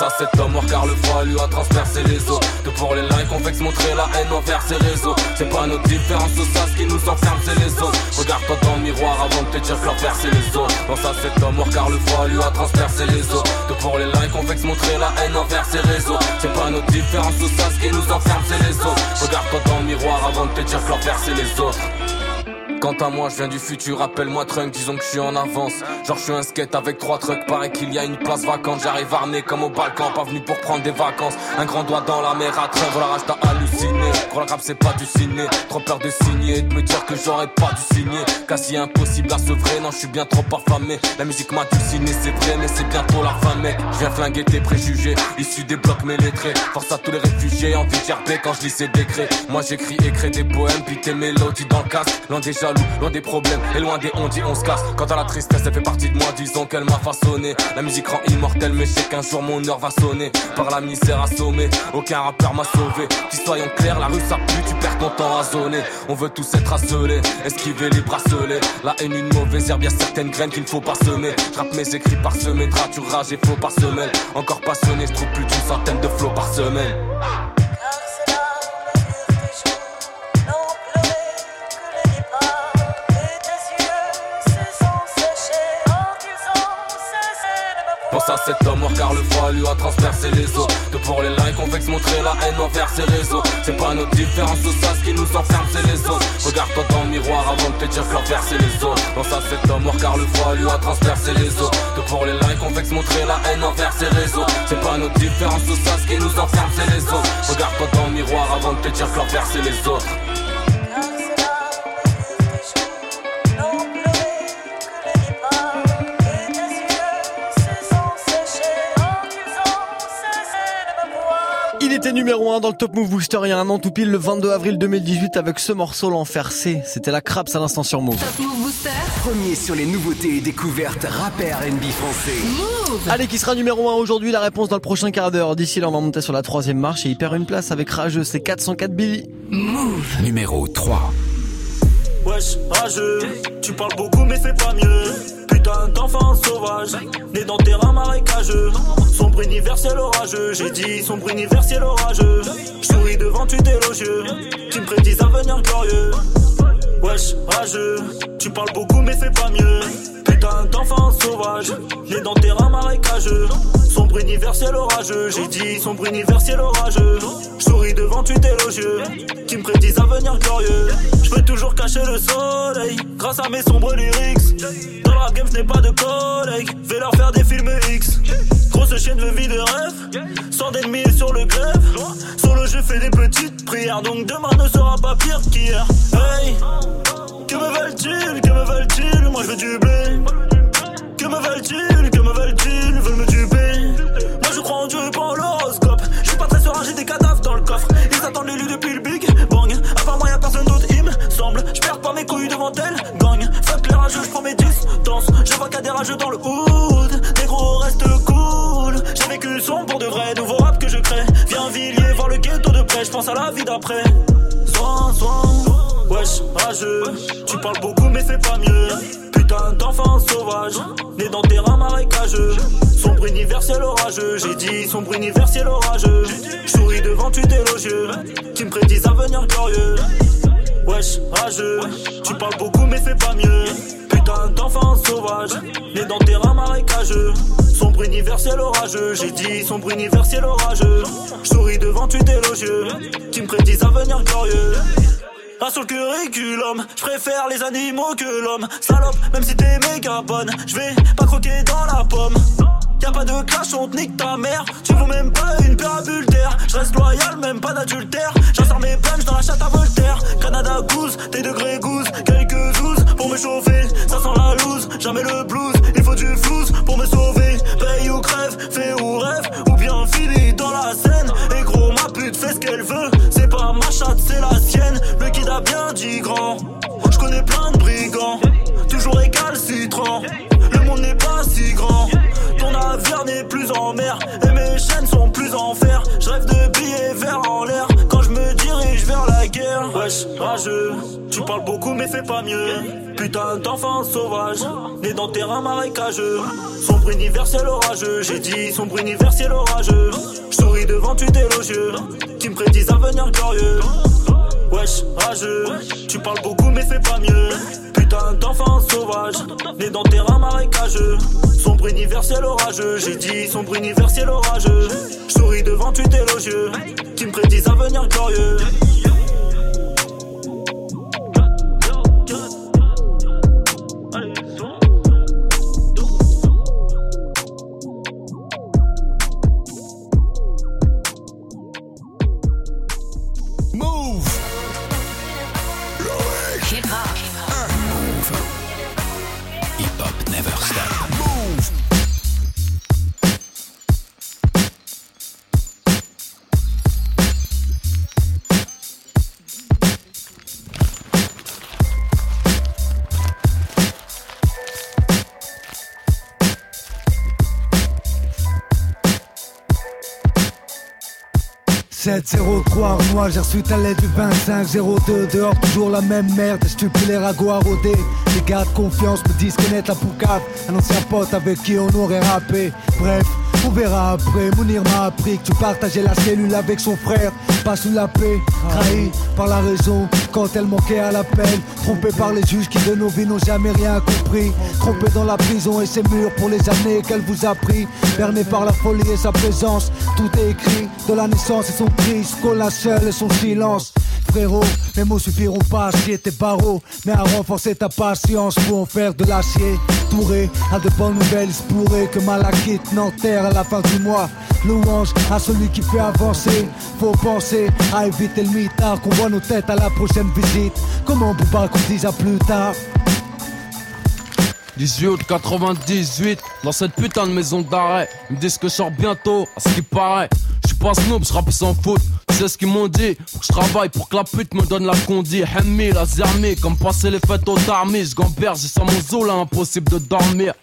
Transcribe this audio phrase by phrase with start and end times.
[0.00, 2.40] Pense à cet homme mort car le froid lui a transpercé les os.
[2.64, 5.14] Que pour les likes on se montrer la haine envers ces réseaux.
[5.36, 8.80] C'est pas notre différence sociale ce qui nous enferme c'est les autres Regarde-toi dans le
[8.80, 11.68] miroir avant de te dire que l'enfer c'est les autres Pense à cet homme mort
[11.68, 13.42] car le froid lui a transpercé les os.
[13.68, 16.18] Que pour les likes on se montrer la haine envers ces réseaux.
[16.38, 19.84] C'est pas notre différence sociale ce qui nous enferme c'est les autres Regarde-toi dans le
[19.84, 21.78] miroir avant de te dire que l'enfer c'est les autres
[22.80, 25.74] Quant à moi, je viens du futur, appelle-moi Trunk, disons que je suis en avance.
[26.06, 28.80] Genre, je suis un skate avec trois trucks, paraît qu'il y a une place vacante.
[28.82, 31.34] J'arrive armé comme au Balkan, pas venu pour prendre des vacances.
[31.58, 34.10] Un grand doigt dans la mer à train, voilà, rage t'as halluciné.
[34.30, 35.44] Gros, la rap, c'est pas du ciné.
[35.68, 38.24] Trop peur de signer et de me dire que j'aurais pas dû signer.
[38.48, 40.98] Quasi impossible à se vrai, non, je suis bien trop affamé.
[41.18, 43.76] La musique m'a ciné, c'est vrai, mais c'est bientôt la fin, mec.
[43.92, 46.54] Je viens flinguer tes préjugés, issus des blocs mélétrés.
[46.72, 49.28] Force à tous les réfugiés, envie de gerber quand je lis ces décrets.
[49.50, 52.22] Moi, j'écris crée des poèmes, puis tes mélodies dans le casque.
[52.30, 52.54] Loin des
[53.00, 54.82] loin des problèmes et loin des on dit on se casse.
[54.96, 57.54] Quant à la tristesse, elle fait partie de moi, disons qu'elle m'a façonné.
[57.76, 60.30] La musique rend immortelle, mais je sais qu'un jour mon heure va sonner.
[60.56, 63.08] Par la misère assommée, aucun rappeur m'a sauvé.
[63.30, 65.82] Si soyons clairs, la rue ça pue, tu perds ton temps à zoner.
[66.08, 68.60] On veut tous être asselés, esquiver les bracelets.
[68.84, 71.34] La haine, une mauvaise herbe, y'a certaines graines qu'il ne faut pas semer.
[71.54, 72.70] J'rappe mes écrits par semaine,
[73.10, 74.10] rage et faux par semaine.
[74.34, 76.94] Encore passionné, je trouve plus d'une centaine de flots par semaine.
[88.44, 90.66] Cet mort car le froid lui a transpercé les os.
[90.92, 93.42] Que pour les likes on se montrer la haine envers ces réseaux.
[93.62, 97.10] C'est pas notre différence sociale ce qui nous enferme c'est les autres Regarde-toi dans le
[97.10, 100.16] miroir avant de te dire que l'enfer c'est les autres à cet homme mort car
[100.16, 101.70] le froid lui a transpercé les os.
[101.96, 104.46] Que pour les likes on se montrer la haine envers ces réseaux.
[104.66, 108.12] C'est pas notre différence sociale ce qui nous enferme c'est les autres Regarde-toi dans le
[108.12, 110.06] miroir avant de te dire que l'enfer c'est les autres
[121.90, 123.90] Il était numéro 1 dans le Top Move Booster il y a un an tout
[123.90, 126.82] pile le 22 avril 2018 avec ce morceau l'enfer C.
[126.84, 128.14] C'était la Craps à l'instant sur Move.
[128.14, 128.90] Top Move Booster.
[129.24, 132.30] Premier sur les nouveautés et découvertes rap et R&B français.
[132.44, 133.00] Move.
[133.10, 135.56] Allez, qui sera numéro 1 aujourd'hui La réponse dans le prochain quart d'heure.
[135.56, 137.90] D'ici là, on va monter sur la troisième marche et il perd une place avec
[137.90, 138.22] Rageux.
[138.22, 139.28] C'est 404 Billy.
[139.50, 140.22] Move.
[140.22, 141.12] Numéro 3.
[142.24, 143.18] Wesh, rageux,
[143.62, 145.39] tu parles beaucoup mais c'est pas mieux.
[145.62, 146.96] Putain d'enfant sauvage,
[147.34, 148.70] né dans terrain marécageux.
[149.12, 152.40] Sombre universel orageux, j'ai dit sombre universel orageux.
[152.80, 154.24] Souris devant tu d'élogieux,
[154.70, 156.12] qui me prédisent un avenir glorieux.
[157.02, 157.96] Wesh, rageux,
[158.38, 160.19] tu parles beaucoup mais c'est pas mieux.
[160.30, 161.72] Putain d'enfant sauvage,
[162.08, 163.48] né dans terrain marécageux.
[163.92, 167.18] Sombre universel orageux, j'ai dit sombre universel orageux.
[167.58, 169.02] Souris devant tu élogieux,
[169.48, 170.88] qui me prédisent un avenir glorieux.
[171.24, 175.02] Je peux toujours cacher le soleil, grâce à mes sombres lyrics.
[175.04, 178.20] Dans la game, je n'ai pas de collègues, vais leur faire des films X.
[178.70, 181.82] Grosse chaîne de vie de rêve, sans d'ennemis sur le grève.
[182.36, 185.84] Solo, je fais des petites prières, donc demain ne sera pas pire qu'hier.
[186.14, 186.54] Hey,
[187.48, 189.28] que me veulent-ils, que me veulent-ils?
[189.28, 190.19] Moi je veux du blé.
[191.16, 193.40] Que me veulent-ils, que me veulent-ils Ils veulent me tuer.
[194.42, 196.02] Moi je crois en Dieu, pas en l'horoscope.
[196.22, 197.88] Je suis pas très serein, j'ai des cadavres dans le coffre.
[198.10, 199.72] Ils attendent l'élu depuis le Big Bang.
[200.00, 201.62] À part moi, y'a personne d'autre, il me semble.
[201.74, 203.50] Je perds pas mes couilles devant elle, gagne.
[203.64, 205.26] Fuck les rageux, je prends mes distances.
[205.44, 207.20] Je vois a des rageux dans le hood.
[207.34, 208.96] Des gros reste cool.
[209.14, 211.24] J'ai vécu son pour de vrai, nouveau rap que je crée.
[211.48, 213.04] Viens Villiers, voir le ghetto de près.
[213.04, 214.04] Je pense à la vie d'après.
[214.66, 215.42] Soin, soin.
[216.10, 217.04] Wesh, rageux,
[217.46, 219.29] tu parles beaucoup mais fais pas mieux.
[219.50, 220.76] Putain d'enfant sauvage,
[221.18, 222.54] né dans terrain marécageux.
[222.96, 226.22] Sombre universel orageux, j'ai dit sombre universel orageux.
[226.66, 228.10] Souris devant tu élogieux,
[228.54, 229.96] qui me prédisent un avenir glorieux.
[230.86, 231.80] Wesh, rageux,
[232.22, 233.64] tu parles beaucoup mais fais pas mieux.
[234.08, 235.60] Putain d'enfant sauvage,
[235.96, 237.32] né dans terrain marécageux.
[237.74, 241.02] Sombre universel orageux, j'ai dit sombre universel orageux.
[241.42, 242.86] Souris devant tu élogieux,
[243.32, 244.74] qui me prédisent un avenir glorieux.
[245.68, 248.66] Sur le curriculum, je préfère les animaux que l'homme.
[248.80, 252.34] Salope, même si t'es méga bonne, je vais pas croquer dans la pomme.
[253.02, 254.64] Y'a pas de clash, on te nique ta mère.
[254.84, 256.56] Tu vaux même pas une parabule d'air.
[256.68, 258.32] Je reste loyal, même pas d'adultère.
[258.52, 260.18] J'insère mes punches dans la chatte à Voltaire.
[260.40, 263.88] Canada Goose, tes degrés goose, quelques douze pour me chauffer.
[264.06, 265.74] Ça sent la loose, jamais le blues.
[265.96, 267.58] Il faut du flouze pour me sauver.
[267.78, 271.32] Paye ou crève, fais ou rêve, ou bien fini dans la scène.
[271.58, 273.10] Et gros, ma pute fait ce qu'elle veut.
[273.30, 275.00] C'est pas ma chatte, c'est la sienne.
[275.18, 276.58] Le kid a bien dit grand.
[277.10, 278.40] Je connais plein de brigands,
[278.88, 280.22] toujours récalcitrants.
[280.22, 280.49] Le
[280.90, 282.08] monde n'est pas si grand.
[282.58, 286.02] Ton navire n'est plus en mer et mes chaînes sont plus en fer.
[286.20, 289.90] Je rêve de billets verts en l'air quand je me dirige vers la guerre.
[289.94, 290.94] Wesh, rageux,
[291.30, 293.14] tu parles beaucoup mais fais pas mieux.
[293.16, 294.60] Putain d'enfant sauvage,
[295.02, 296.40] né dans terrain marécageux.
[296.86, 300.10] Sombre universel orageux, j'ai dit sombre universel orageux.
[300.50, 301.92] Je souris devant tu élogieux,
[302.38, 303.80] qui me prédisent un avenir glorieux.
[304.72, 305.64] Wesh, rageux,
[306.08, 307.50] tu parles beaucoup mais fais pas mieux.
[307.92, 309.34] Putain d'enfant sauvage,
[309.78, 311.18] né dans terrain marécageux.
[311.58, 314.88] Sombre universel orageux, j'ai dit sombre universel orageux.
[315.28, 316.70] Je souris devant tu élogieux,
[317.16, 318.56] qui me prédisent un avenir glorieux.
[362.26, 366.60] 703 moi j'ai reçu ta lettre du 2502 Dehors toujours la même merde,
[367.18, 367.94] ragots à rôder.
[368.34, 371.88] Les gars de confiance me disent connaître la poucave Un ancien pote avec qui on
[371.96, 372.72] aurait rappé.
[372.98, 373.26] Bref,
[373.66, 377.32] on verra après Mounir m'a appris que tu partageais la cellule avec son frère
[377.70, 380.08] La paix, trahi par la raison.
[380.32, 381.46] Quand elle manquait à l'appel
[381.84, 384.50] Trompé par les juges qui de nos vies n'ont jamais rien compris.
[384.80, 387.86] Trompé dans la prison et ses murs pour les années qu'elle vous a pris.
[388.18, 390.88] Berné par la folie et sa présence Tout est écrit.
[391.08, 393.94] De la naissance et son cri qu'on la seule et son silence
[394.30, 394.64] Frérot,
[394.96, 398.86] mes mots suffiront pas à scier tes barreaux Mais à renforcer ta patience pour en
[398.86, 399.78] faire de l'acier.
[400.10, 404.28] Touré à de bonnes nouvelles, se pourrait que Malakite n'enterre à la fin du mois.
[404.64, 406.68] Louange à celui qui fait avancer
[406.98, 410.74] Faut penser à éviter le mitard Qu'on voit nos têtes à la prochaine visite.
[411.04, 412.74] Comment Bouba qu'on dise à plus tard?
[414.80, 418.08] 18 août 98, dans cette putain de maison d'arrêt.
[418.30, 420.30] Ils me disent que je sors bientôt, à ce qui paraît.
[420.62, 422.00] Je suis pas snob, je rappe sans faute.
[422.28, 423.14] Tu sais ce qu'ils m'ont dit?
[423.42, 425.42] Je travaille pour que la pute me donne la condi.
[425.42, 428.06] Hemmi, la zermi, comme passer les fêtes au tarmi.
[428.06, 430.54] Je gamberge, j'ai sans mon zoo là, impossible de dormir.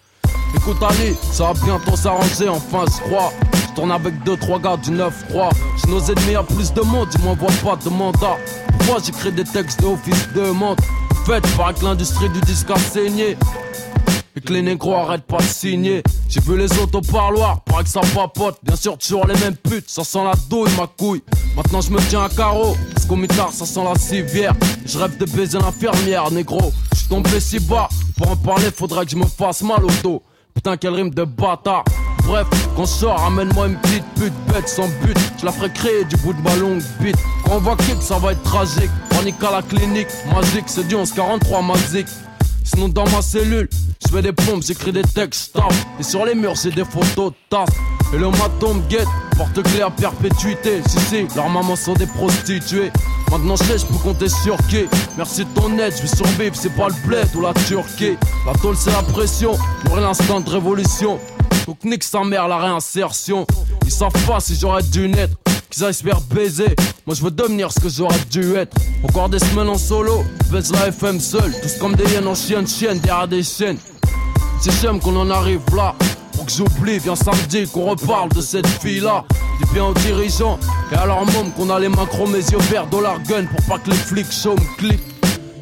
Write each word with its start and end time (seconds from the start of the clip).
Écoute 0.56 0.82
Ali, 0.82 1.14
ça 1.30 1.52
va 1.52 1.64
bientôt 1.64 1.94
s'arranger, 1.94 2.48
enfin 2.48 2.86
je 2.86 3.08
crois. 3.08 3.32
Je 3.54 3.74
tourne 3.76 3.92
avec 3.92 4.14
2-3 4.24 4.60
gars 4.60 4.76
du 4.78 4.90
9-3. 4.90 5.50
J'ai 5.76 5.90
nos 5.92 6.00
ennemis 6.00 6.34
à 6.34 6.42
plus 6.42 6.72
de 6.72 6.80
monde, 6.80 7.08
ils 7.14 7.24
m'envoient 7.24 7.52
pas 7.62 7.76
de 7.76 7.88
mandat. 7.88 8.36
Pourquoi 8.78 9.00
j'écris 9.00 9.30
des 9.30 9.44
textes 9.44 9.80
d'office 9.80 10.28
de 10.34 10.50
montre 10.50 10.82
Faites 11.24 11.46
par 11.56 11.72
que 11.72 11.84
l'industrie 11.84 12.30
du 12.30 12.40
disque 12.40 12.68
a 12.70 12.78
saigné. 12.78 13.36
Et 14.36 14.40
que 14.40 14.52
les 14.52 14.62
négros 14.62 14.94
arrêtent 14.94 15.26
pas 15.26 15.38
de 15.38 15.42
signer. 15.42 16.02
J'ai 16.28 16.40
vu 16.40 16.56
les 16.56 16.70
autres 16.78 16.98
au 16.98 17.00
parloir, 17.00 17.60
paraît 17.62 17.84
que 17.84 17.88
ça 17.90 18.00
papote. 18.14 18.58
Bien 18.62 18.76
sûr, 18.76 18.96
toujours 18.98 19.26
les 19.26 19.38
mêmes 19.40 19.56
putes, 19.56 19.88
ça 19.88 20.04
sent 20.04 20.22
la 20.22 20.34
douille, 20.48 20.70
ma 20.78 20.86
couille. 20.86 21.22
Maintenant, 21.56 21.80
je 21.80 21.90
me 21.90 21.98
tiens 22.08 22.24
à 22.24 22.28
carreau. 22.28 22.76
jusqu'au 22.96 23.16
mitard, 23.16 23.52
ça 23.52 23.66
sent 23.66 23.82
la 23.82 23.98
civière. 23.98 24.54
Je 24.86 24.98
rêve 24.98 25.16
de 25.16 25.24
baiser 25.24 25.58
l'infirmière, 25.58 26.30
négro. 26.30 26.72
Je 26.92 26.98
suis 26.98 27.08
tombé 27.08 27.40
si 27.40 27.58
bas, 27.58 27.88
pour 28.16 28.30
en 28.30 28.36
parler, 28.36 28.70
faudrait 28.70 29.04
que 29.04 29.10
je 29.10 29.16
me 29.16 29.26
fasse 29.26 29.62
mal 29.62 29.84
au 29.84 29.90
dos. 30.02 30.22
Putain, 30.54 30.76
quel 30.76 30.94
rime 30.94 31.10
de 31.10 31.24
bâtard. 31.24 31.84
Bref, 32.24 32.46
quand 32.76 32.84
je 32.84 32.90
sors, 32.90 33.22
amène-moi 33.24 33.68
une 33.68 33.76
petite 33.76 34.04
pute 34.16 34.32
bête 34.52 34.68
sans 34.68 34.88
but. 35.02 35.16
Je 35.40 35.46
la 35.46 35.52
ferai 35.52 35.72
créer 35.72 36.04
du 36.04 36.16
bout 36.16 36.34
de 36.34 36.40
ma 36.42 36.54
longue 36.56 36.82
bite. 37.00 37.16
Quand 37.44 37.56
on 37.56 37.60
va 37.60 37.76
kick, 37.76 38.02
ça 38.02 38.18
va 38.18 38.32
être 38.32 38.42
tragique. 38.42 38.90
Panique 39.08 39.42
à 39.42 39.50
la 39.50 39.62
clinique, 39.62 40.08
magique, 40.34 40.64
c'est 40.66 40.86
du 40.86 40.94
1143 40.96 41.62
magique. 41.62 42.08
Sinon 42.68 42.88
dans 42.88 43.08
ma 43.08 43.22
cellule, 43.22 43.68
je 44.04 44.12
fais 44.12 44.20
des 44.20 44.32
pompes, 44.32 44.62
j'écris 44.62 44.92
des 44.92 45.02
textes, 45.02 45.50
stop. 45.50 45.72
Et 45.98 46.02
sur 46.02 46.26
les 46.26 46.34
murs, 46.34 46.56
c'est 46.56 46.74
des 46.74 46.84
photos 46.84 47.32
tasses. 47.48 47.68
Et 48.12 48.18
le 48.18 48.28
maton 48.30 48.74
me 48.74 48.88
guette, 48.88 49.08
porte 49.36 49.62
clé 49.62 49.80
à 49.80 49.90
perpétuité. 49.90 50.82
Si, 50.86 50.98
si, 51.00 51.26
leurs 51.34 51.48
mamans 51.48 51.76
sont 51.76 51.94
des 51.94 52.06
prostituées. 52.06 52.92
Maintenant, 53.30 53.56
je 53.56 53.64
sais, 53.64 53.78
je 53.78 54.02
compter 54.02 54.28
sur 54.28 54.56
qui. 54.68 54.84
Merci 55.16 55.44
de 55.44 55.50
ton 55.58 55.78
aide, 55.78 55.94
je 55.96 56.02
vais 56.02 56.14
survivre, 56.14 56.54
c'est 56.54 56.74
pas 56.74 56.88
le 56.88 56.94
bled 57.06 57.28
ou 57.34 57.40
la 57.40 57.54
Turquie. 57.54 58.16
La 58.46 58.52
tôle, 58.60 58.76
c'est 58.76 58.92
la 58.92 59.02
pression, 59.02 59.52
j'aurai 59.86 60.02
l'instant 60.02 60.40
de 60.40 60.50
révolution. 60.50 61.18
Donc, 61.66 61.82
nique 61.84 62.04
sa 62.04 62.22
mère, 62.22 62.48
la 62.48 62.58
réinsertion. 62.58 63.46
Ils 63.84 63.90
savent 63.90 64.12
pas 64.26 64.40
si 64.40 64.56
j'aurais 64.56 64.82
dû 64.82 65.08
naître 65.08 65.36
qu'ils 65.70 65.84
aillent 65.84 65.94
baiser. 66.34 66.74
Moi 67.06 67.14
je 67.14 67.22
veux 67.22 67.30
devenir 67.30 67.72
ce 67.72 67.80
que 67.80 67.88
j'aurais 67.88 68.18
dû 68.30 68.54
être. 68.56 68.76
Encore 69.04 69.28
des 69.28 69.38
semaines 69.38 69.68
en 69.68 69.78
solo, 69.78 70.24
baisse 70.50 70.70
la 70.72 70.88
FM 70.88 71.20
seul. 71.20 71.52
Tous 71.62 71.78
comme 71.78 71.94
des 71.94 72.04
hyènes 72.12 72.26
en 72.26 72.34
chienne, 72.34 72.66
chienne 72.66 72.98
derrière 72.98 73.28
des 73.28 73.42
chaînes. 73.42 73.78
C'est 74.60 74.72
j'aime 74.80 75.00
qu'on 75.00 75.16
en 75.16 75.30
arrive 75.30 75.60
là. 75.74 75.94
Pour 76.32 76.46
que 76.46 76.52
j'oublie, 76.52 76.98
viens 76.98 77.16
samedi 77.16 77.66
qu'on 77.66 77.90
reparle 77.90 78.28
de 78.30 78.40
cette 78.40 78.66
fille-là. 78.66 79.24
Dis 79.58 79.72
bien 79.72 79.86
aux 79.86 79.94
dirigeants 79.94 80.58
et 80.92 80.94
à 80.94 81.06
leur 81.06 81.24
môme 81.24 81.50
qu'on 81.56 81.70
a 81.70 81.78
les 81.78 81.88
mains 81.88 82.06
chromées, 82.06 82.38
yeux 82.38 82.58
verts, 82.70 82.86
dollar 82.86 83.20
gun 83.22 83.44
pour 83.44 83.64
pas 83.66 83.78
que 83.78 83.90
les 83.90 83.96
flics 83.96 84.32
show 84.32 84.54
me. 84.54 84.96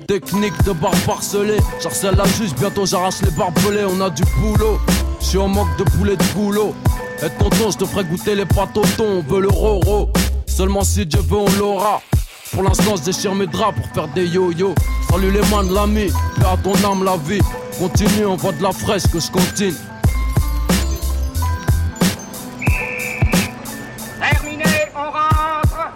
Technique 0.06 0.62
de 0.64 0.72
barbe 0.72 0.96
parcelée, 1.04 1.56
j'harcèle 1.82 2.14
la 2.14 2.24
juge, 2.24 2.54
bientôt 2.54 2.86
j'arrache 2.86 3.22
les 3.22 3.30
barbelés, 3.32 3.84
on 3.88 4.00
a 4.00 4.08
du 4.08 4.22
boulot. 4.38 4.78
Je 5.20 5.26
suis 5.26 5.38
en 5.38 5.48
manque 5.48 5.76
de 5.78 5.84
poulet 5.84 6.16
de 6.16 6.24
boulot. 6.34 6.74
Et 7.22 7.30
tonton, 7.30 7.70
je 7.70 7.78
te 7.78 7.84
ferai 7.86 8.04
goûter 8.04 8.34
les 8.34 8.44
pâtes 8.44 8.76
au 8.76 8.82
thon, 8.96 9.04
on 9.04 9.20
veut 9.22 9.40
le 9.40 9.48
roro. 9.48 10.10
Seulement 10.46 10.84
si 10.84 11.06
Dieu 11.06 11.20
veut, 11.20 11.38
on 11.38 11.50
l'aura. 11.58 12.02
Pour 12.52 12.62
l'instant, 12.62 12.96
je 12.96 13.04
déchire 13.04 13.34
mes 13.34 13.46
draps 13.46 13.74
pour 13.80 13.86
faire 13.94 14.08
des 14.08 14.26
yo-yo. 14.26 14.74
Salut 15.10 15.30
les 15.30 15.40
mains 15.50 15.64
de 15.64 15.74
l'ami, 15.74 16.12
paix 16.36 16.46
à 16.46 16.56
ton 16.58 16.74
âme 16.84 17.04
la 17.04 17.16
vie. 17.16 17.40
Continue, 17.78 18.26
on 18.26 18.36
voit 18.36 18.52
de 18.52 18.62
la 18.62 18.72
fraîche 18.72 19.04
que 19.04 19.18
je 19.18 19.30
continue. 19.30 19.74
Terminé, 24.20 24.64
on 24.94 25.10
rentre 25.10 25.92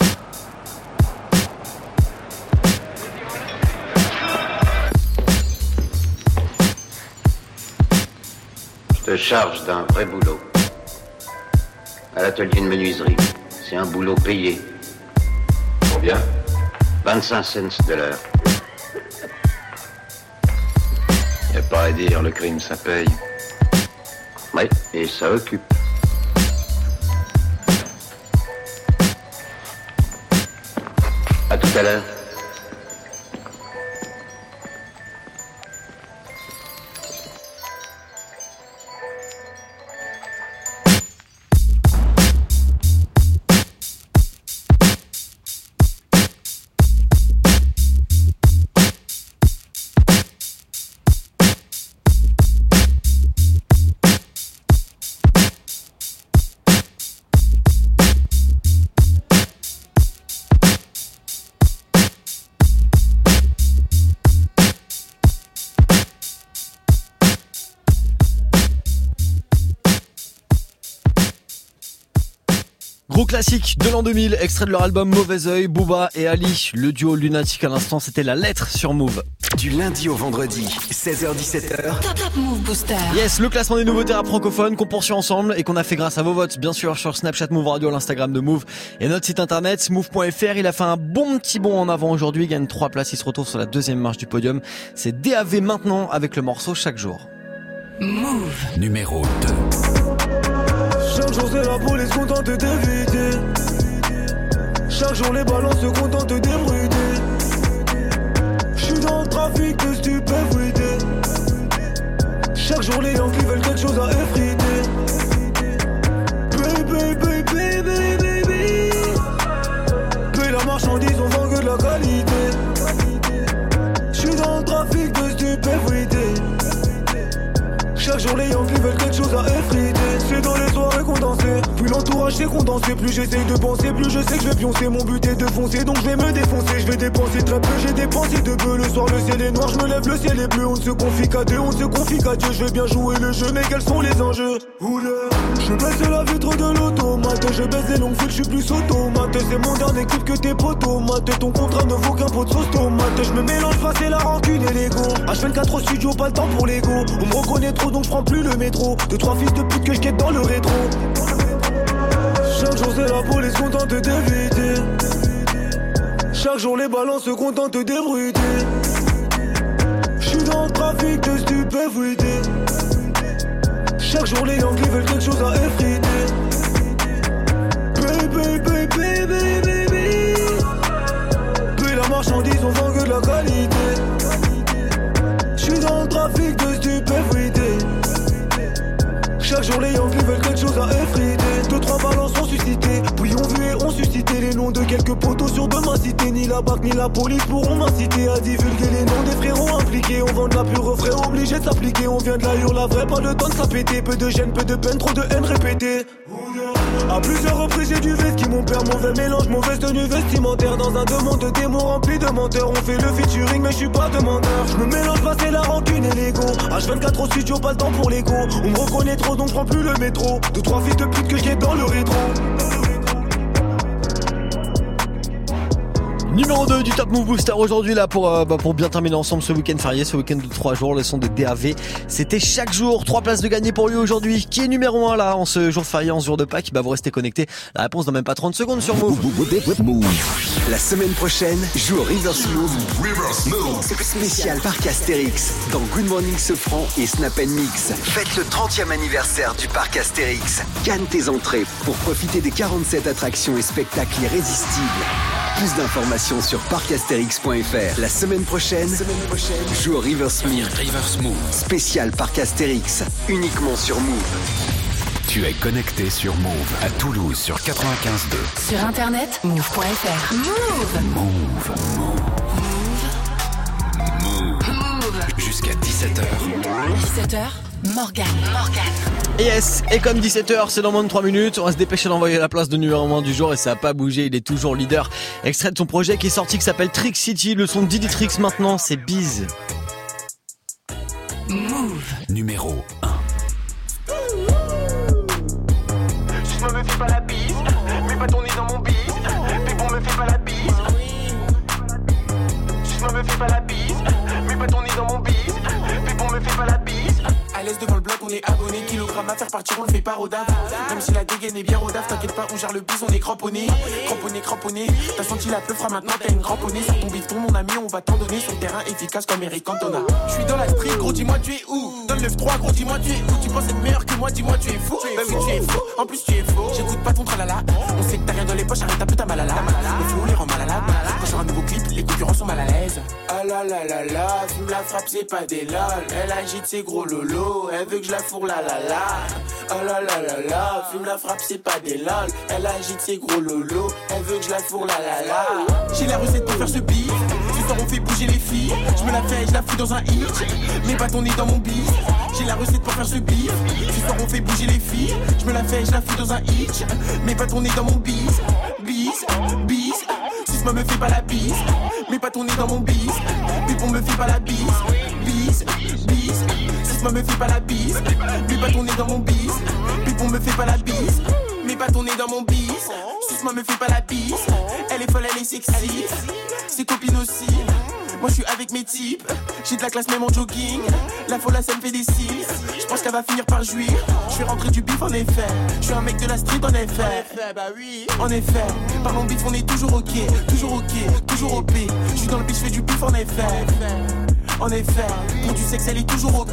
Je 8.95 9.05
te 9.05 9.17
charge 9.17 9.65
d'un 9.67 9.85
vrai 9.91 10.07
boulot. 10.07 10.50
À 12.17 12.23
l'atelier 12.23 12.61
de 12.61 12.67
menuiserie. 12.67 13.17
C'est 13.49 13.77
un 13.77 13.87
boulot 13.87 14.15
payé. 14.17 14.61
Combien 15.93 16.21
25 17.05 17.43
cents 17.43 17.87
de 17.87 17.95
l'heure. 17.95 18.19
Y 21.55 21.59
a 21.59 21.63
pas 21.63 21.85
à 21.85 21.93
dire, 21.93 22.23
le 22.23 22.31
crime 22.31 22.61
ça 22.61 22.77
paye. 22.77 23.09
Oui, 24.55 24.69
et 24.93 25.07
ça 25.07 25.31
occupe. 25.31 25.63
À 31.49 31.57
tout 31.57 31.79
à 31.79 31.83
l'heure. 31.83 32.20
Classique 73.41 73.79
de 73.79 73.89
l'an 73.89 74.03
2000, 74.03 74.37
extrait 74.39 74.67
de 74.67 74.71
leur 74.71 74.83
album 74.83 75.09
Mauvais 75.09 75.47
Oeil, 75.47 75.67
Booba 75.67 76.11
et 76.15 76.27
Ali, 76.27 76.73
le 76.75 76.93
duo 76.93 77.17
lunatique 77.17 77.65
à 77.65 77.71
l'instant, 77.71 77.99
c'était 77.99 78.23
la 78.23 78.35
lettre 78.35 78.69
sur 78.69 78.93
Move. 78.93 79.23
Du 79.57 79.71
lundi 79.71 80.11
au 80.11 80.15
vendredi, 80.15 80.67
16h17h. 80.91 82.01
Top, 82.03 82.15
top 82.17 82.37
Move 82.37 82.59
Booster. 82.59 82.97
Yes, 83.15 83.41
le 83.41 83.49
classement 83.49 83.77
des 83.77 83.87
nouveautés 83.87 84.13
rap 84.13 84.27
francophones 84.27 84.77
qu'on 84.77 84.85
poursuit 84.85 85.15
ensemble 85.15 85.55
et 85.57 85.63
qu'on 85.63 85.77
a 85.77 85.85
fait 85.85 85.97
grâce 85.97 86.19
à 86.19 86.23
vos 86.23 86.35
votes, 86.35 86.59
bien 86.59 86.75
sûr, 86.75 86.99
sur 86.99 87.17
Snapchat 87.17 87.47
Move 87.51 87.67
Radio, 87.67 87.91
l'Instagram 87.91 88.31
de 88.31 88.41
Move 88.41 88.67
et 89.01 89.09
notre 89.09 89.25
site 89.25 89.41
internet 89.41 89.89
move.fr. 89.89 90.57
Il 90.57 90.67
a 90.67 90.73
fait 90.73 90.85
un 90.85 90.99
bon 90.99 91.39
petit 91.39 91.61
bond 91.61 91.79
en 91.79 91.89
avant 91.89 92.11
aujourd'hui, 92.11 92.45
il 92.45 92.49
gagne 92.49 92.67
trois 92.67 92.91
places, 92.91 93.15
il 93.15 93.17
se 93.17 93.25
retrouve 93.25 93.49
sur 93.49 93.59
la 93.59 93.65
deuxième 93.65 94.01
marche 94.01 94.19
du 94.19 94.27
podium. 94.27 94.61
C'est 94.95 95.19
DAV 95.19 95.63
maintenant 95.63 96.11
avec 96.11 96.37
le 96.37 96.43
morceau 96.43 96.75
chaque 96.75 96.99
jour. 96.99 97.27
Move. 98.01 98.55
Numéro 98.77 99.23
2. 99.23 99.70
Chaque 101.33 101.43
jour 101.43 101.51
c'est 101.53 101.65
la 101.65 101.79
police 101.79 102.09
contente 102.09 102.45
d'éviter 102.45 103.39
Chaque 104.89 105.15
jour 105.15 105.33
les 105.33 105.45
balances 105.45 105.81
se 105.81 105.87
contentent 105.87 106.27
d'ébruiter. 106.27 106.97
J'suis 108.75 108.99
dans 108.99 109.23
le 109.23 109.29
trafic 109.29 109.77
de 109.77 109.95
stupéfiés. 109.95 110.99
Chaque 112.57 112.83
jour 112.83 113.01
les 113.01 113.13
Yankees 113.13 113.45
veulent 113.47 113.61
quelque 113.61 113.79
chose 113.79 114.01
à 114.01 114.11
effriter. 114.11 114.83
Baby, 116.51 117.15
baby, 117.15 117.83
baby, 117.85 118.17
baby. 118.19 118.91
Paye 120.33 120.51
la 120.51 120.65
marchandise, 120.65 121.21
on 121.21 121.29
vend 121.29 121.49
que 121.49 121.61
de 121.61 121.67
la 121.67 121.77
qualité 121.77 122.30
chaque 128.11 128.21
jour 128.21 128.37
les 128.37 128.49
veulent 128.49 128.97
quelque 128.97 129.15
chose 129.15 129.35
à 129.35 129.47
effriter. 129.47 129.95
C'est 130.29 130.41
dans 130.41 130.57
les 130.57 130.69
soirées 130.73 131.05
condensées 131.05 131.61
Plus 131.77 131.89
l'entourage 131.89 132.35
s'est 132.35 132.45
condensé 132.45 132.95
Plus 132.95 133.13
j'essaye 133.13 133.45
de 133.45 133.57
penser 133.59 133.93
Plus 133.93 134.11
je 134.11 134.21
sais 134.21 134.37
que 134.37 134.43
je 134.43 134.49
vais 134.49 134.57
pioncer. 134.57 134.89
Mon 134.89 135.05
but 135.05 135.25
est 135.27 135.37
de 135.37 135.47
foncer 135.47 135.85
Donc 135.85 135.97
je 135.99 136.03
vais 136.03 136.17
me 136.17 136.33
défoncer. 136.33 136.81
Je 136.81 136.87
vais 136.87 136.97
dépenser 136.97 137.43
très 137.43 137.61
peu 137.61 137.69
J'ai 137.87 137.93
dépensé 137.93 138.41
de 138.43 138.55
peu. 138.55 138.77
Le 138.77 138.85
soir 138.85 139.07
le 139.13 139.21
ciel 139.21 139.43
est 139.43 139.53
noir 139.53 139.69
Je 139.69 139.79
me 139.79 139.87
lève 139.87 140.09
le 140.09 140.17
ciel 140.17 140.41
est 140.41 140.49
bleu. 140.49 140.67
On 140.67 140.77
ne 140.77 140.81
se 140.81 140.91
confie 140.91 141.29
qu'à 141.29 141.45
deux 141.45 141.59
On 141.59 141.69
ne 141.69 141.77
se 141.77 141.85
confie 141.85 142.19
qu'à 142.19 142.37
Dieu. 142.37 142.49
Je 142.53 142.65
vais 142.65 142.71
bien 142.71 142.87
jouer 142.87 143.17
le 143.21 143.33
jeu 143.33 143.47
Mais 143.53 143.63
quels 143.69 143.83
sont 143.83 144.01
les 144.01 144.21
enjeux? 144.21 144.59
Oula 144.81 145.30
Je 145.71 145.77
baisse 145.77 146.11
la 146.11 146.25
vitre 146.25 146.57
de 146.57 146.79
l'automate 146.79 147.47
Je 147.53 147.63
baisse 147.63 147.89
les 147.91 147.99
longues 147.99 148.17
fils 148.17 148.29
Je 148.29 148.43
suis 148.43 148.43
plus 148.43 148.73
automate 148.73 149.37
C'est 149.39 149.59
mon 149.59 149.75
dernier 149.75 150.05
clip 150.05 150.25
que 150.25 150.33
tes 150.33 150.53
potomates 150.53 151.39
Ton 151.39 151.53
contrat 151.53 151.85
ne 151.85 151.95
vaut 151.95 152.15
qu'un 152.15 152.27
pot 152.27 152.45
de 152.45 152.51
sauce 152.51 152.71
tomate 152.73 153.23
Je 153.23 153.33
me 153.33 153.43
mélange 153.43 153.77
face 153.77 154.01
et 154.05 154.09
la 154.09 154.19
rancune 154.19 154.63
et 154.65 154.73
l'ego 154.73 155.03
H24 155.29 155.73
au 155.73 155.79
studio 155.79 156.11
Pas 156.11 156.27
le 156.27 156.33
temps 156.33 156.49
pour 156.57 156.67
l'ego 156.67 156.91
On 157.23 157.27
me 157.27 157.35
reconnaît 157.35 157.73
trop 157.73 157.89
donc 157.93 158.03
je 158.03 158.09
prends 158.09 158.25
plus 158.25 158.43
le 158.43 158.57
métro. 158.57 158.97
Deux, 159.09 159.19
trois 159.19 159.37
fils 159.37 159.53
de 159.53 159.63
pute 159.63 159.85
que 159.85 159.95
je 159.95 160.11
dans 160.11 160.31
le 160.31 160.41
rétro. 160.41 160.73
Chaque 162.59 162.77
jour 162.77 162.93
c'est 162.97 163.09
la 163.09 163.23
police 163.23 163.55
contente 163.55 163.89
d'éviter. 163.89 164.75
Chaque 166.33 166.59
jour 166.59 166.77
les 166.77 166.89
balances 166.89 167.23
se 167.23 167.31
contentent 167.31 167.77
d'ébruiter. 167.77 168.41
J'suis 170.19 170.43
dans 170.43 170.65
le 170.65 170.71
trafic 170.73 171.21
de 171.21 171.39
stupéfiés. 171.39 173.00
Chaque 174.13 174.27
jour 174.27 174.45
les 174.45 174.57
Yankees 174.57 174.89
veulent 174.91 175.05
quelque 175.05 175.23
chose 175.23 175.41
à 175.41 175.55
effriter. 175.55 176.01
Baby, 177.95 178.59
baby, 178.59 178.89
baby, 178.97 179.61
baby. 179.65 180.35
Puis 181.77 181.95
la 181.95 182.09
marchandise, 182.09 182.59
on 182.65 182.71
vend 182.71 182.91
que 182.91 183.05
de 183.05 183.11
la 183.11 183.21
qualité. 183.21 183.77
J'suis 185.57 185.79
dans 185.79 186.03
le 186.03 186.09
trafic 186.09 186.57
de 186.57 186.75
stupéfiés. 186.75 188.00
Chaque 189.51 189.65
jour 189.65 189.81
les 189.81 189.95
Yankees 189.95 190.25
veulent 190.27 190.41
quelque 190.41 190.61
chose 190.61 190.79
à 190.79 190.87
effriter. 191.03 191.69
Deux 191.69 191.81
trois 191.81 191.99
balances 191.99 192.39
ont 192.41 192.45
suscité. 192.45 193.03
Puis 193.17 193.35
ont 193.35 193.49
vu 193.49 193.67
et 193.67 193.75
ont 193.83 193.91
suscité. 193.91 194.41
Les 194.41 194.55
noms 194.55 194.71
de 194.71 194.79
quelques 194.85 195.17
poteaux 195.17 195.49
sur 195.49 195.67
de 195.67 195.77
ma 195.79 195.97
cité. 195.97 196.31
Ni 196.31 196.47
la 196.47 196.63
BAC 196.63 196.85
ni 196.85 196.93
la 196.93 197.09
police 197.09 197.45
pourront 197.47 197.75
m'inciter 197.75 198.29
À 198.29 198.39
divulguer 198.39 198.91
les 198.93 199.05
noms 199.05 199.23
des 199.25 199.33
frérots 199.33 199.77
impliqués. 199.81 200.23
On 200.23 200.33
vend 200.33 200.47
de 200.47 200.55
la 200.55 200.63
pure 200.63 200.85
refrain 200.85 201.27
obligé 201.27 201.59
de 201.59 201.65
s'appliquer. 201.65 202.07
On 202.07 202.19
vient 202.19 202.37
de 202.37 202.45
la 202.45 202.55
hurle 202.55 202.77
la 202.77 202.87
vraie 202.87 203.07
pas 203.09 203.21
le 203.21 203.35
temps 203.35 203.49
de 203.49 203.55
s'appéter 203.55 204.01
Peu 204.03 204.17
de 204.17 204.31
gêne, 204.31 204.53
peu 204.53 204.65
de 204.65 204.77
peine, 204.77 204.99
trop 204.99 205.13
de 205.15 205.23
haine 205.23 205.45
répétée 205.45 206.07
à 207.09 207.21
plusieurs 207.21 207.57
reprises 207.57 207.89
j'ai 207.89 208.01
du 208.01 208.15
veste 208.15 208.37
qui 208.37 208.49
mon 208.49 208.63
père 208.63 208.83
mauvais 208.85 209.13
mélange 209.15 209.49
mauvaise 209.49 209.79
tenue 209.79 210.07
vestimentaire. 210.07 210.77
Dans 210.77 210.97
un 210.97 211.05
deux 211.05 211.47
de 211.47 211.51
démons 211.51 211.79
remplis 211.79 212.19
de 212.19 212.27
menteurs. 212.27 212.71
On 212.71 212.75
fait 212.75 212.97
le 212.97 213.09
featuring 213.09 213.63
mais 213.63 213.73
je 213.73 213.77
suis 213.77 213.89
pas 213.89 214.09
demandeur. 214.09 214.67
Je 214.67 214.77
me 214.77 214.87
mélange 214.87 215.23
pas 215.23 215.35
c'est 215.39 215.51
la 215.51 215.63
rancune 215.63 216.05
et 216.05 216.15
l'ego. 216.15 216.47
H24 216.71 217.23
au 217.23 217.27
studio 217.27 217.59
pas 217.59 217.73
le 217.73 217.77
temps 217.77 217.93
pour 217.93 218.11
l'ego. 218.11 218.35
On 218.65 218.71
me 218.71 218.79
reconnaît 218.79 219.17
trop 219.17 219.37
donc 219.37 219.53
prends 219.53 219.65
plus 219.65 219.83
le 219.83 219.95
métro. 219.95 220.41
Deux 220.55 220.63
trois 220.63 220.81
fils 220.83 220.97
de 220.97 221.05
pute 221.07 221.29
que 221.29 221.37
j'ai 221.37 221.57
dans 221.57 221.75
le 221.75 221.85
rétro 221.85 222.17
Numéro 226.33 226.65
2 226.65 226.85
du 226.85 226.93
Top 226.93 227.11
Move 227.11 227.27
Booster 227.27 227.53
aujourd'hui 227.53 227.93
là 227.93 228.07
pour, 228.07 228.29
euh, 228.29 228.45
bah, 228.45 228.57
pour 228.57 228.73
bien 228.73 228.89
terminer 228.89 229.17
ensemble 229.17 229.43
ce 229.43 229.53
week-end 229.53 229.77
férié, 229.79 230.05
ce 230.05 230.17
week-end 230.17 230.37
de 230.37 230.47
3 230.47 230.75
jours, 230.75 230.95
le 230.95 231.03
son 231.03 231.19
de 231.19 231.27
DAV. 231.27 231.75
C'était 232.07 232.39
chaque 232.39 232.73
jour, 232.73 233.05
3 233.05 233.23
places 233.23 233.41
de 233.41 233.49
gagner 233.49 233.73
pour 233.73 233.89
lui 233.89 233.97
aujourd'hui. 233.97 234.47
Qui 234.49 234.61
est 234.65 234.69
numéro 234.69 235.11
1 235.11 235.17
là 235.17 235.37
en 235.37 235.45
ce 235.45 235.73
jour 235.73 235.85
férié, 235.85 236.13
en 236.13 236.21
ce 236.21 236.27
jour 236.27 236.37
de 236.37 236.45
Pâques? 236.45 236.71
Bah 236.73 236.83
vous 236.83 236.91
restez 236.91 237.11
connectés. 237.11 237.47
La 237.75 237.83
réponse 237.83 238.07
dans 238.07 238.13
même 238.13 238.23
pas 238.23 238.37
30 238.37 238.55
secondes 238.55 238.81
sur 238.81 238.95
Move. 238.95 239.19
La 240.71 240.79
semaine 240.79 241.13
prochaine, 241.13 241.59
joue 241.75 241.99
au 241.99 242.05
Rivers 242.05 242.33
Move. 242.55 242.71
Spécial 244.01 244.61
parc 244.61 244.87
Astérix 244.87 245.53
dans 245.73 245.81
Good 245.95 246.07
Morning 246.07 246.39
Sofran 246.39 246.87
et 246.97 247.07
Snap 247.07 247.37
Mix. 247.39 247.93
Faites 248.03 248.37
le 248.37 248.45
30e 248.45 248.93
anniversaire 248.93 249.55
du 249.57 249.67
parc 249.67 249.97
Astérix. 249.97 250.63
Gagne 250.85 251.05
tes 251.07 251.29
entrées 251.29 251.65
pour 251.85 251.97
profiter 251.97 252.41
des 252.41 252.53
47 252.53 253.09
attractions 253.09 253.57
et 253.59 253.63
spectacles 253.63 254.23
irrésistibles. 254.23 254.87
Plus 255.61 255.75
d'informations 255.75 256.41
sur 256.41 256.59
parcastérix.fr. 256.71 258.01
La 258.01 258.09
semaine 258.09 258.45
prochaine, 258.45 258.89
semaine 258.89 259.19
prochaine, 259.29 259.63
joue 259.83 259.93
au 259.93 260.01
Rivers 260.01 260.31
Move. 260.47 261.37
Spécial 261.51 262.13
parc 262.13 262.39
Astérix, 262.39 263.05
uniquement 263.29 263.77
sur 263.77 264.01
Move. 264.01 264.39
Tu 265.29 265.45
es 265.45 265.53
connecté 265.53 266.09
sur 266.09 266.35
Move 266.37 266.75
à 266.81 266.89
Toulouse 266.89 267.39
sur 267.39 267.57
95.2. 267.57 268.71
Sur 268.71 268.87
internet, 268.87 269.39
move.fr. 269.45 270.33
Move. 270.33 271.03
Move. 271.15 271.75
Move. 271.99 272.21
Jusqu'à 275.37 275.73
17h. 275.75 276.25
17h, 277.03 277.49
Morgane. 277.95 278.27
Morgane. 278.53 279.39
Yes, 279.39 279.83
et 279.91 280.01
comme 280.01 280.19
17h, 280.21 280.69
c'est 280.69 280.83
dans 280.83 280.93
moins 280.93 281.03
de 281.03 281.09
3 281.09 281.23
minutes, 281.23 281.59
on 281.59 281.65
va 281.65 281.73
se 281.73 281.79
dépêcher 281.79 282.11
d'envoyer 282.11 282.37
la 282.37 282.49
place 282.49 282.69
de 282.69 282.77
numéro 282.77 283.03
1 283.15 283.23
du 283.23 283.33
jour 283.33 283.55
et 283.55 283.57
ça 283.57 283.73
a 283.73 283.77
pas 283.77 283.95
bougé, 283.95 284.27
il 284.27 284.35
est 284.35 284.47
toujours 284.47 284.77
leader. 284.77 285.09
Extrait 285.45 285.71
de 285.71 285.79
son 285.79 285.87
projet 285.87 286.19
qui 286.19 286.27
est 286.27 286.31
sorti 286.31 286.59
qui 286.59 286.65
s'appelle 286.65 286.91
Trick 286.91 287.17
City, 287.17 287.55
le 287.55 287.67
son 287.67 287.83
de 287.83 287.87
Diddy 287.87 288.09
Tricks 288.09 288.39
maintenant, 288.39 288.77
c'est 288.77 288.97
Biz. 288.97 289.47
Move. 291.49 292.05
Numéro 292.29 292.85
À 307.61 307.63
l'aise 307.63 307.79
devant 307.79 307.97
le 307.97 308.01
bloc, 308.01 308.17
on 308.23 308.29
est 308.31 308.41
abonné. 308.49 308.79
Kilogramme 308.87 309.29
à 309.29 309.35
faire 309.35 309.49
partir, 309.49 309.77
on 309.79 309.85
le 309.85 309.93
fait 309.93 310.01
pas 310.01 310.15
rodave. 310.15 310.47
Même 310.89 311.01
si 311.03 311.13
la 311.13 311.27
dégaine 311.27 311.59
est 311.59 311.63
bien 311.63 311.77
rodave, 311.77 312.07
t'inquiète 312.09 312.35
pas, 312.35 312.47
on 312.51 312.57
gère 312.57 312.73
le 312.73 312.81
bus, 312.81 312.97
on 313.07 313.13
est 313.13 313.19
cramponné. 313.19 313.67
Cramponné, 314.07 314.41
cramponné. 314.41 314.87
T'as 315.15 315.25
senti 315.25 315.51
la 315.51 315.61
peu 315.61 315.75
fera 315.75 315.91
maintenant, 315.91 316.15
t'as 316.19 316.33
une 316.33 316.41
cramponnée. 316.41 316.81
Sur 316.83 317.27
ton 317.27 317.41
mon 317.41 317.55
ami, 317.55 317.73
on 317.85 317.87
va 317.87 318.01
t'en 318.01 318.17
donner. 318.17 318.41
Sur 318.41 318.53
le 318.53 318.61
terrain 318.61 318.81
efficace 318.87 319.27
comme 319.27 319.43
Eric 319.43 319.63
Cantona. 319.63 319.99
Je 320.29 320.33
suis 320.33 320.45
dans 320.47 320.57
la 320.57 320.69
street, 320.71 320.97
gros, 320.97 321.13
dis-moi, 321.13 321.39
tu 321.43 321.53
es 321.53 321.63
où? 321.69 322.07
Donne 322.09 322.23
le 322.23 322.31
3 322.31 322.57
gros, 322.57 322.71
dis-moi, 322.71 322.99
tu 323.05 323.11
es 323.11 323.17
où? 323.17 323.43
Tu 323.43 323.51
penses 323.51 323.65
être 323.65 323.83
meilleur 323.83 324.07
que 324.07 324.15
moi, 324.15 324.31
dis-moi, 324.31 324.57
tu 324.57 324.71
es 324.71 324.79
fou. 324.79 324.99
Bah 325.15 325.23
oui, 325.29 325.35
tu 325.47 325.53
es 325.53 325.61
fou. 325.61 325.81
En 325.99 326.07
plus, 326.07 326.25
tu 326.25 326.33
es 326.33 326.43
faux. 326.43 326.71
J'écoute 326.75 327.03
pas 327.05 327.13
ton 327.13 327.25
tralala. 327.25 327.63
On 327.99 328.03
sait 328.03 328.17
que 328.17 328.23
t'as 328.23 328.33
rien 328.33 328.47
dans 328.47 328.55
les 328.55 328.65
poches, 328.65 328.81
arrête 328.81 329.03
un 329.03 329.07
peu 329.07 329.17
ta 329.17 329.27
malala. 329.27 329.55
Le 329.99 330.05
flow 330.09 330.25
les 330.27 330.35
rend 330.35 330.47
mal 330.47 330.63
à 330.63 330.65
la 330.65 330.83
Quand 331.31 331.41
un 331.41 331.45
nouveau 331.45 331.63
clip, 331.63 331.83
les 332.21 332.27
concurrents 332.27 332.35
sont 332.35 332.47
mal 332.47 332.61
à 332.61 332.67
l'aise. 332.67 333.01
Ah 333.29 333.45
là 333.45 333.65
là 333.65 333.85
là 333.85 334.05
là, 334.05 334.47
fume 334.49 334.69
la 334.69 334.83
frappe, 334.83 335.05
c'est 335.07 335.29
pas 335.29 335.47
des 335.47 335.65
lol. 335.65 336.05
Elle 336.23 336.33
agite 336.33 336.67
ses 336.67 336.83
gros 336.83 337.05
lolos, 337.05 337.71
elle 337.73 337.87
veut 337.89 337.99
que 337.99 338.07
je 338.07 338.11
la 338.11 338.19
fourre 338.19 338.47
la 338.47 338.61
la 338.61 338.79
la. 338.89 339.07
Ah 339.71 339.85
là 339.85 340.01
là 340.01 340.23
là 340.27 340.49
là, 340.49 340.89
fume 340.93 341.05
la 341.05 341.17
frappe, 341.17 341.41
c'est 341.41 341.63
pas 341.63 341.79
des 341.81 341.97
lol. 341.97 342.29
Elle 342.51 342.67
agite 342.67 343.01
ses 343.01 343.19
gros 343.19 343.41
lolos, 343.41 343.91
elle 344.11 344.23
veut 344.25 344.39
que 344.39 344.45
je 344.45 344.51
la 344.51 344.59
fourre 344.59 344.87
la 344.87 344.99
la 344.99 345.27
la. 345.27 345.95
J'ai 345.95 346.07
la 346.07 346.19
recette 346.19 346.45
pour 346.45 346.55
faire 346.57 346.69
ce 346.69 346.79
beat. 346.79 347.11
Ce 347.55 347.67
soir 347.67 347.79
on 347.81 347.89
fait 347.89 348.01
bouger 348.01 348.27
les 348.27 348.39
filles. 348.39 348.75
Je 348.99 349.05
me 349.05 349.13
la 349.13 349.23
fais, 349.23 349.47
je 349.47 349.53
la 349.53 349.63
fous 349.63 349.77
dans 349.77 349.95
un 349.95 350.03
hit. 350.03 350.99
Pas 350.99 351.09
ton 351.09 351.23
nez 351.23 351.31
dans 351.39 351.47
mon 351.47 351.57
bif. 351.57 351.89
J'ai 352.37 352.45
la 352.45 352.55
recette 352.55 352.83
pour 352.83 352.93
faire 352.93 353.07
ce 353.07 353.17
beat. 353.17 353.51
Ce 353.95 354.01
soir 354.01 354.17
on 354.23 354.29
fait 354.29 354.41
bouger 354.41 354.67
les 354.67 354.79
filles. 354.79 355.15
Je 355.39 355.47
me 355.47 355.53
la 355.53 355.65
fais, 355.65 355.87
je 355.87 355.93
la 355.93 356.03
fous 356.03 356.17
dans 356.19 356.33
un 356.35 356.41
hit. 356.41 356.85
Pas 357.39 357.47
ton 357.47 357.63
nez 357.63 357.71
dans 357.75 357.85
mon 357.85 357.97
bis. 357.97 358.41
Bis, 358.85 359.25
bis. 359.67 359.80
Sisma 360.61 360.75
me 360.75 360.85
fait 360.85 360.99
pas 360.99 361.09
la 361.09 361.23
bise. 361.23 361.55
Mets 362.11 362.19
pas 362.19 362.31
ton 362.31 362.45
nez 362.45 362.53
dans 362.59 362.69
mon 362.69 362.81
bis. 362.81 363.11
Pipon 363.67 363.89
me 363.89 364.03
fait 364.03 364.17
pas 364.19 364.27
la 364.27 364.39
bise. 364.41 364.59
Bis, 365.25 365.65
bis. 366.07 366.45
Sisma 366.85 367.11
me 367.11 367.23
fait 367.23 367.39
pas 367.39 367.47
la 367.47 367.61
bise. 367.61 368.03
Mets 368.47 368.61
pas 368.61 368.71
ton 368.71 368.83
nez 368.83 368.93
dans 368.99 369.07
mon 369.07 369.21
bis. 369.21 369.55
Pipon 370.05 370.29
me 370.29 370.39
fait 370.39 370.55
pas 370.55 370.67
la 370.67 370.77
bise. 370.77 371.23
Mets 371.65 371.77
pas 371.77 371.87
ton 371.87 372.03
nez 372.03 372.15
dans 372.19 372.29
mon 372.29 372.43
bis. 372.43 372.91
Sisma 373.27 373.55
me 373.55 373.63
fait 373.63 373.79
pas 373.79 373.89
la 373.89 374.03
bise. 374.03 374.35
Elle 374.91 375.01
est 375.01 375.11
folle, 375.11 375.27
elle 375.35 375.41
est 375.41 375.47
sexy. 375.47 376.05
Ses 376.69 376.85
copines 376.85 377.17
aussi. 377.17 377.47
Moi 378.21 378.29
je 378.29 378.35
suis 378.35 378.45
avec 378.45 378.71
mes 378.73 378.85
types, 378.85 379.27
j'ai 379.65 379.77
de 379.77 379.83
la 379.83 379.89
classe 379.89 380.09
même 380.09 380.23
en 380.23 380.29
jogging. 380.29 380.81
La 381.29 381.39
folle 381.39 381.55
ça 381.63 381.75
me 381.75 381.81
fait 381.81 381.91
des 381.91 382.05
cils. 382.05 382.47
Je 382.79 382.87
pense 382.87 383.01
qu'elle 383.01 383.13
va 383.13 383.23
finir 383.23 383.47
par 383.47 383.63
jouir. 383.63 383.89
Je 384.29 384.35
suis 384.35 384.45
rentré 384.45 384.71
du 384.71 384.83
bif 384.83 385.01
en 385.01 385.09
effet. 385.09 385.47
Je 385.81 385.87
suis 385.87 385.95
un 385.95 386.03
mec 386.03 386.19
de 386.21 386.27
la 386.27 386.37
street 386.37 386.61
en 386.63 386.69
effet. 386.75 387.25
bah 387.55 387.69
oui. 387.75 388.07
En 388.19 388.29
effet, 388.29 388.67
parlons 389.03 389.25
bif, 389.25 389.43
on 389.47 389.55
est 389.55 389.67
toujours 389.67 389.95
ok, 389.95 390.47
toujours 390.49 390.75
ok, 390.75 391.27
toujours 391.27 391.55
OP. 391.55 391.73
Je 392.13 392.19
suis 392.19 392.29
dans 392.29 392.39
le 392.39 392.45
bif, 392.45 392.57
je 392.59 392.65
fais 392.65 392.71
du 392.71 392.83
bif 392.83 393.03
en 393.03 393.15
effet. 393.15 393.43
En 394.61 394.69
effet, 394.69 395.07
pour 395.43 395.55
du 395.55 395.63
sexe, 395.63 395.87
elle 395.89 395.99
est 395.99 396.09
toujours 396.09 396.41
OP. 396.41 396.51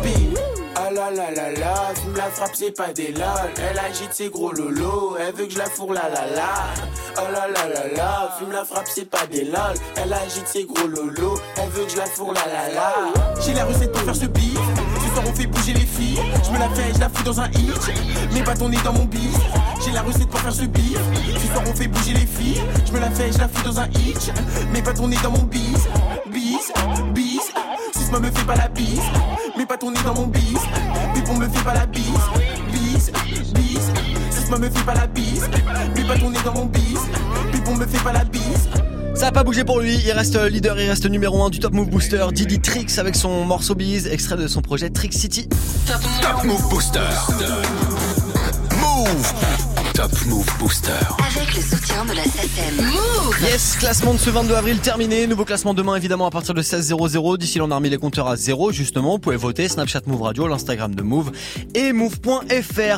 Ah 1.00 1.12
là 1.12 1.30
là 1.30 1.52
là 1.52 1.60
là, 1.60 1.94
fume 1.94 2.16
la 2.16 2.30
frappe, 2.32 2.56
c'est 2.56 2.72
pas 2.72 2.92
des 2.92 3.12
lol. 3.12 3.24
Elle 3.58 3.78
agite 3.78 4.14
ses 4.14 4.30
gros 4.30 4.52
lolos, 4.52 5.16
elle 5.20 5.36
veut 5.36 5.46
que 5.46 5.54
je 5.54 5.60
la 5.60 5.66
fourre 5.66 5.94
la 5.94 6.10
la 6.10 6.26
la. 6.26 6.74
Oh 7.18 7.32
là 7.32 7.48
là 7.48 7.68
là 7.72 7.96
là, 7.96 8.36
fume 8.40 8.52
la 8.52 8.66
frappe, 8.66 8.88
c'est 8.88 9.06
pas 9.06 9.28
des 9.28 9.44
lol. 9.44 9.76
Elle 9.96 10.12
agite 10.12 10.48
ses 10.48 10.66
gros 10.66 10.88
lolos, 10.88 11.40
elle 11.58 11.70
veut 11.70 11.86
que 11.86 11.92
je 11.92 11.98
la 11.98 12.08
fourre 12.08 12.34
la 12.34 12.48
la 12.48 12.74
la. 12.74 12.94
J'ai 13.40 13.54
la 13.54 13.66
recette 13.66 13.92
pour 13.92 14.02
faire 14.02 14.16
ce 14.16 14.26
beat. 14.26 14.58
Ce 15.04 15.14
soir 15.14 15.24
on 15.28 15.34
fait 15.36 15.46
bouger 15.46 15.74
les 15.74 15.86
filles. 15.86 16.20
Je 16.44 16.52
me 16.52 16.58
la 16.58 16.70
fais, 16.70 16.92
je 16.94 17.00
la 17.00 17.10
fous 17.10 17.24
dans 17.24 17.42
un 17.42 17.50
hit. 17.52 18.44
Pas 18.44 18.56
ton 18.56 18.70
nez 18.70 18.78
dans 18.84 18.94
mon 18.94 19.06
bis. 19.06 19.38
J'ai 19.86 19.92
la 19.92 20.02
recette 20.02 20.30
pour 20.30 20.40
faire 20.40 20.54
ce 20.54 20.64
beat. 20.64 20.98
Ce 21.40 21.48
soir 21.54 21.64
on 21.68 21.76
fait 21.76 21.88
bouger 21.88 22.14
les 22.14 22.26
filles. 22.26 22.62
Je 22.88 22.92
me 22.92 23.00
la 23.00 23.12
fais, 23.12 23.32
je 23.32 23.38
la 23.38 23.48
fous 23.48 23.64
dans 23.64 23.80
un 23.80 23.88
hit. 23.90 24.34
Pas 24.84 24.94
ton 24.94 25.08
nez 25.08 25.18
dans 25.22 25.32
mon 25.32 25.44
bis. 25.44 25.78
Bis, 26.32 26.72
bis. 27.14 27.54
Sisma 28.08 28.20
me 28.20 28.32
fait 28.32 28.46
pas 28.46 28.56
la 28.56 28.70
bise. 28.70 29.02
Mets 29.58 29.66
pas 29.66 29.76
ton 29.76 29.92
nez 29.92 30.00
dans 30.06 30.16
mon 30.16 30.28
bis. 30.28 30.56
Pipon 31.14 31.36
me 31.36 31.50
fait 31.50 31.64
pas 31.66 31.74
la 31.74 31.86
bise. 31.88 32.06
Bis, 32.72 33.12
bis. 33.54 33.92
Sisma 34.32 34.58
me 34.58 34.70
fait 34.70 34.86
pas 34.86 34.94
la 34.94 35.08
bise. 35.08 35.50
Mets 35.94 36.08
pas 36.08 36.18
ton 36.18 36.30
nez 36.30 36.40
dans 36.46 36.54
mon 36.54 36.66
bis. 36.68 37.00
Pipon 37.52 37.76
me 37.76 37.86
fait 37.86 38.02
pas 38.02 38.14
la 38.14 38.24
bise. 38.24 38.70
Ça 39.14 39.28
a 39.28 39.32
pas 39.34 39.44
bougé 39.44 39.66
pour 39.66 39.82
lui, 39.82 39.98
il 40.06 40.12
reste 40.14 40.42
leader, 40.42 40.80
il 40.80 40.88
reste 40.88 41.06
numéro 41.10 41.44
1 41.44 41.50
du 41.50 41.60
Top 41.60 41.74
Move 41.74 41.90
Booster, 41.90 42.28
Didi 42.32 42.62
Tricks 42.62 42.98
avec 42.98 43.16
son 43.16 43.44
morceau 43.44 43.76
Biz, 43.76 44.08
extrait 44.08 44.38
de 44.38 44.48
son 44.48 44.62
projet 44.62 44.90
Trick 44.90 45.12
City. 45.12 45.50
Top 46.22 46.46
Move 46.46 46.70
Booster. 46.70 47.02
Move. 48.80 49.77
Top 49.98 50.12
Move 50.28 50.46
Booster. 50.60 50.92
Avec 51.26 51.56
le 51.56 51.60
soutien 51.60 52.06
de 52.06 52.14
la 52.14 52.24
SACEM. 52.24 52.86
Move. 52.86 53.36
Yes, 53.42 53.78
classement 53.78 54.14
de 54.14 54.20
ce 54.20 54.30
22 54.30 54.54
avril 54.54 54.78
terminé. 54.78 55.26
Nouveau 55.26 55.44
classement 55.44 55.74
demain 55.74 55.96
évidemment 55.96 56.28
à 56.28 56.30
partir 56.30 56.54
de 56.54 56.62
16.00. 56.62 57.40
D'ici 57.40 57.58
là 57.58 57.66
on 57.66 57.72
a 57.72 57.76
remis 57.78 57.90
les 57.90 57.98
compteurs 57.98 58.28
à 58.28 58.36
zéro 58.36 58.72
justement. 58.72 59.14
Vous 59.14 59.18
pouvez 59.18 59.38
voter 59.38 59.68
Snapchat 59.68 60.02
Move 60.06 60.22
Radio, 60.22 60.48
l'Instagram 60.48 60.94
de 60.94 61.02
Move 61.02 61.32
et 61.74 61.94
Move.fr. 61.94 62.96